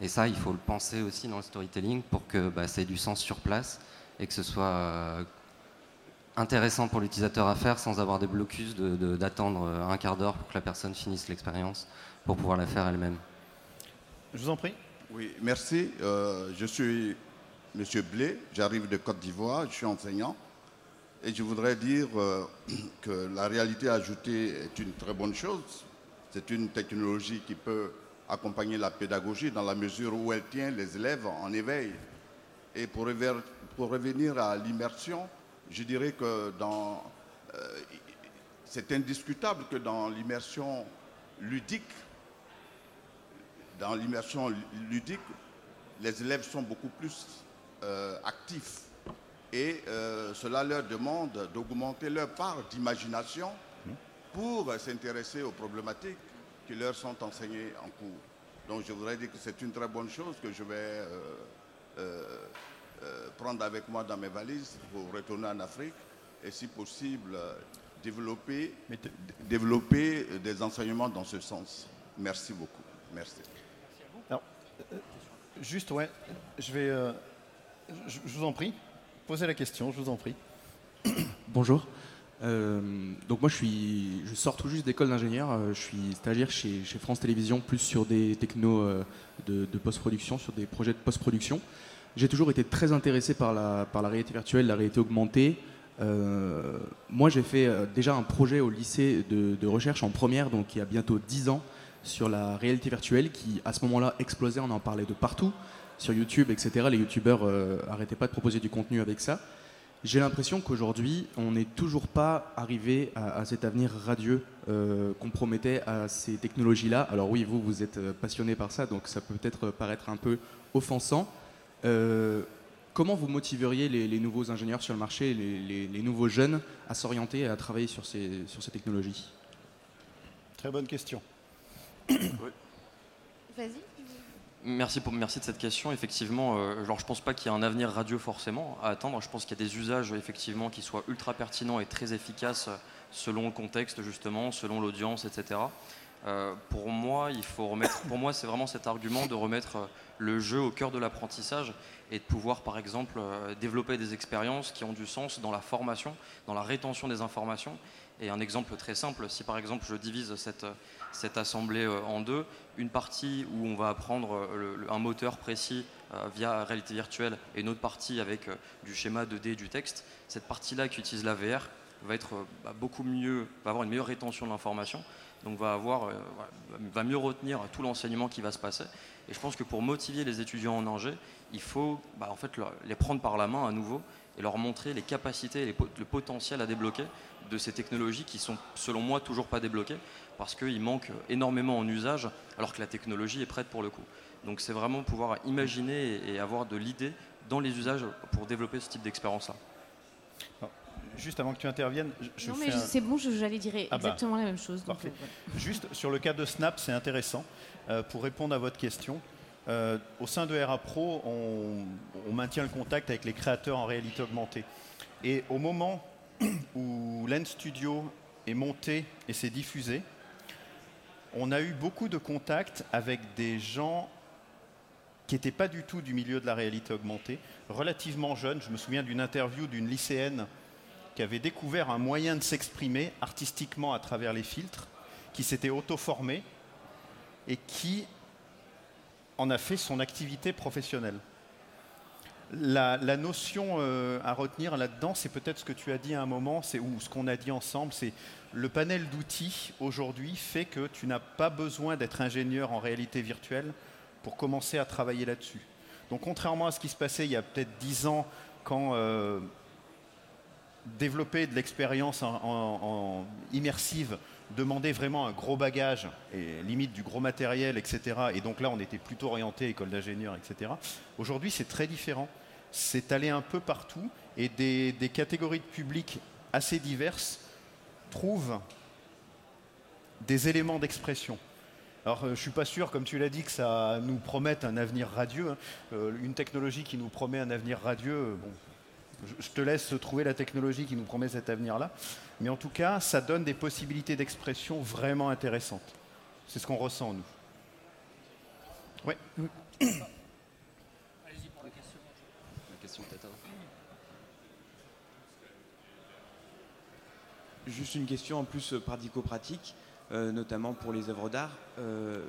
Et 0.00 0.08
ça, 0.08 0.28
il 0.28 0.34
faut 0.34 0.52
le 0.52 0.58
penser 0.58 1.02
aussi 1.02 1.28
dans 1.28 1.36
le 1.36 1.42
storytelling 1.42 2.02
pour 2.02 2.26
que 2.26 2.48
bah, 2.48 2.68
ça 2.68 2.82
ait 2.82 2.86
du 2.86 2.96
sens 2.96 3.20
sur 3.20 3.36
place 3.36 3.80
et 4.18 4.26
que 4.26 4.32
ce 4.32 4.42
soit 4.42 4.62
euh, 4.62 5.24
intéressant 6.36 6.88
pour 6.88 7.00
l'utilisateur 7.00 7.48
à 7.48 7.54
faire 7.54 7.78
sans 7.78 8.00
avoir 8.00 8.18
des 8.18 8.26
blocus 8.26 8.76
d'attendre 8.76 9.68
de, 9.68 9.80
un 9.82 9.96
quart 9.96 10.16
d'heure 10.16 10.34
pour 10.34 10.48
que 10.48 10.54
la 10.54 10.60
personne 10.60 10.94
finisse 10.94 11.28
l'expérience 11.28 11.86
pour 12.24 12.36
pouvoir 12.36 12.56
la 12.56 12.66
faire 12.66 12.86
elle-même. 12.86 13.16
Je 14.32 14.38
vous 14.38 14.50
en 14.50 14.56
prie. 14.56 14.74
Oui, 15.10 15.34
merci. 15.42 15.90
Euh, 16.00 16.52
je 16.56 16.64
suis 16.64 17.16
Monsieur 17.74 18.02
Blé, 18.02 18.38
j'arrive 18.52 18.88
de 18.88 18.96
Côte 18.96 19.18
d'Ivoire, 19.18 19.66
je 19.68 19.74
suis 19.74 19.86
enseignant. 19.86 20.36
Et 21.24 21.34
je 21.34 21.42
voudrais 21.42 21.74
dire 21.74 22.06
que 23.02 23.28
la 23.34 23.48
réalité 23.48 23.88
ajoutée 23.88 24.50
est 24.50 24.78
une 24.78 24.92
très 24.92 25.14
bonne 25.14 25.34
chose. 25.34 25.84
C'est 26.30 26.48
une 26.50 26.68
technologie 26.68 27.42
qui 27.44 27.56
peut 27.56 27.90
accompagner 28.28 28.78
la 28.78 28.92
pédagogie 28.92 29.50
dans 29.50 29.64
la 29.64 29.74
mesure 29.74 30.14
où 30.14 30.32
elle 30.32 30.44
tient 30.44 30.70
les 30.70 30.96
élèves 30.96 31.26
en 31.26 31.52
éveil. 31.52 31.92
Et 32.76 32.86
pour, 32.86 33.06
revenir 33.78 34.38
à 34.38 34.56
l'immersion, 34.56 35.28
je 35.72 35.82
dirais 35.82 36.12
que 36.12 36.52
dans, 36.56 37.02
euh, 37.54 37.80
c'est 38.64 38.92
indiscutable 38.92 39.64
que 39.68 39.76
dans 39.76 40.08
l'immersion 40.08 40.86
ludique, 41.40 41.82
dans 43.80 43.94
l'immersion 43.94 44.52
ludique, 44.90 45.20
les 46.00 46.22
élèves 46.22 46.42
sont 46.42 46.62
beaucoup 46.62 46.88
plus 46.88 47.26
euh, 47.82 48.16
actifs. 48.24 48.82
Et 49.52 49.82
euh, 49.88 50.32
cela 50.34 50.62
leur 50.62 50.84
demande 50.84 51.48
d'augmenter 51.52 52.08
leur 52.10 52.28
part 52.34 52.58
d'imagination 52.70 53.50
pour 54.32 54.72
s'intéresser 54.78 55.42
aux 55.42 55.50
problématiques 55.50 56.18
qui 56.66 56.74
leur 56.74 56.94
sont 56.94 57.16
enseignées 57.24 57.72
en 57.82 57.88
cours. 57.88 58.20
Donc 58.68 58.84
je 58.86 58.92
voudrais 58.92 59.16
dire 59.16 59.32
que 59.32 59.38
c'est 59.40 59.60
une 59.62 59.72
très 59.72 59.88
bonne 59.88 60.08
chose 60.08 60.36
que 60.40 60.52
je 60.52 60.62
vais 60.62 61.02
euh, 61.98 62.38
prendre 63.36 63.64
avec 63.64 63.88
moi 63.88 64.04
dans 64.04 64.16
mes 64.16 64.28
valises 64.28 64.78
pour 64.92 65.10
retourner 65.12 65.48
en 65.48 65.58
Afrique 65.58 65.94
et 66.44 66.52
si 66.52 66.68
possible 66.68 67.36
développer, 68.04 68.72
développer 69.40 70.24
des 70.44 70.62
enseignements 70.62 71.08
dans 71.08 71.24
ce 71.24 71.40
sens. 71.40 71.88
Merci 72.16 72.52
beaucoup. 72.52 72.82
Merci. 73.12 73.59
Alors, 74.90 75.02
juste, 75.62 75.90
ouais, 75.90 76.08
je 76.58 76.72
vais. 76.72 77.12
je, 78.06 78.18
vous 78.24 78.44
en 78.44 78.52
prie. 78.52 78.72
Posez 79.26 79.46
la 79.46 79.54
question, 79.54 79.92
je 79.92 80.00
vous 80.00 80.10
en 80.10 80.16
prie. 80.16 80.34
Bonjour. 81.48 81.86
Euh, 82.42 82.80
donc 83.28 83.42
moi 83.42 83.50
je 83.50 83.56
suis, 83.56 84.22
je 84.24 84.34
sors 84.34 84.56
tout 84.56 84.68
juste 84.68 84.86
d'école 84.86 85.08
d'ingénieur. 85.08 85.50
Euh, 85.50 85.74
je 85.74 85.80
suis 85.80 86.14
stagiaire 86.14 86.50
chez, 86.50 86.82
France 86.98 87.20
Télévisions, 87.20 87.60
plus 87.60 87.78
sur 87.78 88.06
des 88.06 88.36
technos 88.36 88.80
euh, 88.80 89.04
de, 89.46 89.66
post-production, 89.78 90.38
sur 90.38 90.52
des 90.52 90.66
projets 90.66 90.92
de 90.92 90.98
post-production. 90.98 91.60
J'ai 92.16 92.28
toujours 92.28 92.50
été 92.50 92.64
très 92.64 92.92
intéressé 92.92 93.34
par 93.34 93.52
la, 93.52 93.86
par 93.92 94.02
la 94.02 94.08
réalité 94.08 94.32
virtuelle, 94.32 94.66
la 94.66 94.74
réalité 94.74 95.00
augmentée. 95.00 95.56
moi 97.10 97.28
j'ai 97.28 97.42
fait 97.42 97.68
déjà 97.94 98.14
un 98.14 98.22
projet 98.22 98.58
au 98.58 98.68
lycée 98.70 99.24
de, 99.30 99.54
de, 99.54 99.66
recherche 99.66 100.02
en 100.02 100.08
première, 100.08 100.50
donc 100.50 100.74
il 100.74 100.78
y 100.78 100.80
a 100.80 100.86
bientôt 100.86 101.20
10 101.28 101.50
ans, 101.50 101.62
sur 102.02 102.28
la 102.28 102.56
réalité 102.56 102.90
virtuelle 102.90 103.30
qui 103.30 103.60
à 103.64 103.72
ce 103.72 103.84
moment-là 103.84 104.14
explosait, 104.18 104.60
on 104.60 104.70
en 104.70 104.80
parlait 104.80 105.04
de 105.04 105.14
partout 105.14 105.52
sur 106.00 106.14
YouTube, 106.14 106.50
etc. 106.50 106.88
Les 106.90 106.96
youtubeurs 106.96 107.40
euh, 107.44 107.78
pas 108.18 108.26
de 108.26 108.32
proposer 108.32 108.58
du 108.58 108.70
contenu 108.70 109.00
avec 109.00 109.20
ça. 109.20 109.40
J'ai 110.02 110.18
l'impression 110.18 110.62
qu'aujourd'hui, 110.62 111.26
on 111.36 111.52
n'est 111.52 111.66
toujours 111.66 112.08
pas 112.08 112.54
arrivé 112.56 113.12
à, 113.14 113.44
cet 113.44 113.66
avenir 113.66 113.90
radieux 114.06 114.42
euh, 114.70 115.12
qu'on 115.20 115.28
promettait 115.28 115.82
à 115.86 116.08
ces 116.08 116.38
technologies-là. 116.38 117.02
Alors 117.12 117.28
oui, 117.28 117.44
vous, 117.44 117.60
vous 117.60 117.82
êtes 117.82 117.98
euh, 117.98 118.14
passionné 118.18 118.54
par 118.54 118.72
ça, 118.72 118.86
donc 118.86 119.06
ça 119.06 119.20
peut 119.20 119.34
peut-être 119.34 119.70
paraître 119.70 120.08
un 120.08 120.16
peu 120.16 120.38
offensant. 120.72 121.30
comment 122.94 123.14
vous 123.14 123.28
motiveriez 123.28 123.88
les, 123.90 124.20
nouveaux 124.20 124.50
ingénieurs 124.50 124.82
sur 124.82 124.94
le 124.94 124.98
marché, 124.98 125.34
les, 125.34 126.02
nouveaux 126.02 126.28
jeunes, 126.28 126.60
à 126.88 126.94
s'orienter 126.94 127.40
et 127.40 127.46
à 127.46 127.56
travailler 127.56 127.88
sur 127.88 128.06
ces 128.06 128.46
technologies? 128.72 129.30
Très 130.56 130.70
bonne 130.70 130.86
question. 130.86 131.20
Merci, 134.62 135.00
pour, 135.00 135.14
merci 135.14 135.38
de 135.38 135.44
cette 135.44 135.56
question. 135.56 135.90
Effectivement, 135.90 136.58
euh, 136.58 136.84
je 136.84 136.92
ne 136.92 137.06
pense 137.06 137.22
pas 137.22 137.32
qu'il 137.32 137.50
y 137.50 137.54
ait 137.54 137.58
un 137.58 137.62
avenir 137.62 137.88
radio 137.88 138.18
forcément 138.18 138.76
à 138.82 138.90
attendre. 138.90 139.18
Je 139.22 139.28
pense 139.30 139.46
qu'il 139.46 139.58
y 139.58 139.62
a 139.62 139.64
des 139.64 139.78
usages 139.78 140.12
effectivement 140.12 140.68
qui 140.68 140.82
soient 140.82 141.02
ultra 141.08 141.32
pertinents 141.32 141.80
et 141.80 141.86
très 141.86 142.12
efficaces 142.12 142.68
selon 143.10 143.46
le 143.46 143.52
contexte 143.52 144.02
justement, 144.02 144.52
selon 144.52 144.82
l'audience, 144.82 145.24
etc. 145.24 145.60
Euh, 146.26 146.52
pour 146.68 146.90
moi, 146.90 147.30
il 147.30 147.42
faut 147.42 147.68
remettre. 147.68 148.02
Pour 148.02 148.18
moi, 148.18 148.34
c'est 148.34 148.46
vraiment 148.46 148.66
cet 148.66 148.86
argument 148.86 149.24
de 149.24 149.32
remettre 149.32 149.76
euh, 149.76 149.86
le 150.18 150.38
jeu 150.40 150.60
au 150.60 150.70
cœur 150.70 150.90
de 150.90 150.98
l'apprentissage 150.98 151.72
et 152.10 152.18
de 152.18 152.24
pouvoir, 152.24 152.60
par 152.60 152.76
exemple, 152.76 153.18
développer 153.62 153.96
des 153.96 154.12
expériences 154.12 154.72
qui 154.72 154.84
ont 154.84 154.92
du 154.92 155.06
sens 155.06 155.40
dans 155.40 155.52
la 155.52 155.60
formation, 155.60 156.14
dans 156.46 156.52
la 156.52 156.62
rétention 156.62 157.08
des 157.08 157.22
informations. 157.22 157.78
Et 158.20 158.28
un 158.28 158.40
exemple 158.40 158.76
très 158.76 158.94
simple, 158.94 159.30
si 159.30 159.44
par 159.44 159.56
exemple 159.56 159.86
je 159.88 159.96
divise 159.96 160.34
cette, 160.34 160.66
cette 161.10 161.38
assemblée 161.38 161.86
en 161.86 162.20
deux, 162.20 162.44
une 162.76 162.90
partie 162.90 163.46
où 163.52 163.66
on 163.66 163.76
va 163.76 163.88
apprendre 163.88 164.34
euh, 164.34 164.86
un 164.90 164.98
moteur 164.98 165.38
précis 165.38 165.86
euh, 166.14 166.28
via 166.34 166.64
réalité 166.64 166.94
virtuelle 166.94 167.38
et 167.54 167.60
une 167.60 167.68
autre 167.68 167.80
partie 167.80 168.20
avec 168.20 168.48
euh, 168.48 168.54
du 168.84 168.94
schéma 168.94 169.24
2D 169.24 169.56
du 169.56 169.68
texte, 169.68 170.04
cette 170.28 170.46
partie-là 170.46 170.88
qui 170.88 171.00
utilise 171.00 171.24
la 171.24 171.34
VR 171.34 171.68
va 172.02 172.14
être 172.14 172.46
bah, 172.64 172.74
beaucoup 172.78 173.02
mieux, 173.02 173.46
va 173.64 173.70
avoir 173.70 173.84
une 173.84 173.90
meilleure 173.90 174.06
rétention 174.06 174.46
de 174.46 174.50
l'information, 174.50 175.02
donc 175.44 175.58
va 175.58 175.72
avoir, 175.72 176.10
va 176.92 177.04
mieux 177.04 177.16
retenir 177.16 177.60
tout 177.72 177.82
l'enseignement 177.82 178.28
qui 178.28 178.40
va 178.40 178.52
se 178.52 178.58
passer. 178.58 178.84
Et 179.28 179.34
je 179.34 179.40
pense 179.40 179.56
que 179.56 179.64
pour 179.64 179.82
motiver 179.82 180.24
les 180.24 180.40
étudiants 180.40 180.76
en 180.76 180.86
Angers, 180.86 181.16
il 181.52 181.60
faut 181.60 182.00
bah, 182.18 182.28
en 182.30 182.36
fait 182.36 182.52
les 182.86 182.94
prendre 182.94 183.20
par 183.20 183.36
la 183.36 183.46
main 183.46 183.66
à 183.66 183.72
nouveau 183.72 184.00
et 184.38 184.42
leur 184.42 184.58
montrer 184.58 184.94
les 184.94 185.02
capacités, 185.02 185.68
et 185.68 185.76
le 185.98 186.04
potentiel 186.04 186.60
à 186.60 186.66
débloquer 186.66 187.04
de 187.50 187.58
ces 187.58 187.72
technologies 187.72 188.24
qui 188.24 188.38
sont, 188.38 188.56
selon 188.74 189.00
moi, 189.00 189.20
toujours 189.20 189.46
pas 189.46 189.60
débloquées 189.60 189.96
parce 190.38 190.54
qu'il 190.54 190.80
manque 190.80 191.10
énormément 191.28 191.78
en 191.78 191.86
usage, 191.86 192.28
alors 192.56 192.72
que 192.72 192.80
la 192.80 192.86
technologie 192.86 193.42
est 193.42 193.46
prête 193.46 193.66
pour 193.66 193.82
le 193.82 193.90
coup. 193.90 194.02
Donc 194.44 194.60
c'est 194.60 194.72
vraiment 194.72 195.02
pouvoir 195.02 195.38
imaginer 195.44 196.20
et 196.28 196.38
avoir 196.38 196.64
de 196.64 196.76
l'idée 196.76 197.12
dans 197.48 197.60
les 197.60 197.76
usages 197.78 198.04
pour 198.32 198.46
développer 198.46 198.80
ce 198.80 198.88
type 198.88 199.02
d'expérience-là. 199.02 199.54
Juste 201.18 201.40
avant 201.40 201.52
que 201.52 201.58
tu 201.58 201.66
interviennes, 201.66 202.10
je 202.36 202.48
non 202.48 202.56
mais 202.56 202.70
c'est 202.70 203.00
bon, 203.00 203.18
j'allais 203.18 203.58
dire 203.58 203.74
ah 203.90 203.98
bah, 203.98 204.08
exactement 204.08 204.36
la 204.36 204.44
même 204.44 204.56
chose. 204.56 204.82
Euh, 204.88 205.08
Juste 205.56 205.86
sur 205.92 206.10
le 206.10 206.18
cas 206.18 206.32
de 206.32 206.44
Snap, 206.44 206.78
c'est 206.78 206.92
intéressant. 206.92 207.44
Euh, 207.90 208.02
pour 208.02 208.22
répondre 208.22 208.54
à 208.54 208.58
votre 208.58 208.78
question, 208.78 209.20
euh, 209.70 209.98
au 210.18 210.26
sein 210.26 210.46
de 210.46 210.60
RA 210.60 210.78
Pro, 210.78 211.22
on, 211.24 212.32
maintient 212.32 212.64
le 212.64 212.68
contact 212.68 213.08
avec 213.08 213.24
les 213.24 213.32
créateurs 213.32 213.78
en 213.78 213.86
réalité 213.86 214.20
augmentée. 214.22 214.64
Et 215.22 215.44
au 215.48 215.58
moment 215.58 216.04
où 216.74 217.24
Lens 217.28 217.50
Studio 217.50 218.12
est 218.48 218.54
monté 218.54 219.04
et 219.28 219.32
s'est 219.32 219.50
diffusé, 219.50 220.02
on 221.34 221.52
a 221.52 221.60
eu 221.60 221.72
beaucoup 221.72 222.08
de 222.08 222.18
contacts 222.18 222.84
avec 222.92 223.20
des 223.36 223.60
gens 223.60 224.08
qui 225.28 225.36
n'étaient 225.36 225.52
pas 225.52 225.68
du 225.68 225.84
tout 225.84 226.02
du 226.02 226.14
milieu 226.14 226.40
de 226.40 226.46
la 226.46 226.56
réalité 226.56 226.92
augmentée, 226.92 227.38
relativement 227.68 228.34
jeunes. 228.34 228.60
Je 228.60 228.70
me 228.70 228.76
souviens 228.76 229.04
d'une 229.04 229.20
interview 229.20 229.68
d'une 229.68 229.88
lycéenne 229.88 230.46
qui 231.14 231.22
avait 231.22 231.38
découvert 231.38 231.90
un 231.90 231.98
moyen 231.98 232.34
de 232.34 232.42
s'exprimer 232.42 233.12
artistiquement 233.20 233.94
à 233.94 234.00
travers 234.00 234.32
les 234.32 234.42
filtres, 234.42 234.88
qui 235.32 235.44
s'était 235.44 235.70
auto-formée 235.70 236.42
et 237.46 237.56
qui 237.56 238.06
en 239.40 239.48
a 239.48 239.56
fait 239.56 239.78
son 239.78 240.00
activité 240.00 240.52
professionnelle. 240.52 241.18
La, 242.52 242.98
notion 243.16 243.76
euh, 243.78 244.18
à 244.22 244.34
retenir 244.34 244.76
là-dedans, 244.76 245.14
c'est 245.14 245.28
peut-être 245.30 245.60
ce 245.60 245.64
que 245.64 245.72
tu 245.72 245.92
as 245.92 245.98
dit 245.98 246.14
à 246.14 246.20
un 246.20 246.26
moment, 246.26 246.62
c'est 246.62 246.78
ou 246.78 247.00
ce 247.00 247.08
qu'on 247.08 247.26
a 247.26 247.36
dit 247.36 247.50
ensemble, 247.50 247.92
c'est 247.92 248.12
le 248.52 248.68
panel 248.68 249.08
d'outils 249.08 249.72
aujourd'hui 249.80 250.34
fait 250.36 250.66
que 250.66 250.88
tu 250.88 251.06
n'as 251.06 251.20
pas 251.20 251.48
besoin 251.48 251.96
d'être 251.96 252.20
ingénieur 252.20 252.72
en 252.72 252.80
réalité 252.80 253.22
virtuelle 253.22 253.72
pour 254.22 254.36
commencer 254.36 254.78
à 254.78 254.84
travailler 254.84 255.24
là-dessus. 255.24 255.60
Donc 256.10 256.22
contrairement 256.22 256.66
à 256.66 256.72
ce 256.72 256.80
qui 256.80 256.88
se 256.88 256.96
passait 256.96 257.24
il 257.24 257.30
y 257.30 257.36
a 257.36 257.42
peut-être 257.42 257.70
dix 257.78 258.06
ans, 258.06 258.26
quand 258.64 258.90
euh, 258.94 259.40
développer 260.98 261.46
de 261.46 261.54
l'expérience 261.54 262.22
en, 262.22 263.24
immersive 263.52 264.18
demandait 264.56 264.92
vraiment 264.92 265.26
un 265.26 265.32
gros 265.32 265.56
bagage 265.56 266.08
et 266.34 266.62
limite 266.62 266.92
du 266.92 267.02
gros 267.02 267.20
matériel, 267.20 267.78
etc. 267.78 268.16
Et 268.34 268.40
donc 268.40 268.60
là, 268.60 268.70
on 268.70 268.80
était 268.80 268.98
plutôt 268.98 269.28
orienté 269.28 269.68
école 269.68 269.90
d'ingénieur, 269.90 270.36
etc. 270.36 270.72
Aujourd'hui, 271.18 271.50
c'est 271.50 271.68
très 271.68 271.86
différent 271.86 272.28
c'est 272.72 273.12
allé 273.12 273.28
un 273.28 273.40
peu 273.40 273.60
partout 273.60 274.10
et 274.36 274.48
des, 274.48 275.10
catégories 275.12 275.58
de 275.58 275.64
public 275.64 276.18
assez 276.52 276.78
diverses 276.78 277.40
trouvent 278.10 278.58
des 280.26 280.48
éléments 280.48 280.78
d'expression. 280.78 281.38
Alors, 282.04 282.24
euh, 282.24 282.26
je 282.28 282.30
ne 282.30 282.36
suis 282.36 282.50
pas 282.50 282.64
sûr, 282.64 282.90
comme 282.90 283.04
tu 283.04 283.18
l'as 283.18 283.28
dit, 283.28 283.42
que 283.42 283.50
ça 283.50 284.00
nous 284.02 284.16
promette 284.16 284.64
un 284.64 284.76
avenir 284.76 285.08
radieux. 285.08 285.50
Hein. 285.50 285.56
Euh, 285.92 286.12
une 286.22 286.34
technologie 286.34 286.82
qui 286.82 286.96
nous 286.96 287.08
promet 287.08 287.38
un 287.38 287.50
avenir 287.50 287.78
radieux, 287.80 288.12
euh, 288.12 288.36
je, 289.38 289.48
te 289.48 289.60
laisse 289.60 289.94
trouver 290.00 290.24
la 290.24 290.34
technologie 290.34 290.84
qui 290.84 290.96
nous 290.96 291.04
promet 291.04 291.28
cet 291.28 291.50
avenir-là. 291.50 291.90
Mais 292.40 292.48
en 292.48 292.56
tout 292.56 292.68
cas, 292.68 293.00
ça 293.00 293.20
donne 293.20 293.44
des 293.44 293.54
possibilités 293.54 294.16
d'expression 294.16 294.80
vraiment 294.80 295.30
intéressantes. 295.30 295.94
C'est 296.48 296.58
ce 296.58 296.66
qu'on 296.66 296.76
ressent, 296.76 297.12
nous. 297.12 297.22
Oui. 299.06 299.14
Juste 307.66 307.94
une 307.94 308.06
question 308.06 308.38
en 308.38 308.44
plus 308.44 308.72
euh, 308.72 308.80
pratico-pratique, 308.80 309.74
euh, 310.10 310.32
notamment 310.32 310.72
pour 310.72 310.92
les 310.92 311.08
œuvres 311.08 311.28
d'art. 311.28 311.52
Euh, 311.78 312.24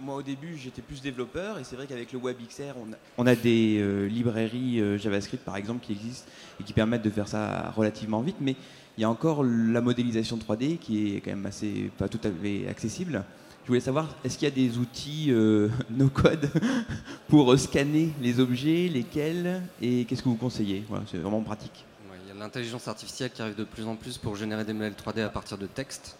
moi 0.00 0.16
au 0.16 0.22
début 0.22 0.56
j'étais 0.56 0.82
plus 0.82 1.00
développeur 1.02 1.58
et 1.58 1.64
c'est 1.64 1.76
vrai 1.76 1.86
qu'avec 1.86 2.12
le 2.12 2.18
WebXR 2.18 2.74
on 2.76 2.92
a, 2.92 2.96
on 3.16 3.26
a 3.26 3.34
des 3.34 4.08
librairies 4.08 4.98
JavaScript 4.98 5.44
par 5.44 5.56
exemple 5.56 5.84
qui 5.84 5.92
existent 5.92 6.28
et 6.60 6.64
qui 6.64 6.72
permettent 6.72 7.02
de 7.02 7.10
faire 7.10 7.28
ça 7.28 7.72
relativement 7.76 8.20
vite 8.20 8.36
mais 8.40 8.54
il 8.98 9.02
y 9.02 9.04
a 9.04 9.10
encore 9.10 9.44
la 9.44 9.80
modélisation 9.80 10.36
3D 10.36 10.76
qui 10.78 11.14
est 11.14 11.20
quand 11.20 11.30
même 11.30 11.46
assez 11.46 11.90
pas 11.96 12.08
tout 12.08 12.18
à 12.24 12.30
fait 12.30 12.66
accessible. 12.68 13.24
Je 13.62 13.68
voulais 13.68 13.80
savoir 13.80 14.08
est-ce 14.24 14.36
qu'il 14.36 14.48
y 14.48 14.50
a 14.50 14.54
des 14.54 14.76
outils 14.78 15.30
no 15.90 16.08
code 16.08 16.50
pour 17.28 17.56
scanner 17.56 18.10
les 18.20 18.40
objets, 18.40 18.88
lesquels 18.88 19.62
et 19.80 20.04
qu'est-ce 20.04 20.22
que 20.22 20.28
vous 20.28 20.34
conseillez? 20.34 20.82
Voilà, 20.88 21.04
C'est 21.06 21.18
vraiment 21.18 21.42
pratique. 21.42 21.84
L'intelligence 22.36 22.88
artificielle 22.88 23.30
qui 23.30 23.42
arrive 23.42 23.56
de 23.56 23.64
plus 23.64 23.84
en 23.84 23.94
plus 23.94 24.16
pour 24.16 24.36
générer 24.36 24.64
des 24.64 24.72
modèles 24.72 24.94
3D 24.94 25.22
à 25.22 25.28
partir 25.28 25.58
de 25.58 25.66
texte, 25.66 26.16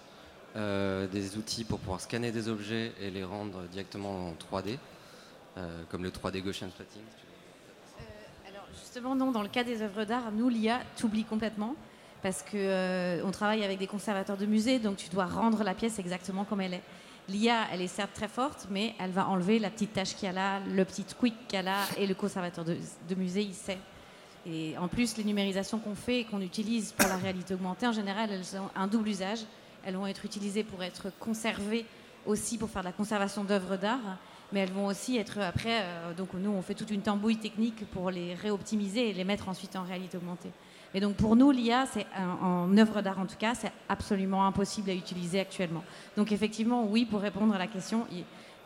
euh, 0.56 1.06
des 1.06 1.36
outils 1.36 1.64
pour 1.64 1.78
pouvoir 1.78 2.00
scanner 2.00 2.32
des 2.32 2.48
objets 2.48 2.92
et 3.00 3.10
les 3.10 3.24
rendre 3.24 3.62
directement 3.70 4.28
en 4.28 4.32
3D, 4.32 4.78
euh, 5.56 5.82
comme 5.90 6.02
le 6.02 6.10
3D 6.10 6.42
Gaussian 6.42 6.70
Splatting. 6.70 7.02
Euh, 7.02 8.48
alors 8.48 8.66
justement, 8.72 9.14
non, 9.14 9.30
dans 9.30 9.42
le 9.42 9.48
cas 9.48 9.64
des 9.64 9.82
œuvres 9.82 10.04
d'art, 10.04 10.32
nous, 10.32 10.48
l'IA 10.48 10.80
t'oublie 10.96 11.24
complètement 11.24 11.74
parce 12.22 12.42
qu'on 12.42 13.20
on 13.24 13.30
travaille 13.30 13.62
avec 13.62 13.78
des 13.78 13.86
conservateurs 13.86 14.36
de 14.36 14.46
musées, 14.46 14.80
donc 14.80 14.96
tu 14.96 15.08
dois 15.08 15.26
rendre 15.26 15.62
la 15.62 15.74
pièce 15.74 15.98
exactement 15.98 16.44
comme 16.44 16.60
elle 16.60 16.74
est. 16.74 16.82
L'IA, 17.28 17.66
elle 17.72 17.82
est 17.82 17.86
certes 17.86 18.14
très 18.14 18.26
forte, 18.26 18.66
mais 18.70 18.94
elle 18.98 19.10
va 19.10 19.28
enlever 19.28 19.58
la 19.58 19.70
petite 19.70 19.92
tâche 19.92 20.14
qu'il 20.14 20.26
y 20.26 20.30
a 20.30 20.32
là, 20.32 20.60
le 20.60 20.84
petit 20.84 21.04
tweak 21.04 21.34
qu'il 21.46 21.56
y 21.56 21.60
a 21.60 21.62
là, 21.62 21.84
et 21.96 22.06
le 22.06 22.14
conservateur 22.14 22.64
de 22.64 23.14
musée, 23.14 23.42
il 23.42 23.54
sait. 23.54 23.78
Et 24.46 24.76
en 24.78 24.88
plus, 24.88 25.16
les 25.16 25.24
numérisations 25.24 25.78
qu'on 25.78 25.94
fait 25.94 26.20
et 26.20 26.24
qu'on 26.24 26.40
utilise 26.40 26.92
pour 26.92 27.08
la 27.08 27.16
réalité 27.16 27.54
augmentée, 27.54 27.86
en 27.86 27.92
général, 27.92 28.30
elles 28.32 28.58
ont 28.58 28.70
un 28.74 28.86
double 28.86 29.08
usage. 29.08 29.40
Elles 29.88 29.96
vont 29.96 30.06
être 30.06 30.26
utilisées 30.26 30.64
pour 30.64 30.82
être 30.82 31.10
conservées 31.18 31.86
aussi 32.26 32.58
pour 32.58 32.68
faire 32.68 32.82
de 32.82 32.88
la 32.88 32.92
conservation 32.92 33.42
d'œuvres 33.42 33.78
d'art, 33.78 34.18
mais 34.52 34.60
elles 34.60 34.72
vont 34.72 34.84
aussi 34.84 35.16
être 35.16 35.38
après, 35.38 35.80
euh, 35.80 36.12
donc 36.12 36.34
nous 36.34 36.50
on 36.50 36.60
fait 36.60 36.74
toute 36.74 36.90
une 36.90 37.00
tambouille 37.00 37.38
technique 37.38 37.88
pour 37.90 38.10
les 38.10 38.34
réoptimiser 38.34 39.08
et 39.08 39.12
les 39.14 39.24
mettre 39.24 39.48
ensuite 39.48 39.76
en 39.76 39.84
réalité 39.84 40.18
augmentée. 40.18 40.50
Et 40.92 41.00
donc 41.00 41.16
pour 41.16 41.36
nous, 41.36 41.50
l'IA, 41.50 41.86
c'est 41.86 42.04
en 42.42 42.76
œuvre 42.76 43.00
d'art 43.00 43.18
en 43.18 43.24
tout 43.24 43.38
cas, 43.38 43.54
c'est 43.54 43.72
absolument 43.88 44.46
impossible 44.46 44.90
à 44.90 44.94
utiliser 44.94 45.40
actuellement. 45.40 45.82
Donc 46.18 46.32
effectivement, 46.32 46.84
oui, 46.84 47.06
pour 47.06 47.20
répondre 47.20 47.54
à 47.54 47.58
la 47.58 47.66
question, 47.66 48.06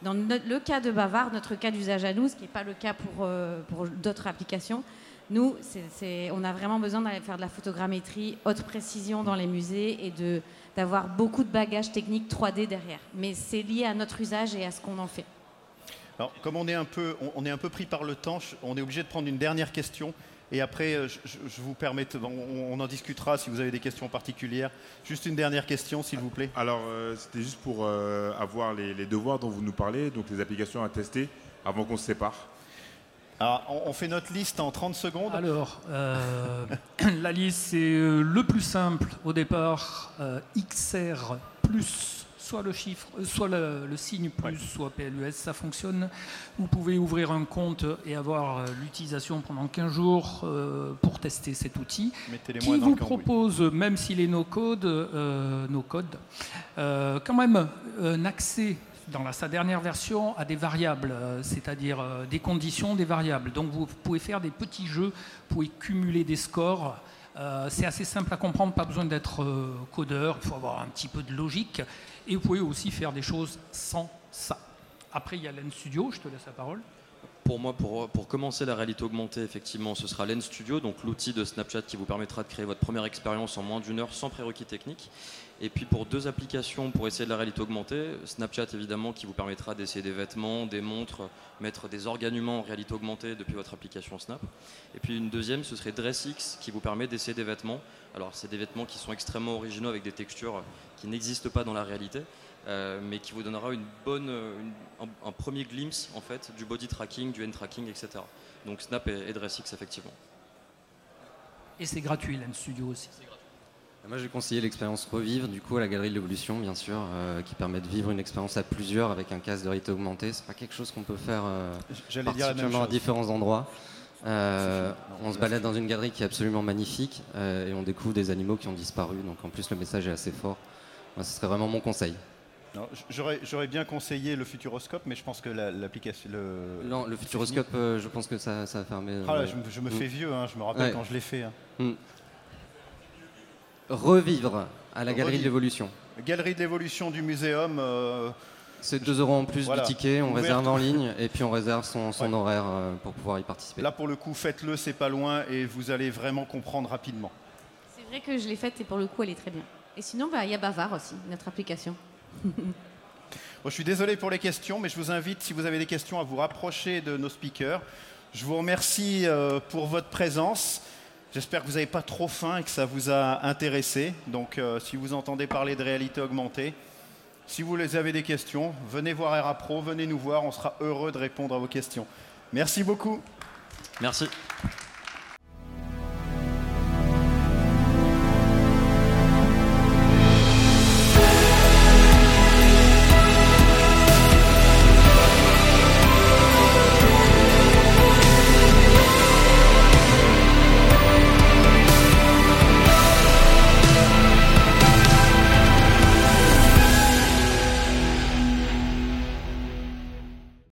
dans 0.02 0.14
le 0.14 0.58
cas 0.58 0.80
de 0.80 0.90
Bavard, 0.90 1.32
notre 1.32 1.54
cas 1.54 1.70
d'usage 1.70 2.04
à 2.04 2.12
nous, 2.12 2.26
ce 2.26 2.34
qui 2.34 2.42
n'est 2.42 2.48
pas 2.48 2.64
le 2.64 2.74
cas 2.74 2.94
pour, 2.94 3.12
euh, 3.20 3.60
d'autres 4.02 4.26
applications, 4.26 4.82
nous, 5.30 5.56
on 6.32 6.44
a 6.44 6.52
vraiment 6.52 6.78
besoin 6.78 7.00
d'aller 7.00 7.20
faire 7.20 7.36
de 7.36 7.40
la 7.40 7.48
photogrammétrie, 7.48 8.36
haute 8.44 8.62
précision 8.64 9.22
dans 9.22 9.34
les 9.34 9.46
musées 9.46 10.04
et 10.04 10.10
de, 10.10 10.42
d'avoir 10.76 11.08
beaucoup 11.08 11.44
de 11.44 11.50
bagages 11.50 11.92
techniques 11.92 12.30
3D 12.30 12.66
derrière. 12.66 13.00
Mais 13.14 13.34
c'est 13.34 13.62
lié 13.62 13.84
à 13.84 13.94
notre 13.94 14.20
usage 14.20 14.54
et 14.54 14.64
à 14.64 14.70
ce 14.70 14.80
qu'on 14.80 14.98
en 14.98 15.06
fait. 15.06 15.24
Alors, 16.18 16.32
comme 16.42 16.56
on 16.56 16.68
est, 16.68 16.74
un 16.74 16.84
peu, 16.84 17.16
on 17.34 17.44
est 17.44 17.50
un 17.50 17.56
peu 17.56 17.68
pris 17.68 17.86
par 17.86 18.04
le 18.04 18.14
temps, 18.14 18.38
on 18.62 18.76
est 18.76 18.82
obligé 18.82 19.02
de 19.02 19.08
prendre 19.08 19.28
une 19.28 19.38
dernière 19.38 19.72
question. 19.72 20.14
Et 20.52 20.60
après, 20.60 20.94
euh, 20.94 21.08
je, 21.08 21.62
vous 21.62 21.72
permets, 21.72 22.06
on, 22.22 22.78
en 22.78 22.86
discutera 22.86 23.38
si 23.38 23.48
vous 23.48 23.60
avez 23.60 23.70
des 23.70 23.80
questions 23.80 24.06
particulières. 24.08 24.70
Juste 25.02 25.24
une 25.24 25.34
dernière 25.34 25.64
question, 25.64 26.02
s'il 26.02 26.18
vous 26.18 26.28
plaît. 26.28 26.50
Alors, 26.54 26.82
euh, 26.86 27.16
c'était 27.16 27.40
juste 27.40 27.58
pour 27.60 27.78
euh, 27.80 28.32
avoir 28.38 28.74
les, 28.74 29.06
devoirs 29.06 29.38
dont 29.38 29.48
vous 29.48 29.62
nous 29.62 29.72
parlez, 29.72 30.10
donc 30.10 30.26
les 30.30 30.40
applications 30.40 30.84
à 30.84 30.90
tester 30.90 31.28
avant 31.64 31.84
qu'on 31.84 31.96
se 31.96 32.04
sépare. 32.04 32.34
Alors, 33.42 33.82
on, 33.86 33.92
fait 33.92 34.08
notre 34.08 34.32
liste 34.32 34.60
en 34.60 34.70
30 34.70 34.94
secondes. 34.94 35.34
Alors, 35.34 35.80
la 37.22 37.32
liste, 37.32 37.58
c'est 37.70 37.96
le 37.98 38.42
plus 38.42 38.60
simple 38.60 39.08
au 39.24 39.32
départ, 39.32 40.12
XR 40.56 41.36
plus 41.62 42.22
soit 42.42 42.62
le 42.62 42.72
chiffre, 42.72 43.06
euh, 43.18 43.24
soit 43.24 43.48
le, 43.48 43.96
signe 43.96 44.28
plus, 44.28 44.58
soit 44.58 44.90
PLUS, 44.90 45.32
ça 45.32 45.52
fonctionne. 45.52 46.08
Vous 46.58 46.66
pouvez 46.66 46.98
ouvrir 46.98 47.30
un 47.30 47.44
compte 47.44 47.86
et 48.04 48.16
avoir 48.16 48.58
euh, 48.58 48.66
l'utilisation 48.80 49.40
pendant 49.40 49.68
15 49.68 49.92
jours 49.92 50.40
euh, 50.44 50.92
pour 51.00 51.18
tester 51.18 51.54
cet 51.54 51.76
outil, 51.76 52.12
qui 52.60 52.78
vous 52.78 52.96
propose, 52.96 53.60
même 53.60 53.96
s'il 53.96 54.20
est 54.20 54.26
no 54.26 54.44
code, 54.44 54.84
no 54.84 55.82
code 55.82 56.16
quand 56.76 57.34
même 57.34 57.68
un 58.02 58.24
accès 58.24 58.76
dans 59.08 59.30
sa 59.32 59.48
dernière 59.48 59.80
version 59.80 60.36
à 60.36 60.44
des 60.44 60.56
variables, 60.56 61.14
c'est-à-dire 61.42 62.26
des 62.30 62.38
conditions, 62.38 62.94
des 62.94 63.04
variables. 63.04 63.52
Donc 63.52 63.70
vous 63.70 63.86
pouvez 63.86 64.18
faire 64.18 64.40
des 64.40 64.50
petits 64.50 64.86
jeux, 64.86 65.12
vous 65.48 65.54
pouvez 65.54 65.68
cumuler 65.68 66.24
des 66.24 66.36
scores. 66.36 66.96
c'est 67.68 67.86
assez 67.86 68.04
simple 68.04 68.32
à 68.32 68.36
comprendre, 68.36 68.72
pas 68.72 68.84
besoin 68.84 69.04
d'être 69.04 69.44
codeur, 69.92 70.38
il 70.42 70.48
faut 70.48 70.54
avoir 70.54 70.80
un 70.80 70.86
petit 70.86 71.08
peu 71.08 71.22
de 71.22 71.32
logique. 71.32 71.82
Et 72.26 72.36
vous 72.36 72.40
pouvez 72.40 72.60
aussi 72.60 72.90
faire 72.90 73.12
des 73.12 73.22
choses 73.22 73.58
sans 73.72 74.10
ça. 74.30 74.58
Après, 75.12 75.36
il 75.36 75.42
y 75.42 75.48
a 75.48 75.52
Lens 75.52 75.74
Studio, 75.74 76.10
je 76.10 76.20
te 76.20 76.28
laisse 76.28 76.46
la 76.46 76.52
parole. 76.52 76.80
Pour 77.44 77.58
moi, 77.58 77.72
pour, 77.72 78.08
pour, 78.08 78.28
commencer 78.28 78.64
la 78.64 78.74
réalité 78.74 79.02
augmentée, 79.02 79.42
effectivement, 79.42 79.94
ce 79.94 80.06
sera 80.06 80.24
Lens 80.26 80.44
Studio, 80.44 80.80
donc 80.80 81.02
l'outil 81.04 81.32
de 81.32 81.44
Snapchat 81.44 81.82
qui 81.82 81.96
vous 81.96 82.04
permettra 82.04 82.42
de 82.44 82.48
créer 82.48 82.64
votre 82.64 82.80
première 82.80 83.04
expérience 83.04 83.58
en 83.58 83.62
moins 83.62 83.80
d'une 83.80 83.98
heure 83.98 84.14
sans 84.14 84.30
prérequis 84.30 84.64
techniques. 84.64 85.10
Et 85.64 85.68
puis 85.68 85.84
pour 85.84 86.06
deux 86.06 86.26
applications 86.26 86.90
pour 86.90 87.06
essayer 87.06 87.24
de 87.24 87.30
la 87.30 87.36
réalité 87.36 87.60
augmentée, 87.60 88.14
Snapchat 88.24 88.66
évidemment 88.74 89.12
qui 89.12 89.26
vous 89.26 89.32
permettra 89.32 89.76
d'essayer 89.76 90.02
des 90.02 90.10
vêtements, 90.10 90.66
des 90.66 90.80
montres, 90.80 91.30
mettre 91.60 91.88
des 91.88 92.08
organements 92.08 92.58
en 92.58 92.62
réalité 92.62 92.92
augmentée 92.94 93.36
depuis 93.36 93.54
votre 93.54 93.72
application 93.72 94.18
Snap. 94.18 94.40
Et 94.96 94.98
puis 94.98 95.16
une 95.16 95.30
deuxième, 95.30 95.62
ce 95.62 95.76
serait 95.76 95.92
DressX 95.92 96.58
qui 96.60 96.72
vous 96.72 96.80
permet 96.80 97.06
d'essayer 97.06 97.32
des 97.32 97.44
vêtements. 97.44 97.80
Alors 98.16 98.34
c'est 98.34 98.50
des 98.50 98.56
vêtements 98.56 98.86
qui 98.86 98.98
sont 98.98 99.12
extrêmement 99.12 99.54
originaux 99.54 99.88
avec 99.88 100.02
des 100.02 100.10
textures 100.10 100.64
qui 100.96 101.06
n'existent 101.06 101.48
pas 101.48 101.62
dans 101.62 101.74
la 101.74 101.84
réalité. 101.84 102.22
Euh, 102.68 103.00
mais 103.02 103.18
qui 103.18 103.32
vous 103.32 103.42
donnera 103.42 103.72
une 103.72 103.84
bonne, 104.04 104.30
un, 105.00 105.32
premier 105.32 105.64
glimpse 105.64 106.10
en 106.14 106.20
fait 106.20 106.52
du 106.56 106.64
body 106.64 106.86
tracking, 106.86 107.32
du 107.32 107.44
hand 107.44 107.50
tracking, 107.50 107.88
etc. 107.88 108.10
Donc 108.66 108.80
Snap 108.80 109.08
et, 109.08 109.28
et 109.28 109.32
DressX 109.32 109.72
effectivement. 109.72 110.12
Et 111.80 111.86
c'est 111.86 112.00
gratuit, 112.00 112.36
Lens 112.36 112.56
Studio 112.56 112.86
aussi. 112.86 113.08
Moi, 114.08 114.18
j'ai 114.18 114.28
conseillé 114.28 114.60
l'expérience 114.60 115.08
Revivre, 115.10 115.46
du 115.46 115.60
coup, 115.60 115.76
à 115.76 115.80
la 115.80 115.86
Galerie 115.86 116.08
de 116.08 116.14
l'Évolution, 116.14 116.58
bien 116.58 116.74
sûr, 116.74 116.96
euh, 116.96 117.40
qui 117.40 117.54
permet 117.54 117.80
de 117.80 117.86
vivre 117.86 118.10
une 118.10 118.18
expérience 118.18 118.56
à 118.56 118.64
plusieurs 118.64 119.12
avec 119.12 119.30
un 119.30 119.38
casque 119.38 119.62
de 119.62 119.68
réalité 119.68 119.92
augmentée. 119.92 120.32
C'est 120.32 120.44
pas 120.44 120.54
quelque 120.54 120.74
chose 120.74 120.90
qu'on 120.90 121.02
peut 121.02 121.16
faire 121.16 121.42
euh, 121.46 121.72
particulièrement 122.24 122.82
à 122.82 122.88
différents 122.88 123.28
endroits. 123.28 123.70
Euh, 124.26 124.92
on 125.22 125.32
se 125.32 125.38
balade 125.38 125.62
dans 125.62 125.74
une 125.74 125.86
galerie 125.86 126.10
qui 126.10 126.24
est 126.24 126.26
absolument 126.26 126.62
magnifique 126.62 127.22
et 127.36 127.72
on 127.72 127.82
découvre 127.82 128.14
des 128.14 128.30
animaux 128.30 128.56
qui 128.56 128.66
ont 128.66 128.72
disparu. 128.72 129.18
Donc, 129.24 129.36
en 129.44 129.48
plus, 129.48 129.70
le 129.70 129.76
message 129.76 130.08
est 130.08 130.12
assez 130.12 130.32
fort. 130.32 130.56
Moi, 131.16 131.22
ce 131.22 131.36
serait 131.36 131.46
vraiment 131.46 131.68
mon 131.68 131.80
conseil. 131.80 132.14
J'aurais 133.08 133.66
bien 133.68 133.84
conseillé 133.84 134.34
le 134.34 134.44
Futuroscope, 134.44 135.02
mais 135.06 135.14
je 135.14 135.22
pense 135.22 135.40
que 135.40 135.48
l'application. 135.48 136.28
Le, 136.32 136.88
non, 136.88 137.06
le 137.06 137.16
Futuroscope, 137.16 137.70
je 137.72 138.08
pense 138.08 138.26
que 138.26 138.38
ça, 138.38 138.66
ça 138.66 138.80
a 138.80 138.84
fermé. 138.84 139.22
Ah 139.28 139.44
je, 139.46 139.80
me, 139.80 139.90
fais 139.90 140.06
mm. 140.06 140.08
vieux, 140.08 140.32
hein, 140.32 140.46
je 140.52 140.58
me 140.58 140.64
rappelle 140.64 140.92
quand 140.92 141.04
je 141.04 141.12
l'ai 141.12 141.20
fait. 141.20 141.44
Hein. 141.44 141.52
Mm 141.78 141.92
revivre 143.92 144.66
à 144.94 145.04
la 145.04 145.12
Galerie 145.12 145.38
de 145.38 145.44
l'Évolution. 145.44 145.88
Galerie 146.26 146.54
de 146.54 146.60
l'Évolution 146.60 147.10
du 147.10 147.22
Muséum. 147.22 147.78
Euh, 147.78 148.30
c'est 148.80 149.02
2 149.02 149.20
euros 149.20 149.34
en 149.34 149.44
plus 149.44 149.68
du 149.68 149.82
ticket, 149.82 150.22
on 150.22 150.32
réserve 150.32 150.66
en 150.66 150.76
ligne 150.76 151.14
et 151.18 151.28
puis 151.28 151.44
on 151.44 151.50
réserve 151.50 151.84
son, 151.84 152.32
horaire 152.32 152.64
euh, 152.66 152.94
pour 153.02 153.12
pouvoir 153.12 153.38
y 153.38 153.42
participer. 153.42 153.80
Là, 153.80 153.92
pour 153.92 154.08
le 154.08 154.16
coup, 154.16 154.34
faites-le, 154.34 154.76
c'est 154.76 154.92
pas 154.92 155.08
loin 155.08 155.44
et 155.48 155.64
vous 155.64 155.92
allez 155.92 156.10
vraiment 156.10 156.44
comprendre 156.44 156.90
rapidement. 156.90 157.30
C'est 157.96 158.04
vrai 158.08 158.20
que 158.20 158.42
je 158.42 158.48
l'ai 158.48 158.56
faite 158.56 158.80
et 158.80 158.84
pour 158.84 158.98
le 158.98 159.06
coup, 159.06 159.22
elle 159.22 159.30
est 159.30 159.40
très 159.40 159.52
bien. 159.52 159.62
Et 159.96 160.02
sinon, 160.02 160.28
bah, 160.32 160.44
il 160.44 160.50
y 160.50 160.54
a 160.54 160.58
Bavard 160.58 160.92
aussi, 160.94 161.14
notre 161.30 161.46
application. 161.46 161.94
je 163.64 163.70
suis 163.70 163.84
désolé 163.84 164.16
pour 164.16 164.30
les 164.30 164.40
questions, 164.40 164.80
mais 164.80 164.88
je 164.88 164.96
vous 164.96 165.12
invite, 165.12 165.42
si 165.42 165.52
vous 165.52 165.64
avez 165.64 165.78
des 165.78 165.86
questions, 165.86 166.18
à 166.18 166.24
vous 166.24 166.36
rapprocher 166.36 167.00
de 167.02 167.16
nos 167.16 167.28
speakers. 167.28 167.80
Je 168.34 168.44
vous 168.44 168.56
remercie 168.56 169.26
euh, 169.26 169.60
pour 169.68 169.86
votre 169.86 170.08
présence. 170.08 170.82
J'espère 171.34 171.62
que 171.62 171.66
vous 171.66 171.72
n'avez 171.74 171.86
pas 171.86 172.02
trop 172.02 172.28
faim 172.28 172.58
et 172.58 172.62
que 172.62 172.68
ça 172.68 172.84
vous 172.84 173.08
a 173.08 173.46
intéressé. 173.46 174.12
Donc, 174.26 174.58
euh, 174.58 174.78
si 174.78 174.96
vous 174.96 175.14
entendez 175.14 175.46
parler 175.46 175.74
de 175.74 175.82
réalité 175.82 176.20
augmentée, 176.20 176.74
si 177.46 177.62
vous 177.62 177.76
avez 177.96 178.12
des 178.12 178.22
questions, 178.22 178.74
venez 178.90 179.14
voir 179.14 179.34
ERA 179.34 179.56
Pro, 179.56 179.80
venez 179.80 180.06
nous 180.06 180.18
voir, 180.18 180.44
on 180.44 180.52
sera 180.52 180.76
heureux 180.80 181.10
de 181.10 181.16
répondre 181.16 181.54
à 181.54 181.58
vos 181.58 181.66
questions. 181.66 182.06
Merci 182.52 182.84
beaucoup. 182.84 183.22
Merci. 184.00 184.28